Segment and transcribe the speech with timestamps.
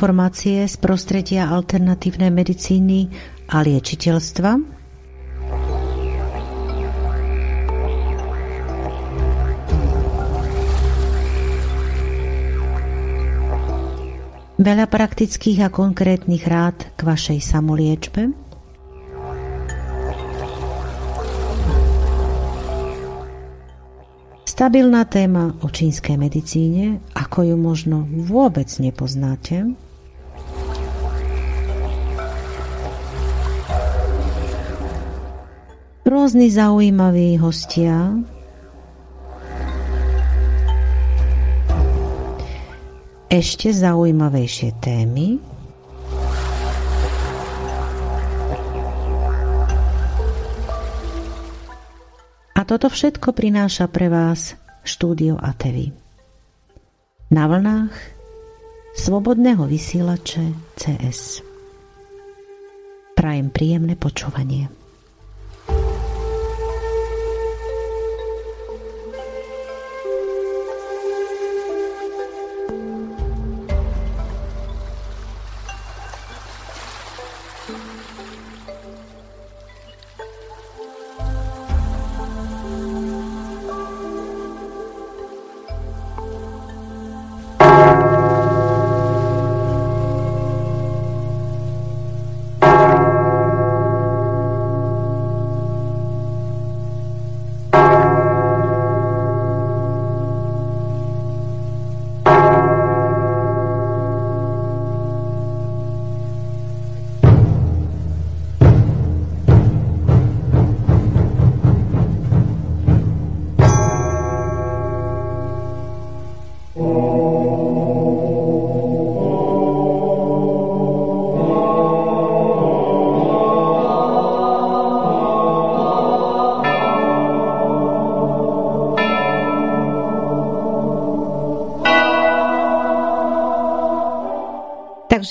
[0.00, 3.12] informácie z prostredia alternatívnej medicíny
[3.52, 4.56] a liečiteľstva.
[14.56, 18.32] Veľa praktických a konkrétnych rád k vašej samoliečbe.
[24.48, 29.89] Stabilná téma o čínskej medicíne, ako ju možno vôbec nepoznáte.
[36.30, 38.14] Rôzni zaujímaví hostia,
[43.26, 45.42] ešte zaujímavejšie témy.
[52.54, 54.54] A toto všetko prináša pre vás
[54.86, 55.90] štúdio ATV.
[57.34, 57.94] Na vlnách
[58.94, 61.42] slobodného vysielače CS.
[63.18, 64.79] Prajem príjemné počúvanie.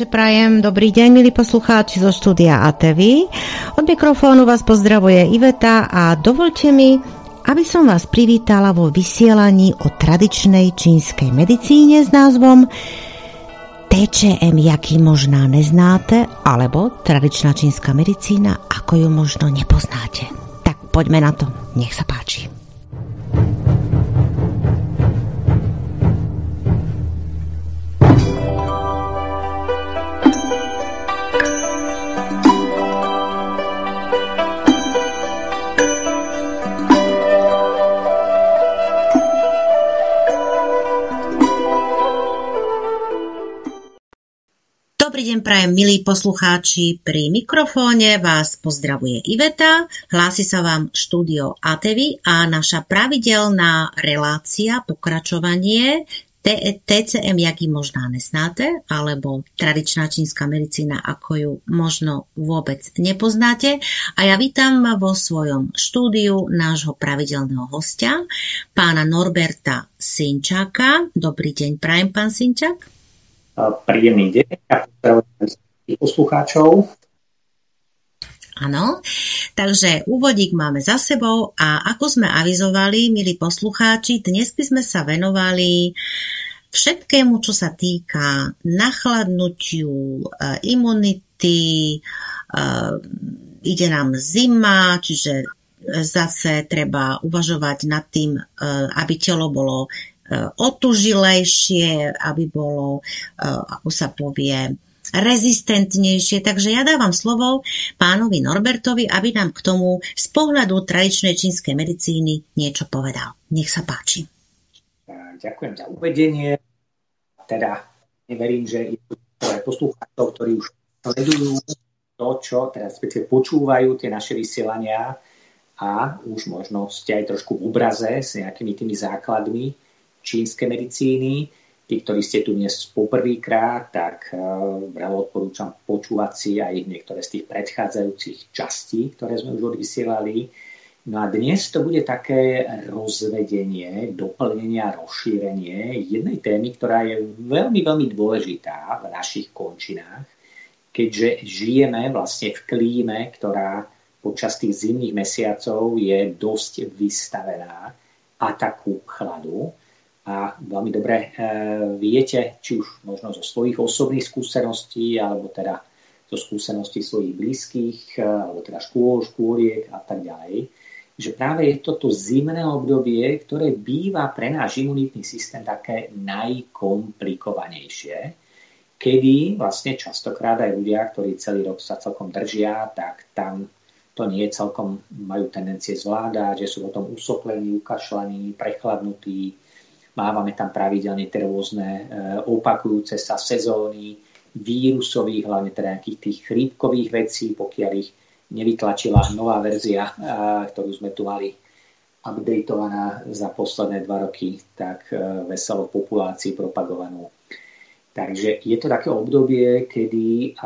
[0.09, 3.29] Prajem dobrý deň, milí poslucháči zo štúdia ATV.
[3.77, 6.97] Od mikrofónu vás pozdravuje Iveta a dovolte mi,
[7.45, 12.65] aby som vás privítala vo vysielaní o tradičnej čínskej medicíne s názvom
[13.93, 20.25] TČM, jaký možná neznáte, alebo tradičná čínska medicína, ako ju možno nepoznáte.
[20.65, 21.45] Tak poďme na to,
[21.77, 22.18] nech sa páči.
[45.39, 46.99] Deň prajem, milí poslucháči.
[46.99, 56.03] Pri mikrofóne vás pozdravuje Iveta, hlási sa vám štúdio ATV a naša pravidelná relácia, pokračovanie
[56.83, 63.79] TCM, jaký možná nesnáte, alebo tradičná čínska medicína, ako ju možno vôbec nepoznáte.
[64.19, 68.27] A ja vítam vo svojom štúdiu nášho pravidelného hostia,
[68.75, 71.07] pána Norberta Sinčáka.
[71.15, 72.98] Dobrý deň, prajem, pán Sinčák
[73.85, 75.47] príjemný deň a pozdravujem
[75.99, 76.69] poslucháčov.
[78.59, 78.99] Áno,
[79.55, 85.07] takže úvodík máme za sebou a ako sme avizovali, milí poslucháči, dnes by sme sa
[85.07, 85.95] venovali
[86.67, 90.23] všetkému, čo sa týka nachladnutiu, e,
[90.75, 91.99] imunity, e,
[93.63, 95.47] ide nám zima, čiže
[96.03, 98.43] zase treba uvažovať nad tým, e,
[98.91, 99.87] aby telo bolo
[100.37, 104.77] otužilejšie, aby bolo, eh, ako sa povie,
[105.13, 106.45] rezistentnejšie.
[106.45, 107.65] Takže ja dávam slovo
[107.97, 113.33] pánovi Norbertovi, aby nám k tomu z pohľadu tradičnej čínskej medicíny niečo povedal.
[113.49, 114.29] Nech sa páči.
[115.39, 116.59] Ďakujem za uvedenie.
[117.47, 117.81] Teda
[118.29, 120.67] neverím, že je poslucháčov, ktorí už
[121.01, 121.57] sledujú
[122.19, 125.15] to, čo teraz počúvajú tie naše vysielania
[125.79, 129.88] a už možno ste aj trošku v obraze s nejakými tými základmi
[130.23, 131.33] čínskej medicíny.
[131.89, 134.29] Tí, ktorí ste tu dnes poprvýkrát, tak
[134.93, 140.53] veľmi eh, odporúčam počúvať si aj niektoré z tých predchádzajúcich častí, ktoré sme už odvysielali.
[141.09, 147.81] No a dnes to bude také rozvedenie, doplnenie a rozšírenie jednej témy, ktorá je veľmi,
[147.81, 150.29] veľmi dôležitá v našich končinách,
[150.93, 153.89] keďže žijeme vlastne v klíme, ktorá
[154.19, 157.95] počas tých zimných mesiacov je dosť vystavená
[158.39, 159.71] ataku chladu.
[160.29, 161.33] A veľmi dobre
[161.97, 165.81] viete, či už možno zo svojich osobných skúseností, alebo teda
[166.29, 170.69] zo skúseností svojich blízkych, alebo teda škôl, škôliek a tak ďalej,
[171.19, 178.37] že práve je toto zimné obdobie, ktoré býva pre náš imunitný systém také najkomplikovanejšie,
[179.01, 183.67] kedy vlastne častokrát aj ľudia, ktorí celý rok sa celkom držia, tak tam
[184.13, 189.53] to nie celkom majú tendencie zvládať, že sú potom usoplení, ukašľaní, prechladnutí,
[190.15, 192.03] mávame tam pravidelne tie rôzne e,
[192.45, 194.17] opakujúce sa sezóny
[194.55, 198.09] vírusových, hlavne teda nejakých tých chrípkových vecí, pokiaľ ich
[198.49, 200.09] nevytlačila nová verzia,
[200.73, 201.53] ktorú sme tu mali
[202.25, 207.29] updateovaná za posledné dva roky, tak e, veselo populácii propagovanú.
[208.09, 210.57] Takže je to také obdobie, kedy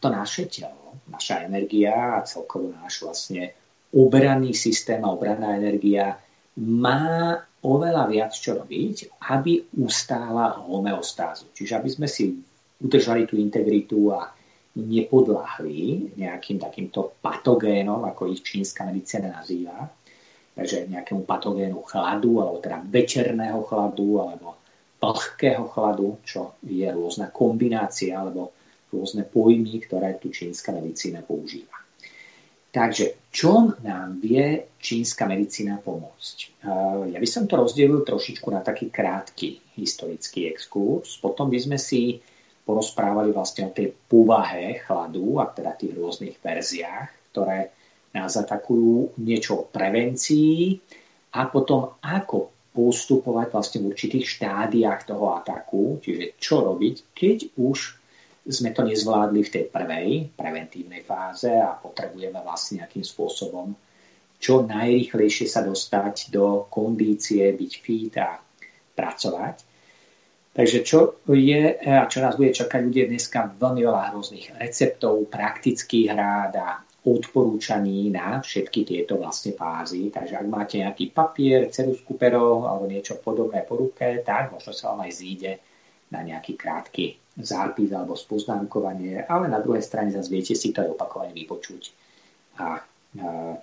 [0.00, 3.52] to naše telo, naša energia a celkovo náš vlastne
[3.92, 6.16] obranný systém a obranná energia
[6.64, 11.50] má oveľa viac čo robiť, aby ustála homeostázu.
[11.56, 12.36] Čiže aby sme si
[12.84, 14.28] udržali tú integritu a
[14.74, 19.86] nepodláhli nejakým takýmto patogénom, ako ich čínska medicína nazýva,
[20.54, 24.58] takže nejakému patogénu chladu, alebo teda večerného chladu, alebo
[24.98, 28.50] vlhkého chladu, čo je rôzna kombinácia, alebo
[28.90, 31.83] rôzne pojmy, ktoré tu čínska medicína používa.
[32.74, 36.66] Takže čo nám vie čínska medicína pomôcť?
[37.06, 41.22] Ja by som to rozdelil trošičku na taký krátky historický exkurs.
[41.22, 42.18] Potom by sme si
[42.66, 47.70] porozprávali vlastne o tej povahe chladu a teda tých rôznych verziách, ktoré
[48.10, 50.74] nás atakujú niečo o prevencii
[51.38, 58.02] a potom ako postupovať vlastne v určitých štádiách toho ataku, čiže čo robiť, keď už
[58.44, 63.72] sme to nezvládli v tej prvej preventívnej fáze a potrebujeme vlastne nejakým spôsobom
[64.44, 68.36] čo najrychlejšie sa dostať do kondície, byť fit a
[68.92, 69.56] pracovať.
[70.54, 76.12] Takže čo je a čo nás bude čakať, bude dneska veľmi veľa rôznych receptov, praktických
[76.12, 76.68] rád a
[77.04, 80.12] odporúčaní na všetky tieto vlastne fázy.
[80.12, 84.92] Takže ak máte nejaký papier, cerusku pero alebo niečo podobné po ruke, tak možno sa
[84.92, 85.52] vám aj zíde
[86.12, 90.94] na nejaký krátky zápis alebo spoznámkovanie, ale na druhej strane zase viete si to aj
[90.94, 91.82] opakovane vypočuť
[92.58, 92.68] a, a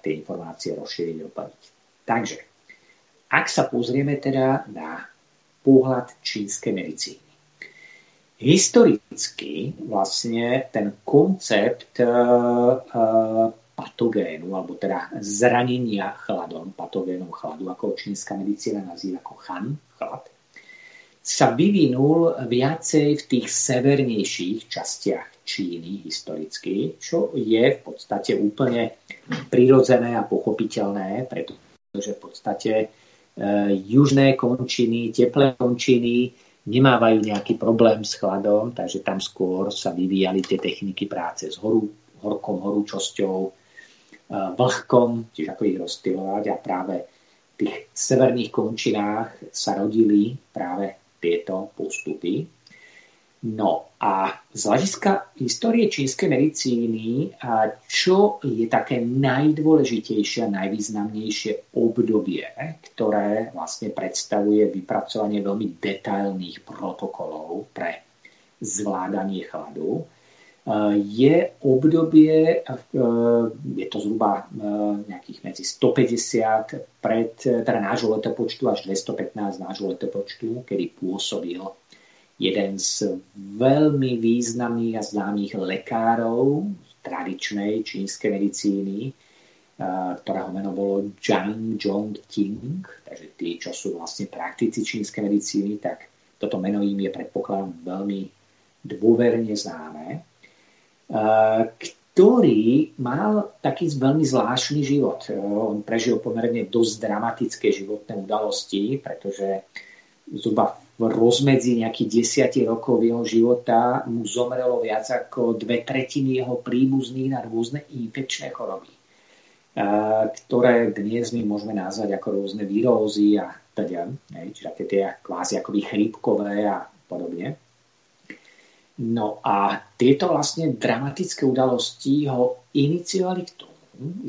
[0.03, 1.63] tie informácie rozšíriť, doplniť.
[2.03, 2.38] Takže,
[3.31, 5.07] ak sa pozrieme teda na
[5.63, 7.29] pohľad čínskej medicíny.
[8.41, 12.81] Historicky vlastne ten koncept uh,
[13.77, 19.65] patogénu, alebo teda zranenia chladom, patogénom chladu, ako čínska medicína nazýva ako chan,
[20.01, 20.25] chlad,
[21.21, 28.97] sa vyvinul viacej v tých severnejších častiach Číny historicky, čo je v podstate úplne
[29.50, 32.71] prirodzené a pochopiteľné, pretože v podstate
[33.31, 36.35] Eh, južné končiny, teplé končiny
[36.68, 41.88] nemávajú nejaký problém s chladom, takže tam skôr sa vyvíjali tie techniky práce s horu,
[42.19, 49.79] horkom, horúčosťou, eh, vlhkom, čiže ako ich rozstylovať a práve v tých severných končinách sa
[49.79, 52.50] rodili práve tieto postupy.
[53.42, 57.34] No a z hľadiska histórie čínskej medicíny,
[57.90, 62.46] čo je také najdôležitejšie a najvýznamnejšie obdobie,
[62.94, 68.06] ktoré vlastne predstavuje vypracovanie veľmi detailných protokolov pre
[68.62, 70.06] zvládanie chladu,
[70.94, 72.62] je obdobie,
[73.75, 74.46] je to zhruba
[75.10, 81.62] nejakých medzi 150 pred, teda nášho letopočtu až 215 nášho letopočtu, kedy pôsobil
[82.38, 86.70] jeden z veľmi významných a známych lekárov
[87.01, 89.13] tradičnej čínskej medicíny,
[90.22, 96.06] ktorého meno bolo Zhang Zhongqing, takže tí, čo sú vlastne praktici čínskej medicíny, tak
[96.38, 98.30] toto meno im je predpokladom veľmi
[98.86, 100.22] dôverne známe,
[101.12, 105.27] ktorý mal taký veľmi zvláštny život.
[105.36, 109.68] On prežil pomerne dosť dramatické životné udalosti, pretože
[110.32, 116.62] zhruba v rozmedzi nejakých desiatich rokov jeho života mu zomrelo viac ako dve tretiny jeho
[116.62, 118.94] príbuzných na rôzne infekčné choroby,
[120.46, 125.80] ktoré dnes my môžeme nazvať ako rôzne vírózy a teda, čiže také tie kvázi akoby
[125.89, 127.58] chrípkové a podobne.
[129.01, 133.77] No a tieto vlastne dramatické udalosti ho iniciovali k tomu,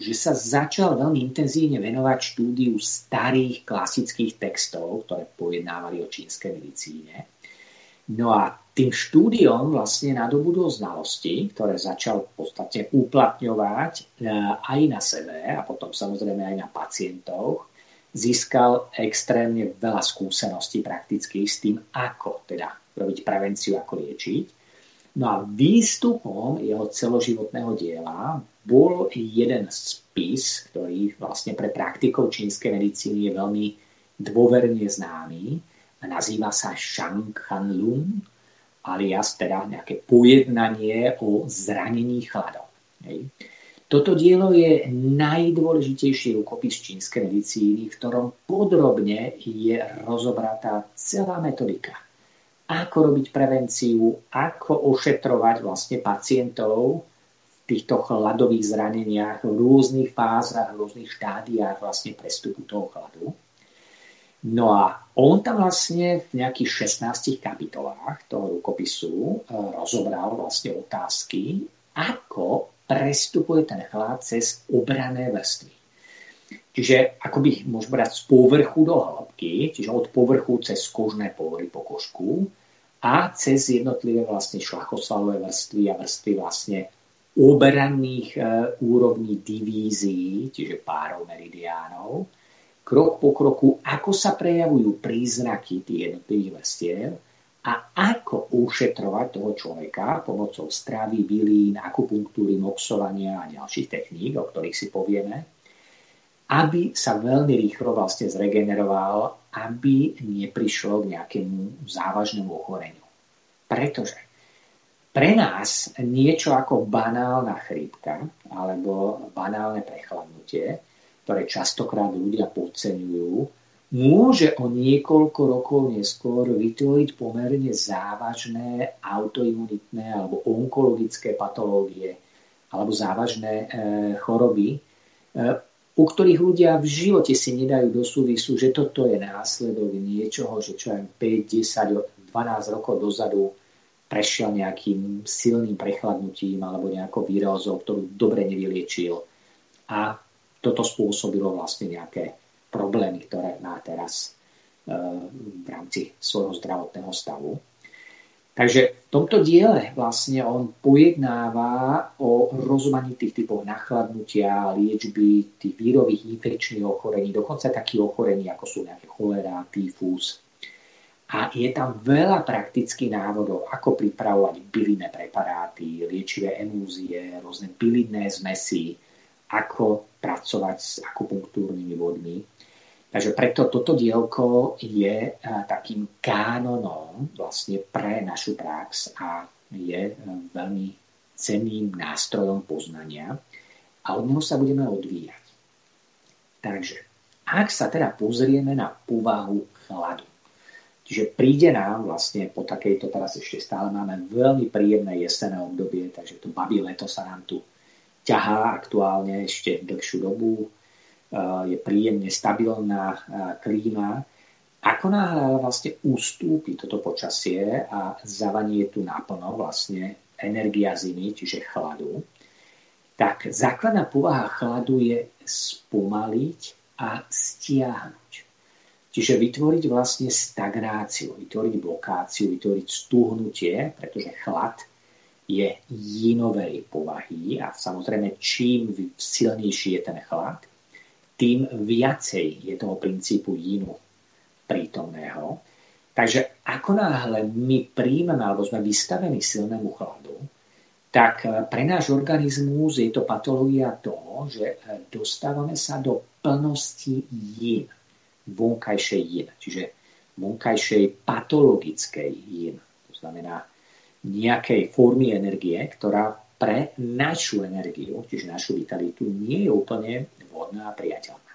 [0.01, 7.29] že sa začal veľmi intenzívne venovať štúdiu starých klasických textov, ktoré pojednávali o čínskej medicíne.
[8.17, 14.05] No a tým štúdiom vlastne nadobudol znalosti, ktoré začal v podstate uplatňovať e,
[14.57, 17.69] aj na sebe a potom samozrejme aj na pacientoch
[18.17, 24.62] získal extrémne veľa skúseností prakticky s tým, ako teda robiť prevenciu, ako liečiť.
[25.13, 33.29] No a výstupom jeho celoživotného diela bol jeden spis, ktorý vlastne pre praktikov čínskej medicíny
[33.29, 33.67] je veľmi
[34.17, 35.73] dôverne známy
[36.07, 38.23] nazýva sa Shang Han Lung,
[38.83, 42.67] alias teda nejaké pojednanie o zranení chladom.
[43.07, 43.31] Hej.
[43.87, 49.77] Toto dielo je najdôležitejší rukopis čínskej medicíny, v ktorom podrobne je
[50.09, 51.93] rozobratá celá metodika.
[52.71, 60.79] Ako robiť prevenciu, ako ošetrovať vlastne pacientov v týchto chladových zraneniach v rôznych fázach, v
[60.83, 63.35] rôznych štádiách vlastne prestupu toho chladu.
[64.43, 71.67] No a on tam vlastne v nejakých 16 kapitolách toho rukopisu eh, rozobral vlastne otázky,
[71.95, 75.82] ako prestupuje ten chlad cez obrané vrstvy.
[76.73, 81.85] Čiže akoby môžeme brať z povrchu do hĺbky, čiže od povrchu cez kožné pory po
[81.85, 82.49] kožku
[83.03, 86.81] a cez jednotlivé vlastne šlachosvalové vrstvy a vrstvy vlastne
[87.33, 88.41] obranných e,
[88.85, 92.29] úrovní divízií, čiže párov meridiánov,
[92.85, 97.11] krok po kroku, ako sa prejavujú príznaky tých jednotlivých vrstiev
[97.63, 104.77] a ako ušetrovať toho človeka pomocou stravy, bylín, akupunktúry, moxovania a ďalších techník, o ktorých
[104.77, 105.62] si povieme,
[106.53, 113.05] aby sa veľmi rýchlo vlastne zregeneroval, aby neprišlo k nejakému závažnému ochoreniu.
[113.65, 114.21] Pretože
[115.13, 118.21] pre nás niečo ako banálna chrípka
[118.53, 120.81] alebo banálne prechladnutie,
[121.25, 123.33] ktoré častokrát ľudia podceňujú,
[123.93, 132.17] môže o niekoľko rokov neskôr vytvoriť pomerne závažné autoimunitné alebo onkologické patológie
[132.73, 133.67] alebo závažné e,
[134.17, 134.79] choroby, e,
[135.93, 140.73] u ktorých ľudia v živote si nedajú do súvisu, že toto je následok niečoho, že
[140.73, 143.53] čo aj 5, 10, 12 rokov dozadu
[144.09, 149.21] prešiel nejakým silným prechladnutím alebo nejakou výrozou, ktorú dobre nevyliečil.
[149.89, 150.17] A
[150.61, 152.37] toto spôsobilo vlastne nejaké
[152.73, 154.37] problémy, ktoré má teraz
[154.85, 154.93] e,
[155.65, 157.57] v rámci svojho zdravotného stavu.
[158.53, 166.85] Takže v tomto diele vlastne on pojednáva o rozmanitých typoch nachladnutia, liečby tých vírových infekčných
[166.85, 170.45] ochorení, dokonca takých ochorení, ako sú nejaké cholera, tyfus.
[171.33, 179.01] A je tam veľa praktických návodov, ako pripravovať bylinné preparáty, liečivé emúzie, rôzne bylinné zmesy,
[179.49, 182.37] ako pracovať s akupunktúrnymi vodmi.
[183.13, 190.17] Takže preto toto dielko je eh, takým kánonom vlastne pre našu prax a je eh,
[190.57, 190.87] veľmi
[191.37, 193.37] cenným nástrojom poznania
[194.03, 195.45] a od neho sa budeme odvíjať.
[196.65, 196.97] Takže
[197.45, 200.25] ak sa teda pozrieme na povahu chladu,
[201.05, 206.41] čiže príde nám vlastne po takejto, teraz ešte stále máme veľmi príjemné jesenné obdobie, takže
[206.41, 207.61] to babí leto sa nám tu
[208.23, 210.71] ťahá aktuálne ešte dlhšiu dobu,
[211.67, 213.17] je príjemne stabilná
[213.65, 214.21] klíma.
[214.83, 222.21] Ako náhle vlastne ustúpi toto počasie a zavanie tu naplno vlastne energia zimy, čiže chladu,
[223.15, 226.61] tak základná povaha chladu je spomaliť
[226.99, 228.33] a stiahnuť.
[229.13, 234.81] Čiže vytvoriť vlastne stagnáciu, vytvoriť blokáciu, vytvoriť stúhnutie, pretože chlad
[235.47, 240.65] je jinovej povahy a samozrejme čím silnejší je ten chlad,
[241.37, 243.97] tým viacej je toho princípu jinu
[244.69, 245.59] prítomného.
[246.13, 250.37] Takže ako náhle my príjmeme alebo sme vystavení silnému chladu,
[251.13, 254.81] tak pre náš organizmus je to patológia toho, že
[255.13, 257.29] dostávame sa do plnosti
[257.61, 257.89] yin,
[258.49, 259.83] vonkajšej yin, čiže
[260.41, 262.77] vonkajšej patologickej yin.
[262.81, 263.61] To znamená
[264.25, 270.97] nejakej formy energie, ktorá pre našu energiu, čiže našu vitalitu, nie je úplne vhodná a
[270.97, 271.53] priateľná.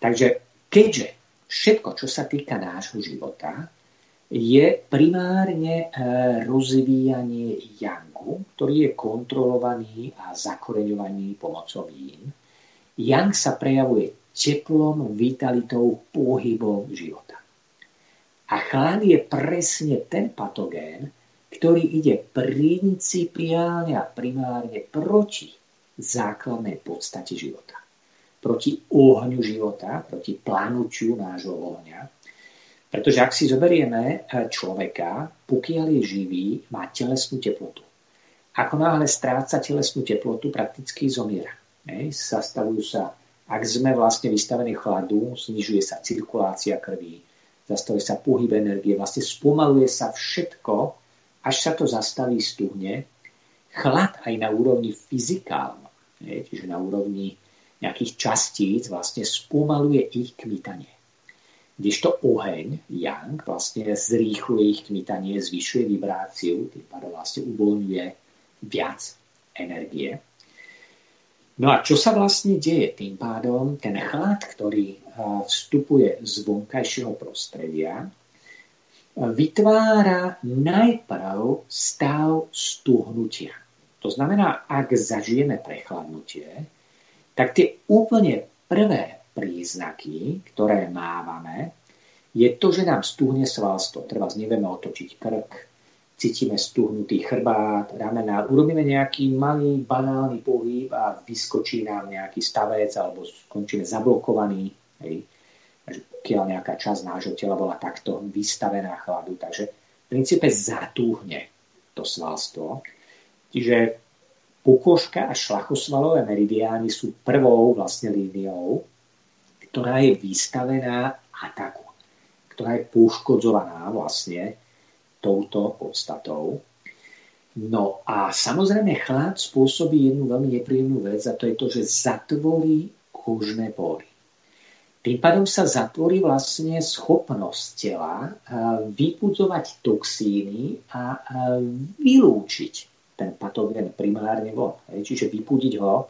[0.00, 1.16] Takže keďže
[1.48, 3.72] všetko, čo sa týka nášho života,
[4.30, 5.98] je primárne e,
[6.46, 12.30] rozvíjanie yangu, ktorý je kontrolovaný a zakoreňovaný pomocou yin.
[12.94, 17.42] Yang sa prejavuje teplom, vitalitou, pohybom života.
[18.50, 21.10] A chlad je presne ten patogén,
[21.50, 25.50] ktorý ide principiálne a primárne proti
[26.00, 27.76] základnej podstate života.
[28.40, 32.00] Proti ohňu života, proti planučiu nášho ohňa.
[32.90, 37.84] Pretože ak si zoberieme eh, človeka, pokiaľ je živý, má telesnú teplotu.
[38.56, 41.54] Ako náhle stráca telesnú teplotu, prakticky zomiera.
[41.86, 43.14] Hej, zastavujú sa
[43.50, 47.18] ak sme vlastne vystavení chladu, znižuje sa cirkulácia krvi,
[47.66, 50.94] zastavuje sa pohyb energie, vlastne spomaluje sa všetko,
[51.42, 53.10] až sa to zastaví, stuhne.
[53.74, 54.94] Chlad aj na úrovni
[56.20, 57.34] čiže na úrovni
[57.80, 60.92] nejakých častíc, vlastne spomaluje ich kmitanie.
[61.80, 68.04] Kdežto oheň, yang, vlastne zrýchluje ich kmitanie, zvyšuje vibráciu, tým pádom vlastne uvoľňuje
[68.68, 69.00] viac
[69.56, 70.20] energie.
[71.60, 72.92] No a čo sa vlastne deje?
[72.96, 74.96] Tým pádom ten chlad, ktorý
[75.44, 78.08] vstupuje z vonkajšieho prostredia,
[79.16, 83.56] vytvára najprv stav stuhnutia.
[84.00, 86.48] To znamená, ak zažijeme prechladnutie,
[87.36, 91.72] tak tie úplne prvé príznaky, ktoré mávame,
[92.30, 94.06] je to, že nám stuhne svalstvo.
[94.06, 95.50] Treba nevieme otočiť krk,
[96.20, 103.24] cítime stuhnutý chrbát, ramena, urobíme nejaký malý banálny pohyb a vyskočí nám nejaký stavec alebo
[103.24, 104.68] skončíme zablokovaní.
[105.00, 105.24] Hej.
[105.90, 111.48] Pokiaľ nejaká časť nášho tela bola takto vystavená chladu, takže v princípe zatúhne
[111.96, 112.84] to svalstvo.
[113.50, 113.98] Čiže
[114.62, 118.84] pukoška a šlachosvalové meridiány sú prvou vlastne líniou,
[119.70, 121.86] ktorá je vystavená ataku,
[122.54, 124.58] ktorá je poškodzovaná vlastne
[125.18, 126.60] touto podstatou.
[127.56, 132.92] No a samozrejme chlad spôsobí jednu veľmi nepríjemnú vec a to je to, že zatvorí
[133.10, 134.06] kožné pory.
[135.00, 138.36] Tým pádom sa zatvorí vlastne schopnosť tela
[138.92, 141.16] vypudzovať toxíny a
[141.96, 142.89] vylúčiť
[143.20, 144.80] ten patogén primárne von.
[144.88, 146.08] Čiže vypudiť ho,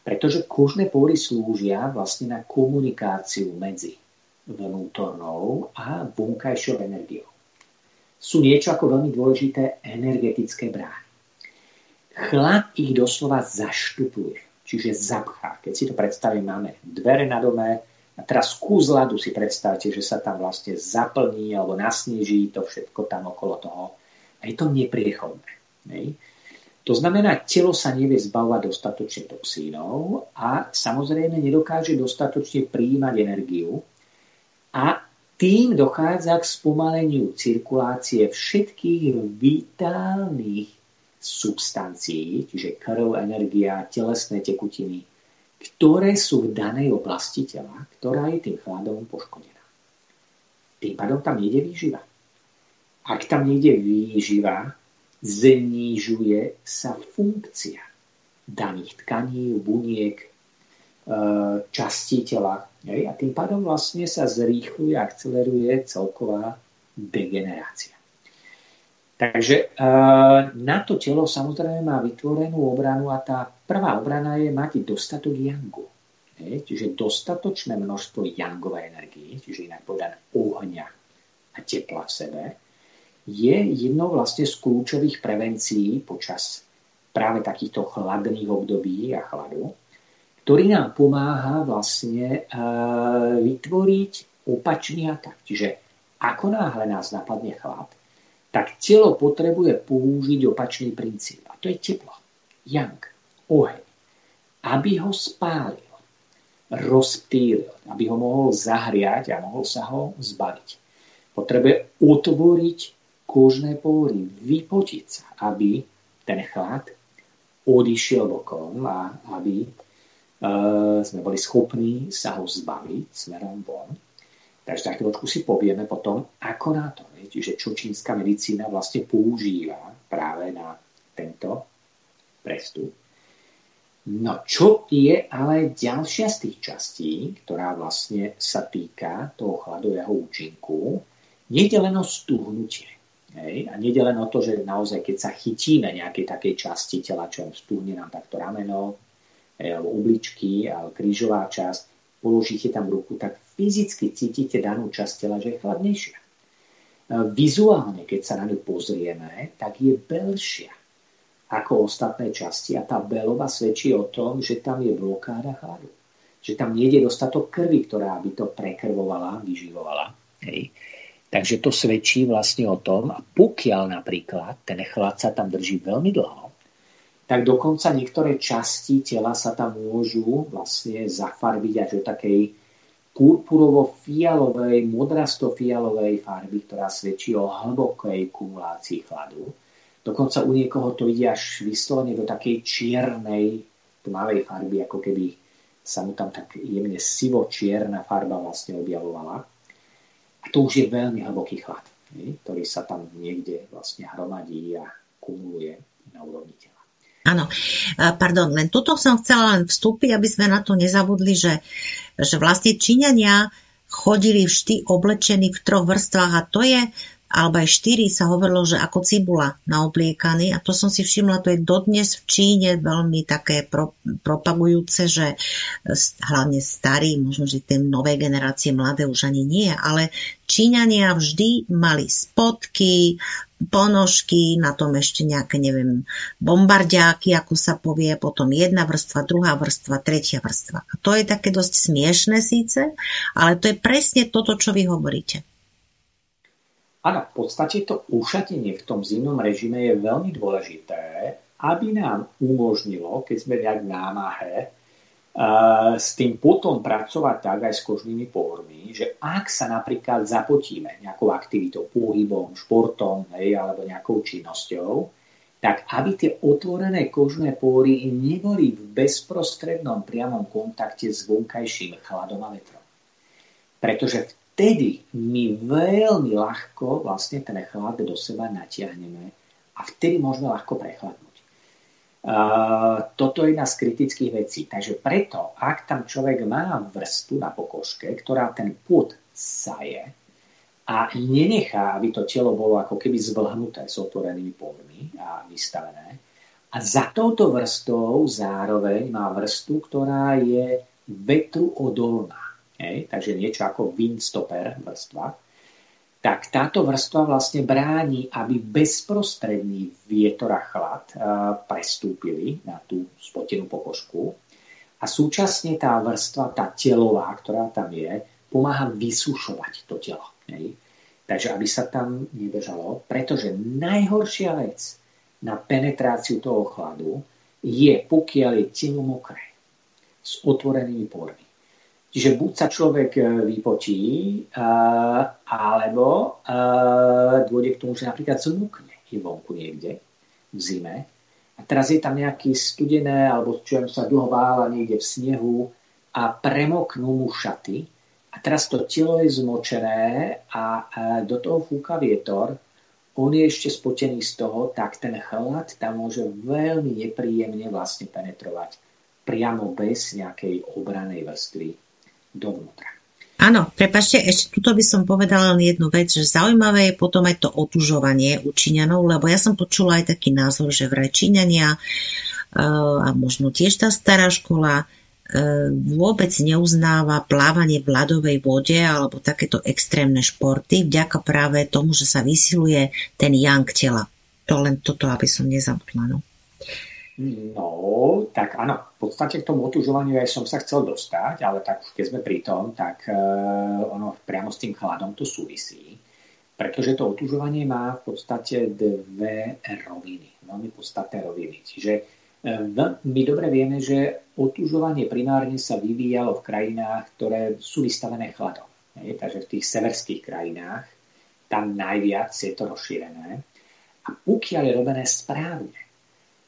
[0.00, 4.00] pretože kožné pory slúžia vlastne na komunikáciu medzi
[4.48, 7.28] vnútornou a vonkajšou energiou
[8.26, 11.04] sú niečo ako veľmi dôležité energetické brány.
[12.16, 15.60] Chlad ich doslova zaštupuje, čiže zapchá.
[15.60, 17.84] Keď si to predstavím, máme dvere na dome
[18.16, 23.04] a teraz kus ľadu si predstavte, že sa tam vlastne zaplní alebo nasneží to všetko
[23.04, 23.84] tam okolo toho.
[24.40, 25.52] A je to nepriechodné.
[25.86, 26.16] Nej?
[26.86, 33.82] To znamená, telo sa nevie zbavovať dostatočne toxínov a samozrejme nedokáže dostatočne príjmať energiu
[34.70, 35.02] a
[35.34, 40.70] tým dochádza k spomaleniu cirkulácie všetkých vitálnych
[41.18, 45.02] substancií, čiže krv, energia, telesné tekutiny,
[45.58, 49.64] ktoré sú v danej oblasti tela, ktorá je tým chladom poškodená.
[50.78, 51.98] Tým pádom tam nejde výživa.
[53.10, 54.75] Ak tam nejde výživa,
[55.26, 57.82] znižuje sa funkcia
[58.46, 60.28] daných tkaní, buniek, e,
[61.74, 62.70] častí tela?
[62.86, 66.54] A tým pádom vlastne sa zrýchluje, akceleruje celková
[66.94, 67.98] degenerácia.
[69.18, 69.86] Takže e,
[70.54, 75.90] na to telo samozrejme má vytvorenú obranu a tá prvá obrana je mať dostatok jangu.
[76.36, 80.86] Čiže dostatočné množstvo jangovej energie, čiže inak povedané ohňa
[81.56, 82.42] a tepla v sebe,
[83.26, 86.62] je jednou vlastne z kľúčových prevencií počas
[87.10, 89.74] práve takýchto chladných období a chladu
[90.46, 92.62] ktorý nám pomáha vlastne e,
[93.42, 94.12] vytvoriť
[94.46, 95.42] opačný atak.
[95.42, 95.68] Čiže
[96.22, 97.90] ako náhle nás napadne chlad,
[98.54, 101.42] tak telo potrebuje použiť opačný princíp.
[101.50, 102.14] A to je teplo.
[102.62, 103.10] Yang,
[103.50, 103.82] oheň.
[104.70, 105.90] Aby ho spálil,
[106.70, 110.68] rozptýlil, aby ho mohol zahriať a mohol sa ho zbaviť.
[111.34, 112.78] Potrebuje otvoriť
[113.26, 115.82] kožné pory, vypotiť sa, aby
[116.24, 116.88] ten chlad
[117.66, 119.66] odišiel bokom a aby
[121.02, 123.90] sme boli schopní sa ho zbaviť smerom von.
[124.66, 127.06] Takže tak chvíľočku si povieme potom, ako na to.
[127.26, 130.74] Čiže čo čínska medicína vlastne používa práve na
[131.14, 131.66] tento
[132.42, 132.94] prestup.
[134.06, 141.02] No čo je ale ďalšia z tých častí, ktorá vlastne sa týka toho chladového účinku,
[141.50, 142.95] je len o stuhnutie.
[143.36, 143.68] Hej?
[143.68, 147.52] A nie len o to, že naozaj, keď sa chytíme nejakej takej časti tela, čo
[147.52, 148.96] stuhne nám takto rameno,
[149.56, 151.88] E, obličky a krížová časť,
[152.20, 156.16] položíte tam ruku, tak fyzicky cítite danú časť tela, že je chladnejšia.
[156.20, 156.24] E,
[157.32, 160.68] vizuálne, keď sa na ňu pozrieme, tak je belšia
[161.46, 165.88] ako ostatné časti a tá belova svedčí o tom, že tam je blokáda chladu.
[166.44, 170.12] Že tam nie je dostatok krvi, ktorá by to prekrvovala, vyživovala.
[170.44, 170.68] Hej.
[171.26, 176.10] Takže to svedčí vlastne o tom, a pokiaľ napríklad ten chlad sa tam drží veľmi
[176.14, 176.46] dlho,
[177.26, 182.40] tak dokonca niektoré časti tela sa tam môžu vlastne zafarbiť až do takej
[183.18, 189.50] purpurovo-fialovej, modrasto-fialovej farby, ktorá svedčí o hlbokej kumulácii chladu.
[190.06, 193.66] Dokonca u niekoho to ide až vyslovene do takej čiernej,
[194.06, 195.34] tmavej farby, ako keby
[195.82, 199.42] sa mu tam tak jemne sivo-čierna farba vlastne objavovala.
[200.46, 201.82] A to už je veľmi hlboký chlad,
[202.14, 204.86] ktorý sa tam niekde vlastne hromadí a
[205.18, 205.74] kumuluje
[206.14, 206.78] na úrovni tela.
[207.26, 207.50] Áno,
[207.98, 211.58] pardon, len tuto som chcela len vstúpiť, aby sme na to nezabudli, že,
[212.14, 213.50] že vlastne Číňania
[213.90, 216.80] chodili vždy oblečení v troch vrstvách a to je
[217.26, 221.50] alebo aj štyri sa hovorilo, že ako cibula naobliekaný a to som si všimla, to
[221.50, 225.34] je dodnes v Číne veľmi také pro, propagujúce, že
[226.22, 230.14] hlavne starí, možno, že tie nové generácie mladé už ani nie, ale
[230.46, 233.18] Číňania vždy mali spotky,
[233.56, 236.04] ponožky, na tom ešte nejaké, neviem,
[236.38, 240.84] bombardiáky, ako sa povie, potom jedna vrstva, druhá vrstva, tretia vrstva.
[240.84, 242.94] A to je také dosť smiešne síce,
[243.32, 245.42] ale to je presne toto, čo vy hovoríte.
[247.06, 253.22] Áno, v podstate to ušatenie v tom zimnom režime je veľmi dôležité, aby nám umožnilo,
[253.22, 259.14] keď sme nejak námahe, uh, s tým potom pracovať tak aj s kožnými pormi, že
[259.22, 265.06] ak sa napríklad zapotíme nejakou aktivitou, pohybom, športom hej, alebo nejakou činnosťou,
[265.62, 272.50] tak aby tie otvorené kožné pory neboli v bezprostrednom priamom kontakte s vonkajším chladom a
[272.50, 272.82] vetrom.
[273.78, 279.28] Pretože vtedy my veľmi ľahko vlastne ten chlad do seba natiahneme
[279.76, 281.36] a vtedy môžeme ľahko prechladnúť.
[282.24, 284.64] Uh, toto je jedna z kritických vecí.
[284.64, 290.08] Takže preto, ak tam človek má vrstu na pokožke, ktorá ten pôd saje
[290.88, 296.16] a nenechá, aby to telo bolo ako keby zvlhnuté s otvorenými pormi a vystavené,
[296.72, 302.45] a za touto vrstou zároveň má vrstu, ktorá je vetru odolná
[302.80, 305.26] hej, takže niečo ako windstopper vrstva,
[306.26, 313.70] tak táto vrstva vlastne bráni, aby bezprostredný vietor a chlad uh, prestúpili na tú spotenú
[313.70, 314.34] pokožku.
[314.98, 320.26] A súčasne tá vrstva, tá telová, ktorá tam je, pomáha vysušovať to telo.
[320.50, 320.74] Hej.
[321.30, 324.98] Takže aby sa tam nedržalo, pretože najhoršia vec
[325.46, 327.22] na penetráciu toho chladu
[327.62, 329.54] je, pokiaľ je telo mokré,
[330.26, 331.45] s otvorenými pormi.
[332.16, 334.00] Čiže buď sa človek e, vypotí,
[335.52, 336.40] alebo
[337.44, 340.00] dôjde k tomu, že napríklad zmukne je vonku niekde
[340.48, 341.04] v zime.
[341.56, 345.56] A teraz je tam nejaký studené, alebo čo sa dlho vála niekde v snehu
[346.16, 347.84] a premoknú mu šaty.
[348.32, 350.88] A teraz to telo je zmočené a
[351.20, 352.56] do toho fúka vietor,
[353.20, 358.80] on je ešte spotený z toho, tak ten chlad tam môže veľmi nepríjemne vlastne penetrovať
[359.28, 361.85] priamo bez nejakej obranej vrstvy
[362.36, 362.96] dovnútra.
[363.36, 367.44] Áno, prepačte, ešte tuto by som povedala len jednu vec, že zaujímavé je potom aj
[367.44, 372.96] to otužovanie u Číňanov, lebo ja som počula aj taký názor, že vraj Číňania eh,
[373.04, 379.60] a možno tiež tá stará škola eh, vôbec neuznáva plávanie v ľadovej vode alebo takéto
[379.68, 382.88] extrémne športy vďaka práve tomu, že sa vysiluje
[383.20, 384.08] ten yang tela.
[384.48, 386.08] To len toto, aby som nezabudla.
[386.08, 386.18] No.
[387.16, 392.04] No, tak áno, podstate k tomu otužovaniu aj som sa chcel dostať, ale tak keď
[392.10, 395.94] sme pri tom, tak uh, ono priamo s tým chladom to súvisí,
[396.58, 401.62] pretože to otužovanie má v podstate dve roviny, veľmi podstatné roviny.
[401.62, 408.34] Čiže uh, my dobre vieme, že otužovanie primárne sa vyvíjalo v krajinách, ktoré sú vystavené
[408.34, 408.66] chladom.
[408.96, 410.88] Takže v tých severských krajinách
[411.46, 413.44] tam najviac je to rozšírené.
[414.06, 415.85] A pokiaľ je robené správne,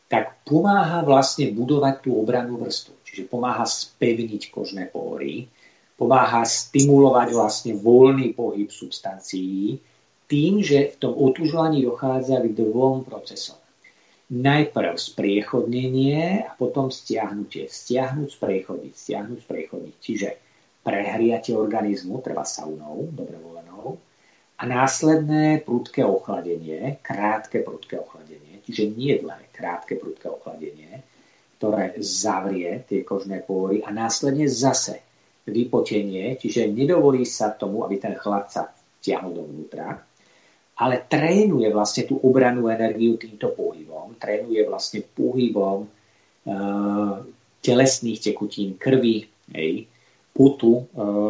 [0.09, 2.97] tak pomáha vlastne budovať tú obrannú vrstvu.
[3.05, 5.53] Čiže pomáha spevniť kožné pory,
[6.01, 9.77] pomáha stimulovať vlastne voľný pohyb substancií
[10.29, 13.61] tým, že v tom otužovaní dochádza k dvom procesom.
[14.29, 17.65] Najprv spriechodnenie a potom stiahnutie.
[17.65, 19.95] Stiahnuť, spriechodiť, stiahnuť, spriechodiť.
[19.97, 20.29] Čiže
[20.85, 23.97] prehriate organizmu, treba saunou, dobrovolenou,
[24.59, 31.01] a následné prudké ochladenie, krátke prudké ochladenie čiže nie dlhé, krátke, prudké ochladenie,
[31.57, 35.01] ktoré zavrie tie kožné pory a následne zase
[35.49, 38.69] vypotenie, čiže nedovolí sa tomu, aby ten chlad sa
[39.01, 40.05] vtiahol dovnútra,
[40.79, 45.89] ale trénuje vlastne tú obranú energiu týmto pohybom, trénuje vlastne pohybom e,
[47.59, 49.91] telesných tekutín, krvi, hej,
[50.31, 50.83] putu e,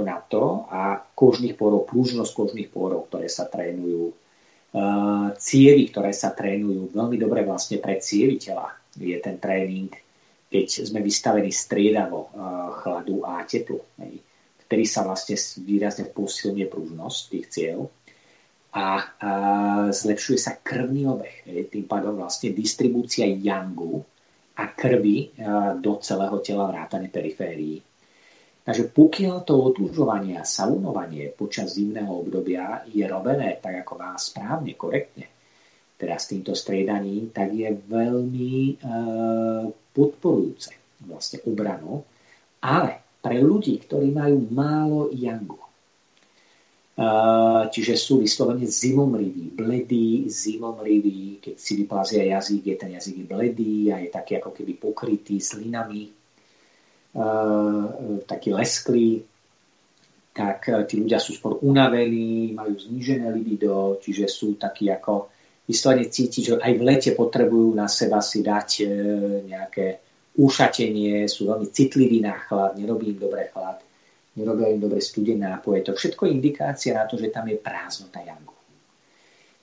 [0.05, 4.13] na to a kožných porov, prúžnosť kožných porov, ktoré sa trénujú
[5.41, 8.69] cievy, ktoré sa trénujú veľmi dobre vlastne pre cievy tela.
[8.99, 9.89] Je ten tréning,
[10.53, 12.29] keď sme vystavení striedavo
[12.85, 13.81] chladu a teplu,
[14.69, 17.79] ktorý sa vlastne výrazne posilňuje prúžnosť tých ciev
[18.77, 18.89] a, a
[19.89, 21.49] zlepšuje sa krvný obeh.
[21.73, 24.05] Tým pádom vlastne distribúcia yangu
[24.61, 25.33] a krvi
[25.81, 27.88] do celého tela vrátane periférií
[28.69, 34.77] Takže pokiaľ to otužovanie a saunovanie počas zimného obdobia je robené tak, ako má správne,
[34.77, 35.25] korektne,
[35.97, 38.75] teda s týmto striedaním, tak je veľmi e,
[39.73, 42.05] podporujúce vlastne obranu.
[42.61, 45.69] Ale pre ľudí, ktorí majú málo yangu, e,
[47.73, 54.05] čiže sú vyslovene zimomriví, bledí, zimomriví, keď si vyplazia jazyk, je ten jazyk bledý a
[54.05, 56.18] je taký ako keby pokrytý slinami,
[58.27, 59.27] taký lesklý,
[60.39, 65.35] tak eh, tí ľudia sú skôr unavení, majú znížené libido, čiže sú takí ako
[65.67, 68.89] vyslovene cítiť, že aj v lete potrebujú na seba si dať eh,
[69.51, 69.87] nejaké
[70.39, 73.83] ušatenie, sú veľmi citliví na chlad, nerobí im dobre chlad,
[74.39, 75.83] nerobia im dobre studené nápoje.
[75.91, 78.55] To všetko je indikácia na to, že tam je prázdnota jangu.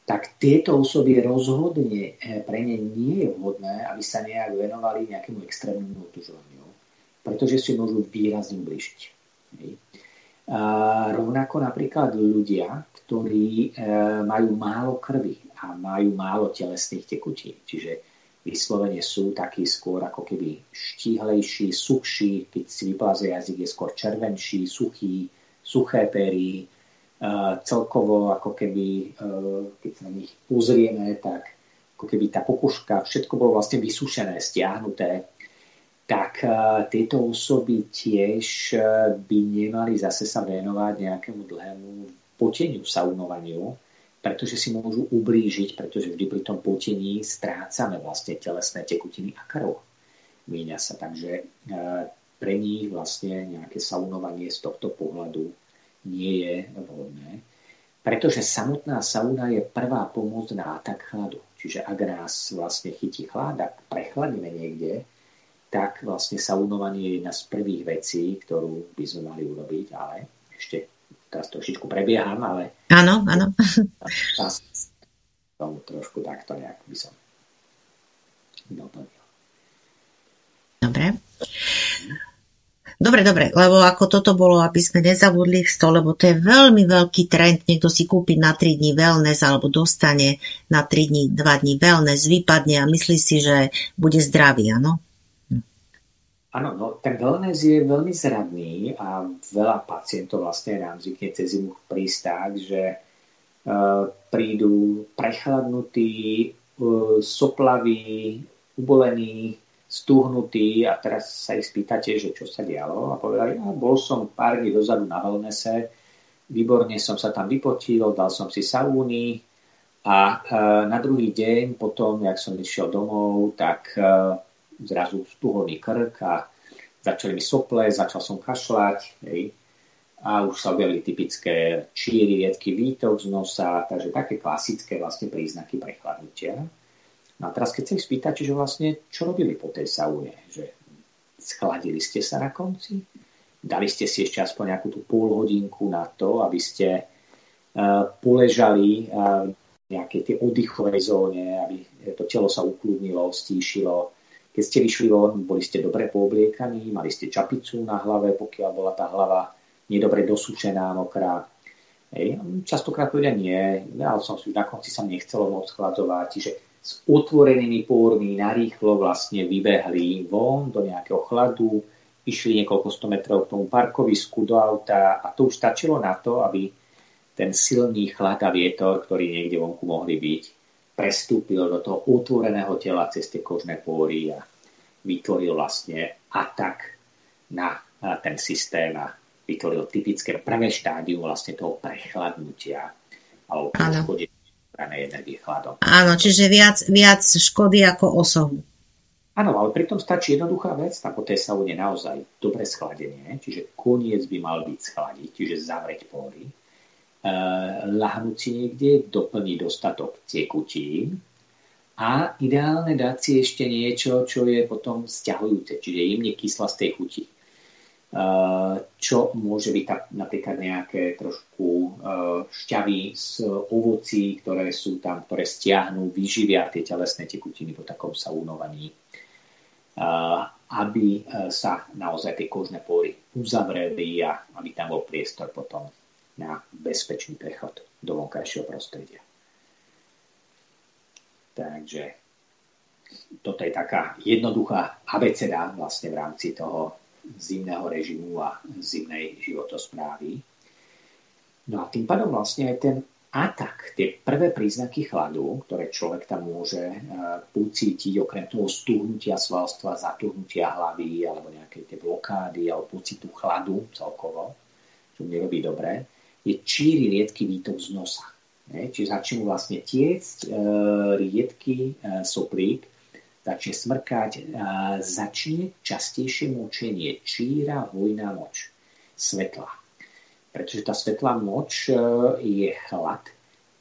[0.04, 6.12] Tak tieto osoby rozhodne pre ne nie je vhodné, aby sa nejak venovali nejakému extrémnemu
[6.12, 6.66] otužovaniu
[7.26, 9.00] pretože si môžu výrazne ubližiť.
[11.18, 13.90] Rovnako napríklad ľudia, ktorí e,
[14.26, 18.02] majú málo krvi a majú málo telesných tekutín, čiže
[18.46, 24.70] vyslovene sú takí skôr ako keby štíhlejší, suchší, keď si vyplazuje jazyk, je skôr červenší,
[24.70, 25.30] suchý,
[25.66, 26.66] suché pery, e,
[27.66, 29.08] celkovo ako keby, e,
[29.82, 31.58] keď sa na nich pozrieme, tak
[31.98, 35.26] ako keby tá pokuška, všetko bolo vlastne vysušené, stiahnuté,
[36.06, 36.52] tak eh,
[36.90, 38.46] tieto osoby tiež
[38.78, 38.84] eh,
[39.18, 41.90] by nemali zase sa venovať nejakému dlhému
[42.38, 43.74] poteniu, saunovaniu,
[44.22, 49.82] pretože si môžu ublížiť, pretože vždy pri tom potení strácame vlastne telesné tekutiny a krv.
[50.46, 52.04] Míňa sa, takže eh,
[52.38, 55.50] pre nich vlastne nejaké saunovanie z tohto pohľadu
[56.06, 57.42] nie je vhodné,
[58.06, 61.42] pretože samotná sauna je prvá pomoc na atak chladu.
[61.58, 65.02] Čiže ak nás vlastne chytí chlad, ak prechladíme niekde,
[65.70, 70.16] tak vlastne saunovanie je jedna z prvých vecí, ktorú by sme mali urobiť, ale
[70.56, 70.88] ešte
[71.28, 72.88] teraz trošičku prebieham, ale...
[72.94, 73.52] Áno, áno.
[75.56, 77.14] Tomu trošku takto nejak by som
[78.72, 79.24] doplnil.
[80.80, 81.06] Dobre.
[82.96, 86.88] Dobre, dobre, lebo ako toto bolo, aby sme nezabudli v stole, lebo to je veľmi
[86.88, 90.40] veľký trend, niekto si kúpi na 3 dní wellness alebo dostane
[90.72, 95.04] na 3 dní, 2 dní wellness, vypadne a myslí si, že bude zdravý, áno?
[96.56, 101.76] Áno, no, ten wellness je veľmi zradný a veľa pacientov vlastne nám zvykne cez zimu
[101.92, 108.40] prísť tak, že uh, prídu prechladnutí, uh, soplaví,
[108.80, 114.00] ubolení, stúhnutí a teraz sa ich spýtate, že čo sa dialo a povedali, a bol
[114.00, 115.92] som pár dní dozadu na wellnesse,
[116.48, 119.44] výborne som sa tam vypotil, dal som si saúny
[120.08, 124.40] a uh, na druhý deň potom, jak som išiel domov, tak uh,
[124.84, 126.50] zrazu stuholný krk a
[127.06, 129.54] začali mi sople, začal som kašľať, hej,
[130.26, 135.78] a už sa objavili typické číry, riedky výtok z nosa, takže také klasické vlastne príznaky
[135.78, 136.66] prechladnutia.
[137.38, 140.74] No a teraz keď sa ich spýtate, že vlastne čo robili po tej saune, že
[141.38, 143.06] schladili ste sa na konci,
[143.60, 149.12] dali ste si ešte aspoň nejakú tú pol hodinku na to, aby ste uh, poležali
[149.12, 149.46] uh,
[149.86, 151.78] v nejakej tej oddychovej zóne, aby
[152.18, 154.15] to telo sa ukludnilo, stíšilo,
[154.56, 158.96] keď ste vyšli von, boli ste dobre poobliekaní, mali ste čapicu na hlave, pokiaľ bola
[158.96, 159.52] tá hlava
[159.92, 161.44] nedobre dosúšená, mokrá.
[162.16, 162.40] Hej.
[162.64, 167.84] Častokrát povedia nie, ale som si na konci sa nechcelo moc chladzovať, čiže s otvorenými
[167.84, 171.84] pórmi narýchlo vlastne vybehli von do nejakého chladu,
[172.24, 176.48] išli niekoľko sto metrov k tomu parkovisku do auta a to už stačilo na to,
[176.48, 176.72] aby
[177.36, 180.44] ten silný chlad a vietor, ktorý niekde vonku mohli byť,
[180.96, 184.40] prestúpil do toho otvoreného tela cez tie kožné pôry a
[185.04, 186.96] vytvoril vlastne atak
[187.52, 187.76] na
[188.24, 189.12] ten systém a
[189.46, 192.90] vytvoril typické prvé štádium vlastne toho prechladnutia
[193.52, 194.32] alebo poškodenia
[195.06, 195.78] energie chladom.
[195.84, 198.58] Áno, čiže viac, viac škody ako osohu.
[199.36, 204.38] Áno, ale pritom stačí jednoduchá vec, po tej saune naozaj dobre schladenie, čiže koniec by
[204.40, 206.48] mal byť schladiť, čiže zavrieť pory
[207.26, 211.18] Eh, lahnúť si niekde, doplniť dostatok tekutín
[211.98, 217.26] a ideálne dať si ešte niečo, čo je potom stiahujúce, čiže jemne kyslastej chuti.
[217.26, 223.42] Eh, čo môže byť napríklad nejaké trošku eh, šťavy z
[223.74, 228.94] ovocí, ktoré sú tam, ktoré stiahnu, vyživia tie telesné tekutiny po takom saunovaní,
[230.76, 235.88] aby sa naozaj tie kožné pory uzavreli a aby tam bol priestor potom
[236.38, 239.24] na bezpečný prechod do vonkajšieho prostredia.
[241.56, 242.04] Takže
[243.40, 247.00] toto je taká jednoduchá abeceda vlastne v rámci toho
[247.40, 250.38] zimného režimu a zimnej životosprávy.
[251.72, 252.96] No a tým pádom vlastne aj ten
[253.36, 257.00] atak, tie prvé príznaky chladu, ktoré človek tam môže e,
[257.52, 264.56] pocítiť, okrem toho stúhnutia svalstva, zatuhnutia hlavy alebo nejaké tie blokády alebo pocitu chladu celkovo,
[265.20, 266.15] čo nerobí dobre,
[266.46, 268.26] je číri riedky výtok z nosa.
[268.70, 270.50] Čiže začne mu vlastne tiecť e,
[271.22, 272.82] riedky e, soplík,
[273.46, 274.32] začne smrkať,
[275.06, 278.74] začne častejšie močenie, číra, vojná moč,
[279.14, 279.70] svetla.
[280.50, 282.00] Pretože tá svetlá moč e,
[282.42, 283.22] je chlad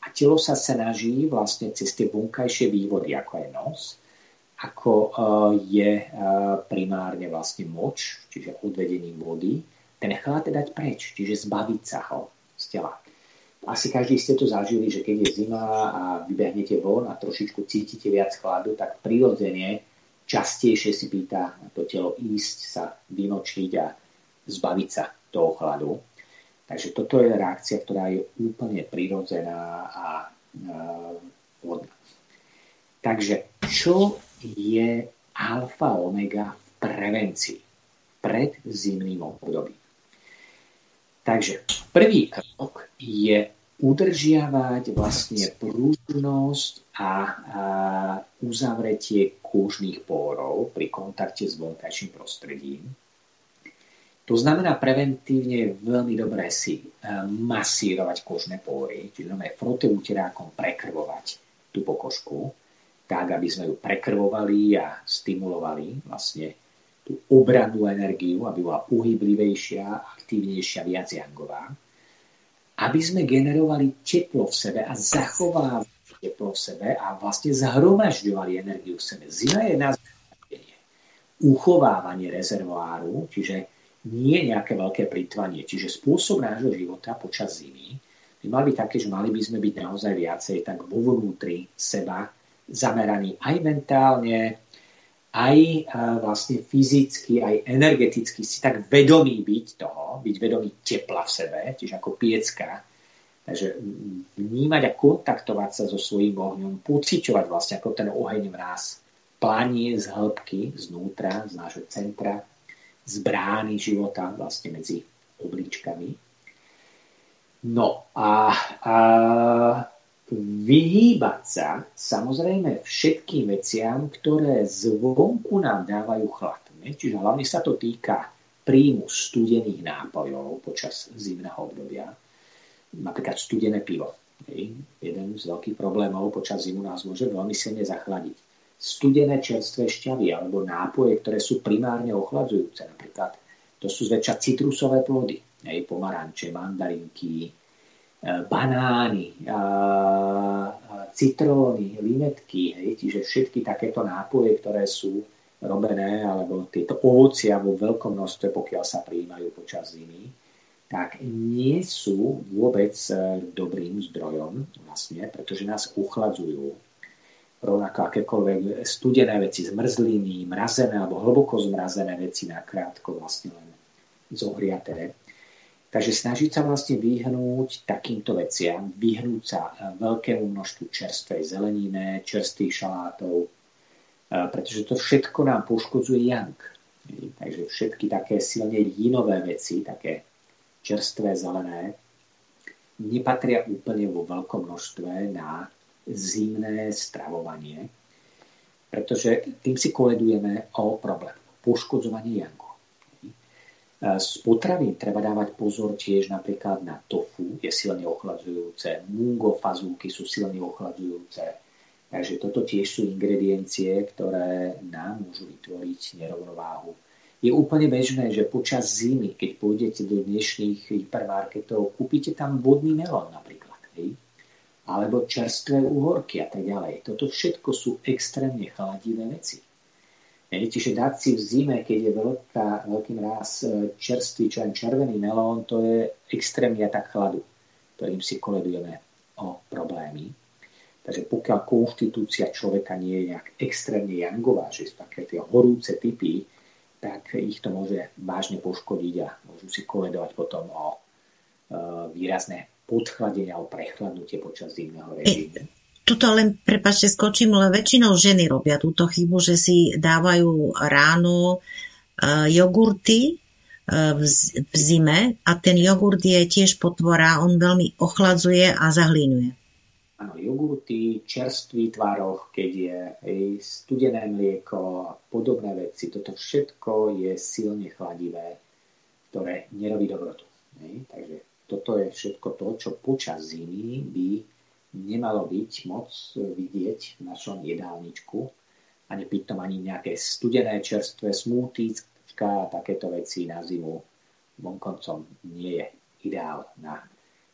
[0.02, 3.80] a telo sa snaží vlastne cez tie vonkajšie vývody, ako je nos,
[4.58, 5.08] ako e,
[5.70, 6.04] je e,
[6.66, 9.62] primárne vlastne moč, čiže odvedením vody,
[10.02, 12.33] ten chlad dať preč, čiže zbaviť sa ho
[12.64, 12.92] z tela
[13.66, 18.12] asi každý ste to zažili, že keď je zima a vybehnete von a trošičku cítite
[18.12, 19.80] viac chladu, tak prirodzene
[20.28, 23.86] častejšie si pýta to telo ísť sa vynočiť a
[24.48, 25.90] zbaviť sa toho chladu.
[26.64, 30.06] Takže toto je reakcia, ktorá je úplne prirodzená a
[31.60, 31.92] vhodná.
[33.04, 37.60] Takže čo je alfa omega v prevencii
[38.24, 39.83] pred zimným obdobím?
[41.24, 43.48] Takže prvý krok je
[43.80, 47.12] udržiavať vlastne prúžnosť a, a
[48.44, 52.84] uzavretie kôžnych pórov pri kontakte s vonkajším prostredím.
[54.24, 56.84] To znamená preventívne veľmi dobré si e,
[57.28, 61.26] masírovať kožné pory, čiže znamená frote uterákom prekrvovať
[61.68, 62.48] tú pokožku,
[63.04, 66.56] tak, aby sme ju prekrvovali a stimulovali vlastne
[67.04, 71.68] tú obrannú energiu, aby bola uhyblivejšia, aktívnejšia, viac jangová.
[72.80, 75.86] Aby sme generovali teplo v sebe a zachovávali
[76.24, 79.28] teplo v sebe a vlastne zhromažďovali energiu v sebe.
[79.28, 80.00] Zima je nás
[81.44, 83.68] uchovávanie rezervoáru, čiže
[84.08, 85.68] nie nejaké veľké plýtvanie.
[85.68, 88.00] Čiže spôsob nášho života počas zimy
[88.40, 92.28] by mal byť také, že mali by sme byť naozaj viacej tak vo vnútri seba
[92.64, 94.63] zameraní aj mentálne,
[95.34, 95.90] aj
[96.22, 101.98] vlastne fyzicky, aj energeticky si tak vedomý byť toho, byť vedomý tepla v sebe, čiže
[101.98, 102.86] ako piecka.
[103.44, 103.76] Takže
[104.40, 109.04] vnímať a kontaktovať sa so svojím ohňom, pociťovať vlastne ako ten oheň mráz
[109.36, 112.40] planie z hĺbky, znútra, z nášho centra,
[113.04, 115.04] z brány života vlastne medzi
[115.42, 116.16] obličkami.
[117.68, 118.96] No a, a
[120.66, 126.62] vyhýbať sa samozrejme všetkým veciam, ktoré zvonku nám dávajú chlad.
[126.84, 128.28] Čiže hlavne sa to týka
[128.64, 132.12] príjmu studených nápojov počas zimného obdobia.
[132.94, 134.12] Napríklad studené pivo.
[135.00, 138.36] Jeden z veľkých problémov počas zimu nás môže veľmi silne zachladiť.
[138.76, 142.84] Studené čerstvé šťavy alebo nápoje, ktoré sú primárne ochladzujúce.
[142.84, 143.32] Napríklad
[143.80, 145.40] to sú zväčša citrusové plody.
[145.64, 147.48] Pomaranče, mandarinky,
[148.24, 149.36] banány,
[151.12, 155.22] citróny, limetky, hej, čiže všetky takéto nápoje, ktoré sú
[155.64, 160.32] robené, alebo tieto ovocia vo veľkom množstve, pokiaľ sa prijímajú počas zimy,
[160.88, 166.76] tak nie sú vôbec e, dobrým zdrojom, vlastne, pretože nás uchladzujú.
[167.64, 173.68] Rovnako akékoľvek studené veci, zmrzliny, mrazené alebo hlboko zmrazené veci nakrátko vlastne len
[174.28, 175.16] zohriaté
[175.94, 182.74] Takže snažiť sa vlastne vyhnúť takýmto veciam, vyhnúť sa eh, veľkému množstvu čerstvej zelenine, čerstvých
[182.74, 186.58] šalátov, eh, pretože to všetko nám poškodzuje yang.
[187.38, 190.26] Takže všetky také silne jinové veci, také
[190.82, 191.94] čerstvé zelené,
[192.98, 195.68] nepatria úplne vo veľkom množstve na
[196.10, 197.86] zimné stravovanie,
[198.90, 201.36] pretože tým si koledujeme o problém.
[201.62, 202.63] Poškodzovanie yangu.
[204.04, 210.28] Z potravín treba dávať pozor tiež napríklad na tofu, je silne ochladzujúce, mungo fazúky sú
[210.28, 211.40] silne ochladzujúce.
[212.12, 216.92] Takže toto tiež sú ingrediencie, ktoré nám môžu vytvoriť nerovnováhu.
[217.40, 223.32] Je úplne bežné, že počas zimy, keď pôjdete do dnešných hypermarketov, kúpite tam vodný melón
[223.32, 223.80] napríklad.
[223.96, 224.20] Hej?
[224.84, 227.08] Alebo čerstvé uhorky a tak ďalej.
[227.08, 229.64] Toto všetko sú extrémne chladivé veci.
[230.62, 235.64] Čiže dať si v zime, keď je veľká, veľký mráz e, čerstvý, čo červený melón,
[235.66, 235.98] to je
[236.30, 237.42] extrémny tak chladu,
[237.96, 239.00] ktorým si koledujeme
[239.40, 240.30] o problémy.
[241.04, 246.48] Takže pokiaľ konštitúcia človeka nie je nejak extrémne jangová, že sú také tie horúce typy,
[246.96, 250.98] tak ich to môže vážne poškodiť a môžu si koledovať potom o e,
[252.16, 255.83] výrazné podchladenie alebo prechladnutie počas zimného režimu.
[256.04, 261.64] Tuto len, prepačte, skočím, ale väčšinou ženy robia túto chybu, že si dávajú ráno
[262.52, 263.40] jogurty
[263.88, 264.24] v
[264.72, 269.56] zime a ten jogurt je tiež potvora, on veľmi ochladzuje a zahlínuje.
[270.20, 272.98] Áno, jogurty, čerstvý tvaroh, keď je
[273.28, 278.56] hej, studené mlieko a podobné veci, toto všetko je silne chladivé,
[279.28, 280.44] ktoré nerobí dobrotu.
[280.80, 281.04] Hej.
[281.08, 281.36] Takže
[281.68, 284.28] toto je všetko to, čo počas zimy by
[284.94, 288.40] nemalo byť moc vidieť v našom jedálničku
[289.10, 293.94] a nepiť ani nejaké studené čerstvé smoothies, a takéto veci na zimu
[294.58, 295.22] vonkoncom
[295.54, 295.86] nie je
[296.26, 296.98] ideál na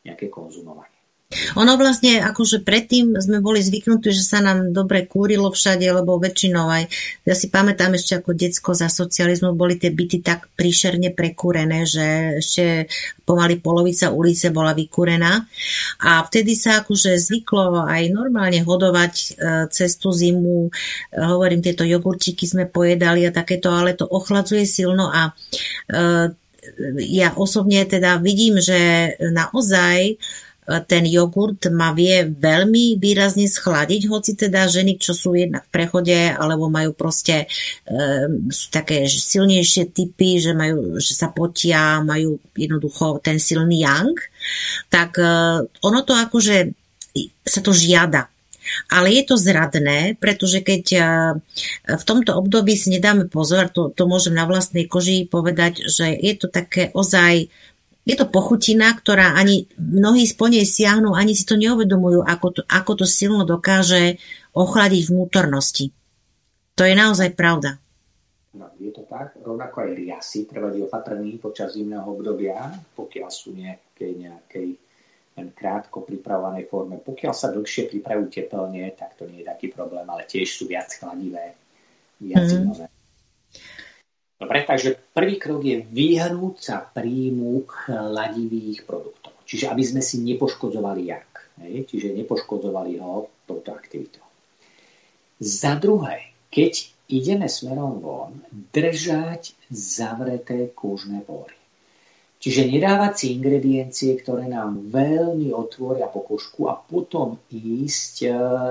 [0.00, 0.99] nejaké konzumovanie.
[1.30, 6.66] Ono vlastne, akože predtým sme boli zvyknutí, že sa nám dobre kúrilo všade, lebo väčšinou
[6.66, 6.90] aj,
[7.22, 12.42] ja si pamätám ešte ako decko za socializmu, boli tie byty tak príšerne prekúrené, že
[12.42, 12.90] ešte
[13.22, 15.46] pomaly polovica ulice bola vykúrená.
[16.02, 19.26] A vtedy sa akože zvyklo aj normálne hodovať e,
[19.70, 20.66] cez tú zimu.
[20.66, 20.70] E,
[21.14, 26.34] hovorím, tieto jogurčiky sme pojedali a takéto, ale to ochladzuje silno a e,
[27.06, 30.18] ja osobne teda vidím, že naozaj
[30.86, 36.18] ten jogurt ma vie veľmi výrazne schladiť, hoci teda ženy, čo sú jednak v prechode
[36.30, 37.50] alebo majú proste
[38.50, 44.14] sú také silnejšie typy, že, majú, že sa potia, majú jednoducho ten silný yang,
[44.92, 45.26] tak e,
[45.66, 46.56] ono to akože
[47.42, 48.30] sa to žiada.
[48.86, 51.00] Ale je to zradné, pretože keď e,
[51.90, 56.34] v tomto období si nedáme pozor, to, to môžem na vlastnej koži povedať, že je
[56.38, 57.50] to také ozaj
[58.04, 62.62] je to pochutina, ktorá ani mnohí po nej siahnu, ani si to neuvedomujú, ako to,
[62.64, 64.16] ako to silno dokáže
[64.56, 65.92] ochladiť vnútornosti.
[66.80, 67.76] To je naozaj pravda.
[68.56, 69.36] No, je to tak.
[69.38, 74.68] Rovnako aj riasy treba byť opatrný počas zimného obdobia, pokiaľ sú nejakej, nejakej
[75.38, 76.98] len krátko pripravovanej forme.
[76.98, 80.90] Pokiaľ sa dlhšie pripravujú tepelne, tak to nie je taký problém, ale tiež sú viac
[80.90, 81.54] chladivé,
[82.18, 82.99] viac mm.
[84.40, 89.36] Dobre, takže prvý krok je vyhnúť sa príjmu chladivých produktov.
[89.44, 91.30] Čiže aby sme si nepoškodzovali jak.
[91.60, 91.84] Hej?
[91.92, 94.24] Čiže nepoškodzovali ho touto aktivitou.
[95.36, 98.32] Za druhé, keď ideme smerom von,
[98.72, 101.60] držať zavreté kúžne pory.
[102.40, 108.28] Čiže nedávať si ingrediencie, ktoré nám veľmi otvoria pokožku a potom ísť e,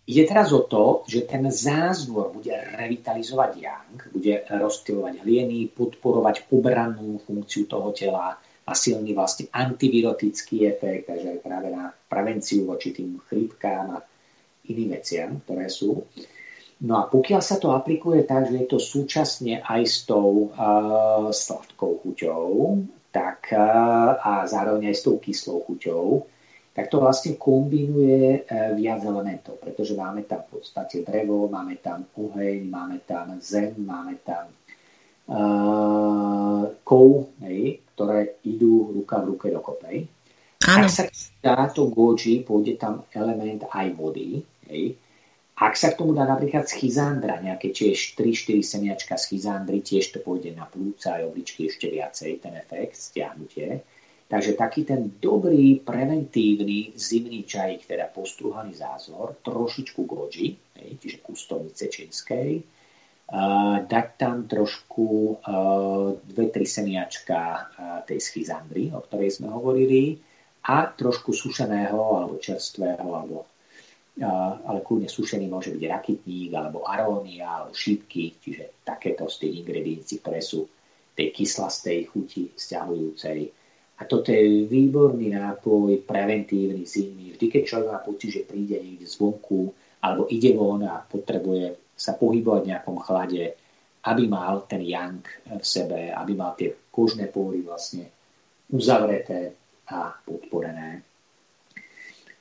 [0.02, 7.22] Ide teraz o to, že ten zázvor bude revitalizovať yang, bude rozptýlovať hlieny, podporovať obrannú
[7.22, 13.18] funkciu toho tela, a silný vlastne antivirotický efekt, takže aj práve na prevenciu voči tým
[13.26, 14.04] chrípkám a
[14.70, 16.06] iným veciam, ktoré sú.
[16.82, 21.30] No a pokiaľ sa to aplikuje tak, že je to súčasne aj s tou uh,
[21.30, 22.46] sladkou chuťou,
[23.14, 26.26] tak, uh, a zároveň aj s tou kyslou chuťou,
[26.72, 32.02] tak to vlastne kombinuje uh, viac elementov, pretože máme tam v podstate drevo, máme tam
[32.18, 34.50] oheň, máme tam zem, máme tam
[35.28, 40.08] uh, kov, hej, ktoré idú ruka v ruke dokopej.
[40.62, 41.10] Ak sa
[41.42, 44.46] dá to goji, pôjde tam element aj vody.
[44.70, 44.94] Hej.
[45.58, 50.54] Ak sa k tomu dá napríklad schizandra, nejaké tiež 3-4 semiačka schizandry, tiež to pôjde
[50.54, 53.82] na plúca aj obličky ešte viacej, ten efekt, stiahnutie.
[54.26, 61.84] Takže taký ten dobrý, preventívny zimný čajík, teda postruhaný zázor, trošičku goji, hej, čiže kustovnice
[61.92, 62.48] čínskej,
[63.86, 65.38] dať tam trošku
[66.26, 67.70] dve, tri semiačka
[68.04, 70.18] tej schizandry, o ktorej sme hovorili,
[70.62, 73.50] a trošku sušeného alebo čerstvého, alebo,
[74.62, 80.22] ale kľudne sušený môže byť rakitník, alebo arónia, alebo šípky, čiže takéto z tých ingrediencií,
[80.22, 80.70] ktoré sú
[81.18, 83.50] tej kyslastej chuti stiahujúcej.
[83.98, 87.34] A toto je výborný nápoj, preventívny, zimný.
[87.34, 92.16] Vždy, keď človek má pocit, že príde niekde zvonku, alebo ide von a potrebuje sa
[92.16, 93.42] pohybovať v nejakom chlade,
[94.02, 98.10] aby mal ten yang v sebe, aby mal tie kožné pory vlastne
[98.72, 99.54] uzavreté
[99.92, 101.04] a podporené.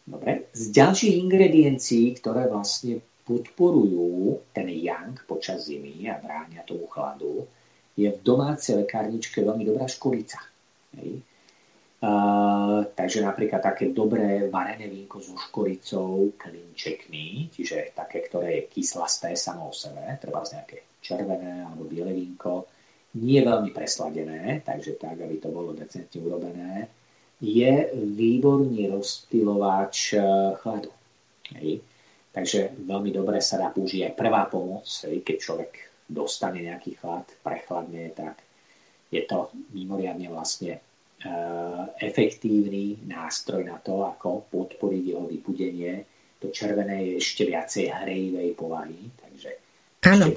[0.02, 0.49] Dobre.
[0.52, 7.45] Z ďalších ingrediencií, ktoré vlastne podporujú ten yang počas zimy a bránia tomu chladu,
[7.93, 10.41] je v domácej lekárničke veľmi dobrá školica.
[10.97, 11.22] Hej.
[12.02, 19.38] Uh, takže napríklad také dobré varené vínko so škoricou, klinčekmi, čiže také, ktoré je kyslasté
[19.38, 22.66] samo o sebe, treba z nejaké červené alebo biele vínko,
[23.22, 26.89] nie veľmi presladené, takže tak, aby to bolo decentne urobené,
[27.38, 30.22] je výborný rozptýlovač e,
[30.58, 30.89] chladu.
[31.54, 31.86] Hej.
[32.34, 35.72] Takže veľmi dobre sa dá použiť aj prvá pomoc, hej, keď človek
[36.10, 38.41] dostane nejaký chlad, prechladne, tak
[39.14, 40.91] je to mimoriadne vlastne Eh,
[42.02, 45.94] efektívny nástroj na to, ako podporiť jeho vypudenie.
[46.42, 49.50] To červené je ešte viacej hrejivej povahy, takže...
[50.10, 50.34] Áno.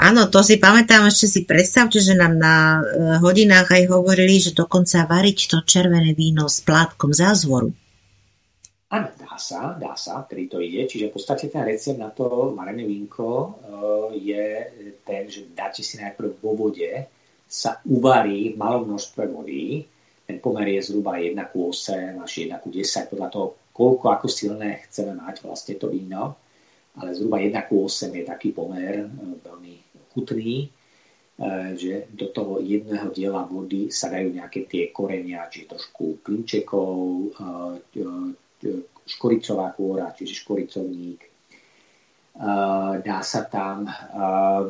[0.00, 4.56] Áno, to si pamätám, ešte si predstavte, že nám na eh, hodinách aj hovorili, že
[4.56, 7.74] dokonca variť to červené víno s plátkom zázvoru.
[8.92, 10.84] Áno, dá sa, dá sa, ktorý to ide.
[10.84, 13.52] Čiže v podstate ten recept na to varené vínko eh,
[14.22, 14.44] je
[15.04, 16.88] ten, že dáte si najprv vo vode
[17.52, 19.84] sa uvarí v množstve vody.
[20.24, 23.46] Ten pomer je zhruba 1 k 8 až 1 k 10 podľa toho,
[23.76, 26.40] koľko ako silné chceme mať vlastne to víno.
[26.96, 29.08] Ale zhruba 1 k 8 je taký pomer e,
[29.44, 29.74] veľmi
[30.16, 30.68] chutný, e,
[31.76, 36.96] že do toho jedného diela vody sa dajú nejaké tie korenia, či trošku klinčekov,
[37.36, 38.68] e,
[39.02, 41.31] škoricová kôra, čiže škoricovník,
[43.02, 43.84] dá sa tam,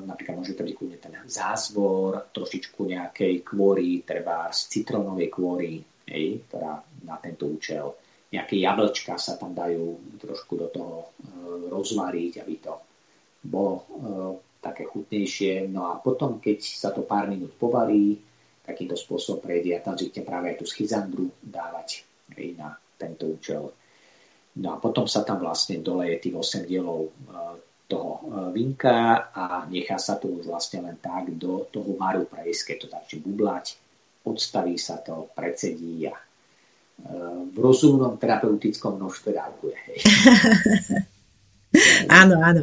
[0.03, 5.79] napríklad môže to byť ten zázvor, trošičku nejakej kôry, treba z citrónovej kôry,
[6.11, 7.95] hej, ktorá na tento účel.
[8.33, 11.07] Nejaké jablčka sa tam dajú trošku do toho e,
[11.69, 12.75] rozvariť, aby to
[13.45, 13.85] bolo
[14.63, 15.69] také chutnejšie.
[15.69, 18.17] No a potom, keď sa to pár minút povarí,
[18.63, 22.07] takýmto spôsobom prejde a tam zvykne práve aj tú schizandru dávať
[22.39, 23.75] aj na tento účel.
[24.53, 27.11] No a potom sa tam vlastne doleje tých 8 dielov e,
[27.89, 32.63] toho e, vinka a nechá sa to už vlastne len tak do toho varu prejsť,
[32.69, 33.65] keď to začne bublať,
[34.29, 36.23] odstaví sa to, predsedí a e,
[37.49, 39.79] v rozumnom terapeutickom množstve dávkuje.
[42.21, 42.63] áno, áno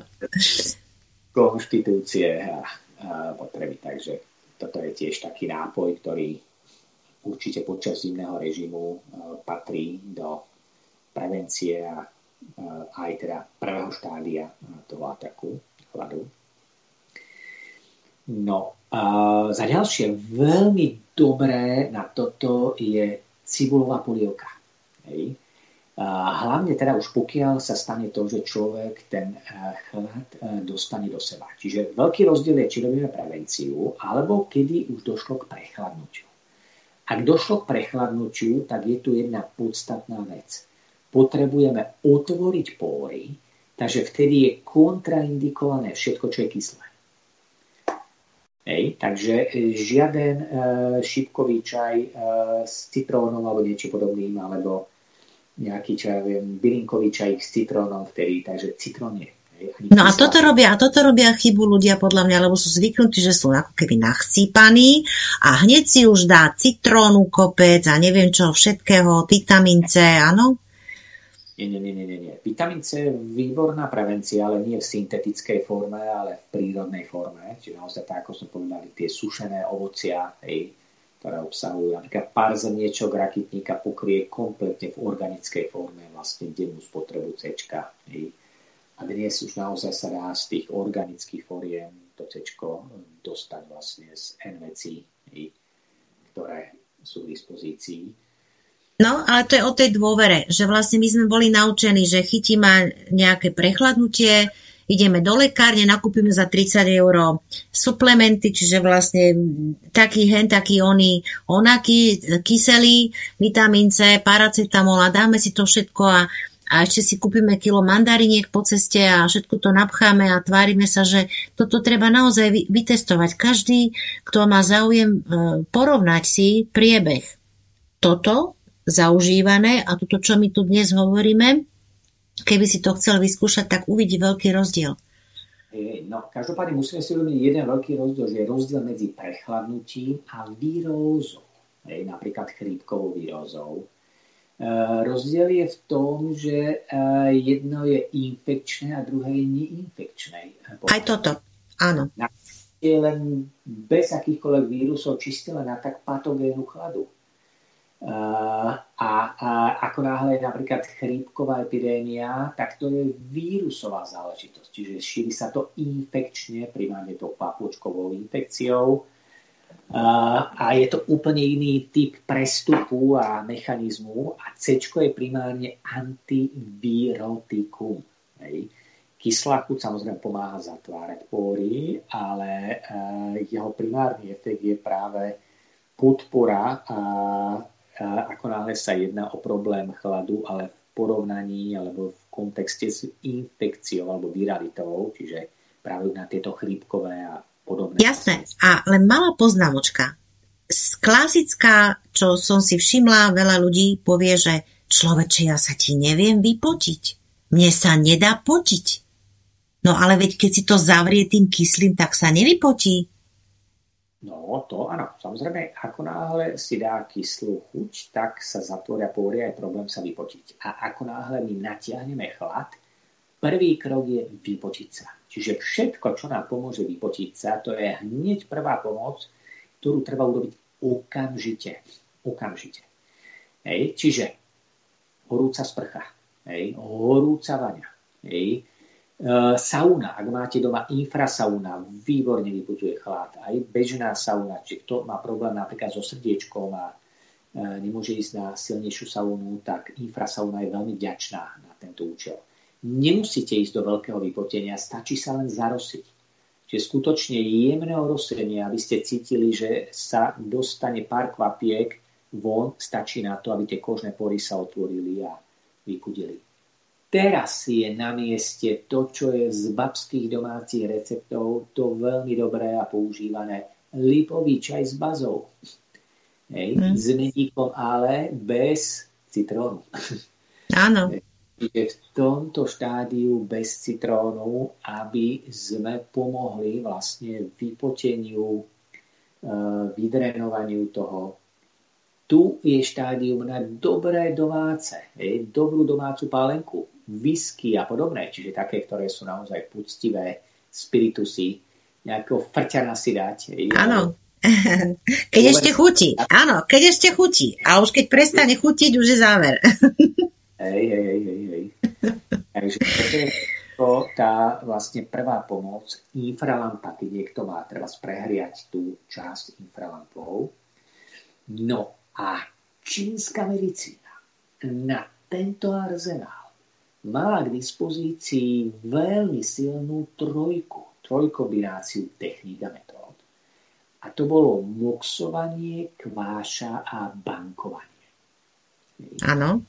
[1.40, 3.80] konštitúcie a, a potreby.
[3.80, 4.14] Takže
[4.60, 6.36] toto je tiež taký nápoj, ktorý
[7.24, 9.00] určite počas zimného režimu
[9.48, 10.49] patrí do
[11.14, 12.08] prevencie a e,
[12.94, 14.46] aj teda prvého štádia
[14.88, 15.60] toho ataku
[15.96, 16.26] hladu.
[18.30, 19.02] No a
[19.54, 24.50] za ďalšie veľmi dobré na toto je cibulová polievka.
[25.10, 25.34] Hej
[26.00, 31.20] Hlavne teda už pokiaľ sa stane to, že človek ten eh, chlad eh, dostane do
[31.20, 31.52] seba.
[31.60, 36.24] Čiže veľký rozdiel je, či robíme prevenciu, alebo kedy už došlo k prechladnutiu.
[37.04, 40.64] Ak došlo k prechladnutiu, tak je tu jedna podstatná vec.
[41.10, 43.34] Potrebujeme otvoriť pory,
[43.74, 46.86] takže vtedy je kontraindikované všetko, čo je kyslé.
[48.70, 50.46] Hej, takže eh, žiaden e,
[51.02, 52.08] šipkový čaj e,
[52.70, 54.94] s citrónom alebo niečo podobným, alebo
[55.58, 59.30] nejaký, čo ja viem, bylinkový čaj s citrónom vtedy, takže citrón je.
[59.92, 63.36] No a toto robia, a toto robia chybu ľudia podľa mňa, lebo sú zvyknutí, že
[63.36, 65.04] sú ako keby nachcípaní
[65.44, 70.56] a hneď si už dá citrónu kopec a neviem čo všetkého, vitamín C, áno?
[71.60, 72.36] Nie, nie, nie, nie, nie.
[72.40, 77.60] Vitamín C je výborná prevencia, ale nie v syntetickej forme, ale v prírodnej forme.
[77.60, 80.72] Čiže naozaj tak, ako som povedal, tie sušené ovocia, hej,
[81.20, 87.52] ktoré obsahujú napríklad pár zrniečok rakitníka pokrie kompletne v organickej forme vlastne dennú spotrebu C.
[88.96, 92.40] A dnes už naozaj sa dá z tých organických foriem to C
[93.20, 95.04] dostať vlastne z N vecí,
[96.32, 96.72] ktoré
[97.04, 98.29] sú k dispozícii.
[99.00, 102.60] No, ale to je o tej dôvere, že vlastne my sme boli naučení, že chytí
[102.60, 102.84] ma
[103.16, 104.52] nejaké prechladnutie,
[104.90, 107.40] ideme do lekárne, nakúpime za 30 eur
[107.72, 109.38] suplementy, čiže vlastne
[109.96, 116.28] taký hen, taký oný, onaký, kyselý, vitamín C, paracetamol a dáme si to všetko a,
[116.68, 121.08] a ešte si kúpime kilo mandariniek po ceste a všetko to napcháme a tvárime sa,
[121.08, 123.38] že toto treba naozaj vytestovať.
[123.40, 123.96] Každý,
[124.28, 125.20] kto má záujem e,
[125.72, 127.40] porovnať si priebeh
[128.00, 128.59] toto
[128.90, 131.64] zaužívané a toto, čo my tu dnes hovoríme,
[132.44, 134.98] keby si to chcel vyskúšať, tak uvidí veľký rozdiel.
[136.10, 141.46] No, každopádne musíme si uvedomiť jeden veľký rozdiel, že je rozdiel medzi prechladnutím a výrózou.
[141.86, 143.86] Hej, napríklad chrípkovou výrózou.
[144.58, 144.66] E,
[145.06, 146.98] rozdiel je v tom, že e,
[147.38, 150.42] jedno je infekčné a druhé je neinfekčné.
[150.90, 151.38] Aj toto,
[151.78, 152.10] áno.
[152.82, 157.06] Je len bez akýchkoľvek vírusov, čiste len na tak patogénu chladu.
[158.00, 159.10] A, a
[159.92, 164.72] ako náhle je napríklad chrípková epidémia, tak to je vírusová záležitosť.
[164.72, 169.04] Čiže šíri sa to infekčne, primárne to papučkovou infekciou.
[170.60, 178.00] A je to úplne iný typ prestupu a mechanizmu a C je primárne antivirotikum.
[178.40, 178.72] Hej.
[179.20, 182.80] Kyslá chuť samozrejme pomáha zatvárať pory, ale
[183.44, 185.36] jeho primárny efekt je práve
[186.00, 186.96] podpora a
[188.04, 194.12] ako náhle sa jedná o problém chladu, ale v porovnaní alebo v kontexte s infekciou
[194.12, 195.52] alebo viralitou, čiže
[195.84, 198.00] práve na tieto chrípkové a podobné.
[198.00, 198.44] Jasné.
[198.88, 200.16] Len malá poznámočka.
[201.02, 207.04] Klasická, čo som si všimla, veľa ľudí povie, že človeče, ja sa ti neviem vypotiť.
[207.50, 208.88] Mne sa nedá potiť.
[209.86, 213.10] No ale veď keď si to zavrie tým kyslým, tak sa nevypotí.
[214.20, 215.16] No, to áno.
[215.16, 220.60] Samozrejme, ako náhle si dá kyslú chuť, tak sa zatvoria pory aj problém sa vypotiť.
[220.60, 222.76] A ako náhle my natiahneme chlad,
[223.40, 225.08] prvý krok je vypotiť sa.
[225.30, 229.24] Čiže všetko, čo nám pomôže vypotiť sa, to je hneď prvá pomoc,
[229.80, 231.80] ktorú treba urobiť okamžite.
[232.28, 232.84] Okamžite.
[233.64, 234.26] Hej, čiže
[235.32, 236.04] horúca sprcha,
[236.48, 237.88] hej, horúca vaňa,
[238.28, 238.66] hej,
[239.60, 243.36] sauna, ak máte doma infrasauna, výborne vyputuje chlad.
[243.44, 246.96] Aj bežná sauna, či kto má problém napríklad so srdiečkom a e,
[247.84, 252.40] nemôže ísť na silnejšiu saunu, tak infrasauna je veľmi vďačná na tento účel.
[252.88, 256.06] Nemusíte ísť do veľkého vypotenia, stačí sa len zarosiť.
[256.72, 261.98] Čiže skutočne jemného rosenia, aby ste cítili, že sa dostane pár kvapiek
[262.40, 265.34] von, stačí na to, aby tie kožné pory sa otvorili a
[265.84, 266.49] vypudili.
[267.10, 272.86] Teraz je na mieste to, čo je z babských domácich receptov, to veľmi dobré a
[272.86, 273.66] používané.
[273.98, 275.50] Lipový čaj s bazou.
[276.50, 276.96] Hej, mm.
[276.98, 279.86] S meníkom, ale bez citrónu.
[280.74, 281.14] Áno.
[281.60, 288.64] Je v tomto štádiu bez citrónu, aby sme pomohli vlastne vypoteniu, e,
[289.92, 291.40] vydrenovaniu toho
[292.30, 295.02] tu je štádium na dobré domáce,
[295.50, 301.58] dobrú domácu pálenku, whisky a podobné, čiže také, ktoré sú naozaj poctivé, spiritusy,
[302.06, 303.40] nejakého frťana si dať.
[303.74, 304.14] Áno.
[305.34, 306.16] Keď ešte chutí.
[306.16, 307.60] Áno, keď ešte chutí.
[307.60, 309.60] A už keď prestane chutiť, už je záver.
[310.60, 311.64] Hej, hej, hej, hej.
[312.52, 313.28] Takže toto je
[313.80, 315.88] to, tá vlastne prvá pomoc.
[316.20, 320.52] Infralampa, keď niekto má treba prehriať tú časť infralampov.
[321.56, 321.82] No
[322.12, 322.44] a
[322.84, 324.12] čínska medicína
[324.68, 326.39] na tento arzenál
[327.08, 333.16] mala k dispozícii veľmi silnú trojku, trojkombináciu techník a metód.
[334.04, 337.88] A to bolo moxovanie, kváša a bankovanie.
[339.24, 339.64] Áno.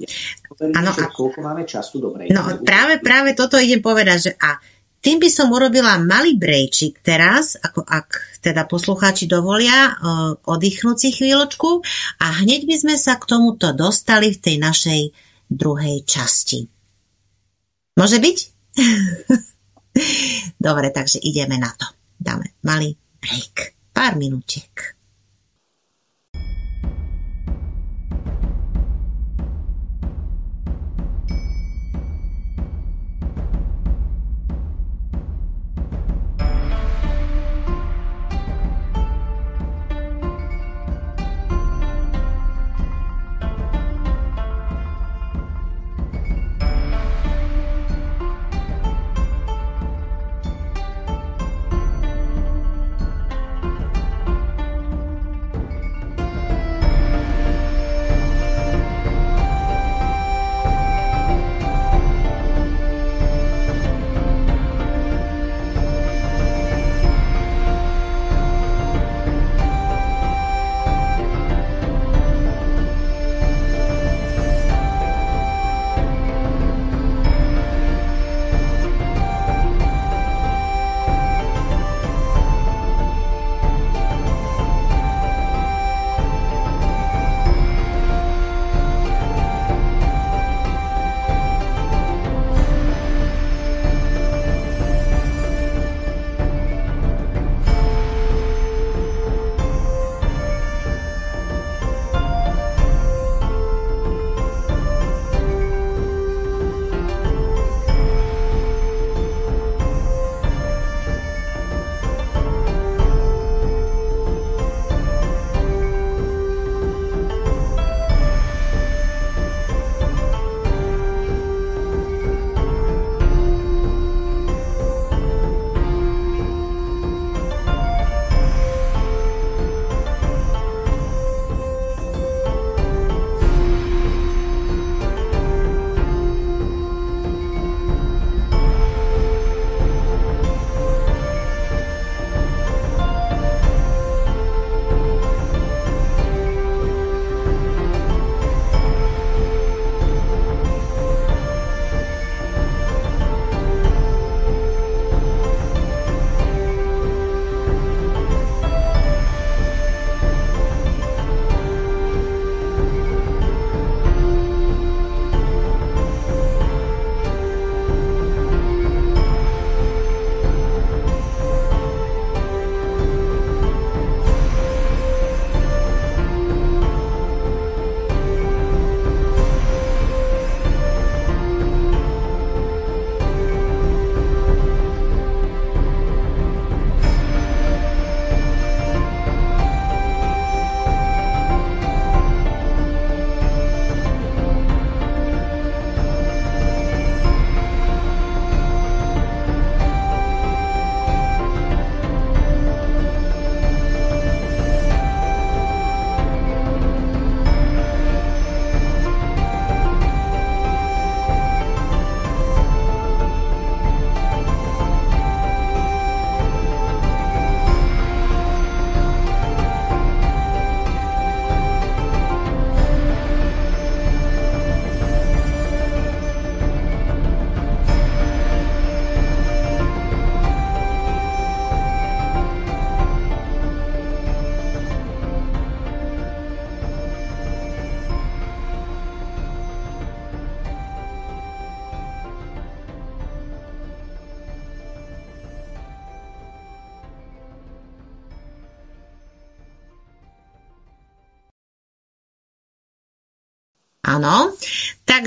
[0.59, 0.91] Áno.
[0.91, 1.07] A...
[1.11, 2.03] Koľko máme času?
[2.03, 2.27] Dobre.
[2.35, 4.59] No práve, práve toto idem povedať, že a
[5.01, 11.09] tým by som urobila malý brejčik teraz, ako ak teda poslucháči dovolia uh, oddychnúť si
[11.15, 11.81] chvíľočku
[12.21, 15.03] a hneď by sme sa k tomuto dostali v tej našej
[15.49, 16.80] druhej časti.
[17.97, 18.39] Môže byť?
[20.67, 21.87] Dobre, takže ideme na to.
[22.21, 23.75] Dáme malý break.
[23.91, 25.00] Pár minútiek.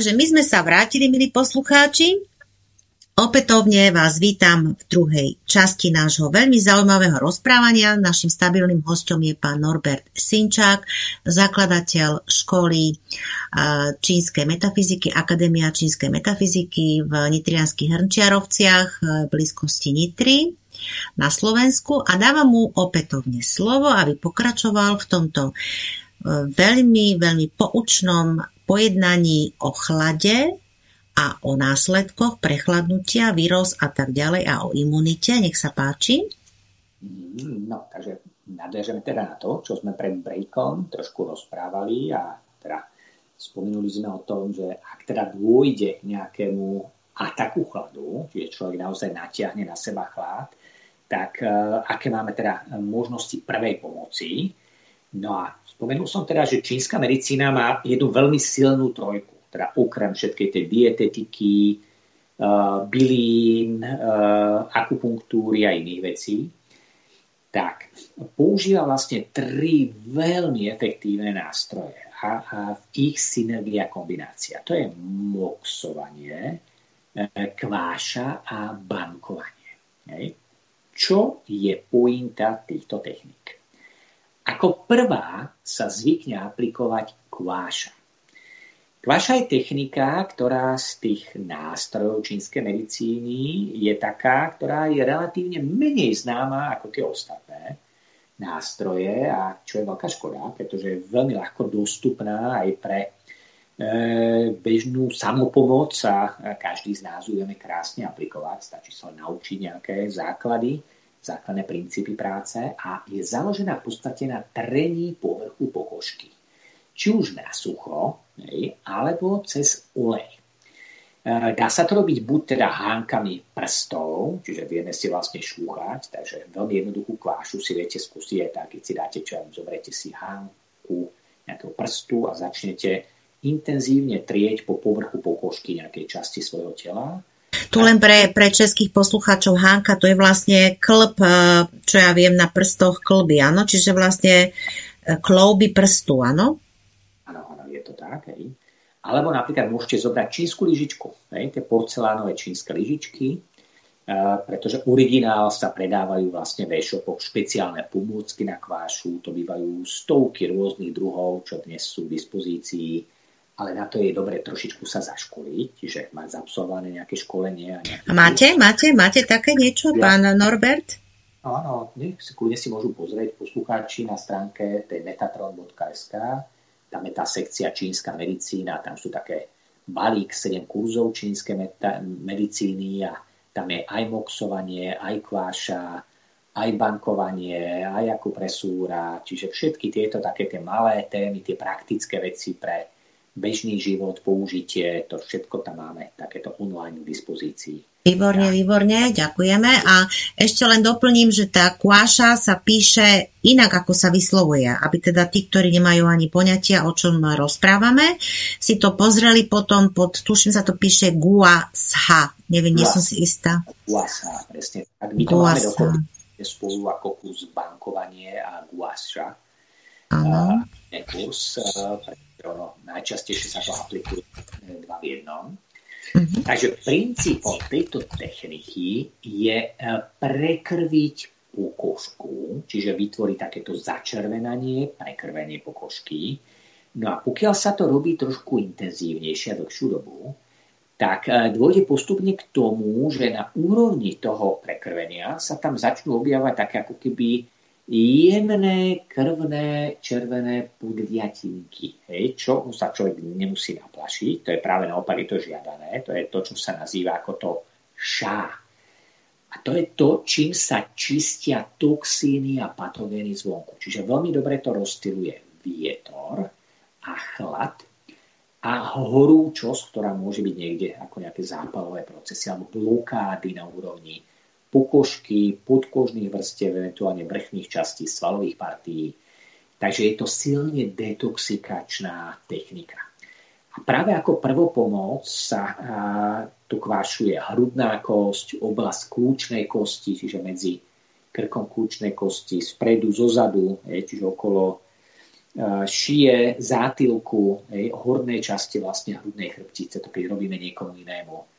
[0.04, 2.20] Takže my sme sa vrátili, milí poslucháči.
[3.16, 7.96] Opätovne vás vítam v druhej časti nášho veľmi zaujímavého rozprávania.
[7.96, 10.84] Našim stabilným hostom je pán Norbert Sinčák,
[11.24, 13.00] zakladateľ školy
[14.04, 20.52] čínskej metafyziky, Akadémia čínskej metafyziky v Nitrianských Hrnčiarovciach v blízkosti Nitry
[21.16, 25.54] na Slovensku a dávam mu opätovne slovo, aby pokračoval v tomto e,
[26.28, 30.56] veľmi, veľmi poučnom pojednaní o chlade
[31.14, 35.38] a o následkoch prechladnutia, vírus a tak ďalej a o imunite.
[35.38, 36.26] Nech sa páči.
[37.68, 42.80] No, takže nadviažeme teda na to, čo sme pred breakom trošku rozprávali a teda
[43.36, 46.68] spomenuli sme o tom, že ak teda dôjde k nejakému
[47.14, 50.50] ataku chladu, čiže človek naozaj natiahne na seba chlad,
[51.06, 54.50] tak uh, aké máme teda možnosti prvej pomoci.
[55.14, 55.54] No a
[55.84, 60.64] spomenul som teda, že čínska medicína má jednu veľmi silnú trojku teda okrem všetkej tej
[60.72, 61.84] dietetiky,
[62.40, 66.48] uh, bylín, uh, akupunktúry a iných vecí,
[67.52, 67.92] tak
[68.40, 72.60] používa vlastne tri veľmi efektívne nástroje a, a
[72.96, 74.64] ich synergia kombinácia.
[74.64, 74.88] To je
[75.36, 76.64] moxovanie,
[77.36, 80.34] kváša a bankovanie.
[80.96, 83.63] Čo je pointa týchto techník?
[84.44, 87.96] Ako prvá sa zvykne aplikovať kváša.
[89.04, 96.16] Kvaša je technika, ktorá z tých nástrojov čínskej medicíny je taká, ktorá je relatívne menej
[96.16, 97.84] známa ako tie ostatné
[98.40, 103.10] nástroje a čo je veľká škoda, pretože je veľmi ľahko dostupná aj pre e,
[104.56, 108.60] bežnú samopomoc a každý z nás ju vieme krásne aplikovať.
[108.64, 110.80] Stačí sa naučiť nejaké základy,
[111.24, 116.34] základné princípy práce a je založená v podstate na trení povrchu pokožky
[116.94, 118.22] či už na sucho,
[118.86, 120.30] alebo cez olej.
[120.30, 120.38] E,
[121.58, 126.74] dá sa to robiť buď teda hánkami prstov, čiže vieme si vlastne šúchať, takže veľmi
[126.82, 131.10] jednoduchú kvášu si viete skúsiť aj tak, keď si dáte čo, zoberiete si hánku
[131.44, 133.10] nejakého prstu a začnete
[133.44, 137.20] intenzívne trieť po povrchu pokožky nejakej časti svojho tela.
[137.70, 141.30] Tu len pre, pre českých poslucháčov Hánka, to je vlastne klb, e,
[141.86, 143.66] čo ja viem, na prstoch klby, áno?
[143.66, 146.64] Čiže vlastne e, klouby prstu, áno?
[147.84, 148.32] to tak.
[148.32, 148.56] Hej.
[149.04, 155.76] Alebo napríklad môžete zobrať čínsku lyžičku, hej, tie porcelánové čínske lyžičky, uh, pretože originál sa
[155.76, 161.84] predávajú vlastne v e-shopoch špeciálne pomôcky na kvášu, to bývajú stovky rôznych druhov, čo dnes
[161.84, 163.04] sú v dispozícii,
[163.54, 167.70] ale na to je dobre trošičku sa zaškoliť, čiže mať zabsolvované nejaké školenie.
[167.78, 170.02] A, a máte, máte, máte také niečo, ja.
[170.02, 170.98] pán Norbert?
[171.44, 176.14] Áno, nech si kľudne si môžu pozrieť poslucháči na stránke tej metatron.sk
[176.94, 179.50] tam je tá sekcia čínska medicína, tam sú také
[179.90, 183.18] balík 7 kurzov čínskej medicíny a
[183.50, 185.82] tam je aj moxovanie, aj kváša,
[186.54, 192.93] aj bankovanie, aj akupresúra, čiže všetky tieto také tie malé témy, tie praktické veci pre
[193.34, 197.78] bežný život, použitie, to všetko tam máme, takéto online k dispozícii.
[198.04, 199.72] Výborne, výborne, ďakujeme.
[199.88, 200.04] A
[200.36, 205.48] ešte len doplním, že tá kváša sa píše inak, ako sa vyslovuje, aby teda tí,
[205.48, 208.20] ktorí nemajú ani poňatia, o čom rozprávame,
[208.60, 212.36] si to pozreli potom pod, tuším sa to píše guasha.
[212.52, 213.64] Neviem, nie som si istá.
[213.88, 214.84] Guasha, presne.
[215.00, 215.48] Tak my to guasa.
[215.48, 216.14] máme dokopy
[216.44, 219.34] spolu ako kurz bankovanie a guasha.
[220.12, 220.62] Áno.
[220.92, 221.98] Uh, uh,
[222.44, 224.24] ono najčastejšie sa to aplikuje
[224.84, 225.56] dva v jednom.
[226.14, 226.44] Mm-hmm.
[226.44, 229.70] Takže princípom tejto techniky je e,
[230.20, 231.18] prekrviť
[231.56, 236.38] pokožku, čiže vytvoriť takéto začervenanie, prekrvenie pokožky.
[237.00, 240.36] No a pokiaľ sa to robí trošku intenzívnejšie a dlhšiu dobu,
[241.00, 246.54] tak e, dôjde postupne k tomu, že na úrovni toho prekrvenia sa tam začnú objavať
[246.54, 247.48] také ako keby
[247.88, 255.28] jemné, krvné, červené podviatinky, hej, čo sa človek nemusí naplašiť, to je práve naopak je
[255.28, 257.52] to žiadané, to je to, čo sa nazýva ako to
[257.92, 258.48] šá.
[259.54, 263.78] A to je to, čím sa čistia toxíny a patogény zvonku.
[263.78, 266.50] Čiže veľmi dobre to rozstyluje vietor
[267.06, 267.78] a chlad
[268.64, 274.24] a horúčosť, ktorá môže byť niekde ako nejaké zápalové procesy alebo blokády na úrovni
[274.74, 279.14] pokožky, podkožných vrstiev, eventuálne vrchných častí svalových partií.
[279.78, 282.98] Takže je to silne detoxikačná technika.
[283.74, 285.78] A práve ako prvopomoc sa
[286.66, 290.82] tu kvášuje hrudná kosť, oblasť kľúčnej kosti, čiže medzi
[291.34, 294.82] krkom kľúčnej kosti, spredu, zozadu, čiže okolo
[295.86, 301.53] šije, zátilku, hornej časti vlastne hrudnej chrbtice, to keď robíme niekomu inému.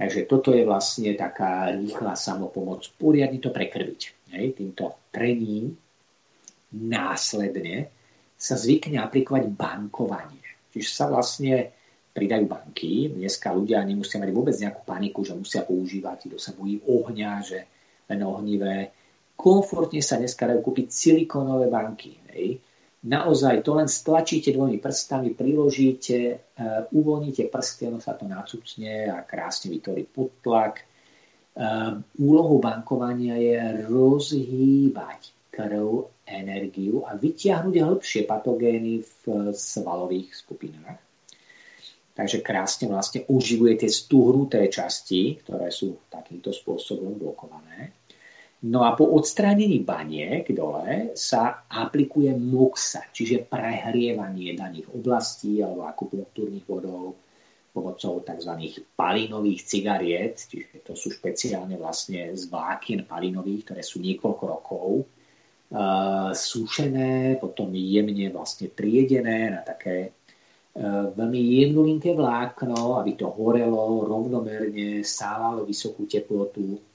[0.00, 2.88] Takže toto je vlastne taká rýchla samopomoc.
[2.96, 4.32] Poriadne to prekrviť.
[4.32, 5.76] Hej, týmto trením
[6.72, 7.92] následne
[8.40, 10.40] sa zvykne aplikovať bankovanie.
[10.72, 11.76] Čiže sa vlastne
[12.16, 13.12] pridajú banky.
[13.12, 17.68] Dneska ľudia nemusia mať vôbec nejakú paniku, že musia používať, kto sa bojí ohňa, že
[18.08, 18.96] len ohnivé.
[19.36, 22.16] Komfortne sa dneska dajú kúpiť silikónové banky.
[22.32, 22.64] Hej
[23.04, 29.24] naozaj to len stlačíte dvomi prstami, priložíte, uh, uvoľníte prsty, ono sa to nacucne a
[29.24, 30.84] krásne vytvorí podtlak.
[31.50, 41.10] Uh, úlohou bankovania je rozhýbať krv, energiu a vytiahnuť hĺbšie patogény v svalových skupinách.
[42.14, 47.99] Takže krásne vlastne uživujete stuhnuté časti, ktoré sú takýmto spôsobom blokované.
[48.60, 56.68] No a po odstránení baniek dole sa aplikuje moxa, čiže prehrievanie daných oblastí alebo akupunktúrnych
[56.68, 57.16] vodov
[57.72, 58.52] pomocou tzv.
[58.92, 66.36] palinových cigariet, čiže to sú špeciálne vlastne z vlákien palinových, ktoré sú niekoľko rokov uh,
[66.36, 75.00] sušené, potom jemne vlastne triedené na také uh, veľmi jednolinké vlákno, aby to horelo rovnomerne,
[75.00, 76.89] stávalo vysokú teplotu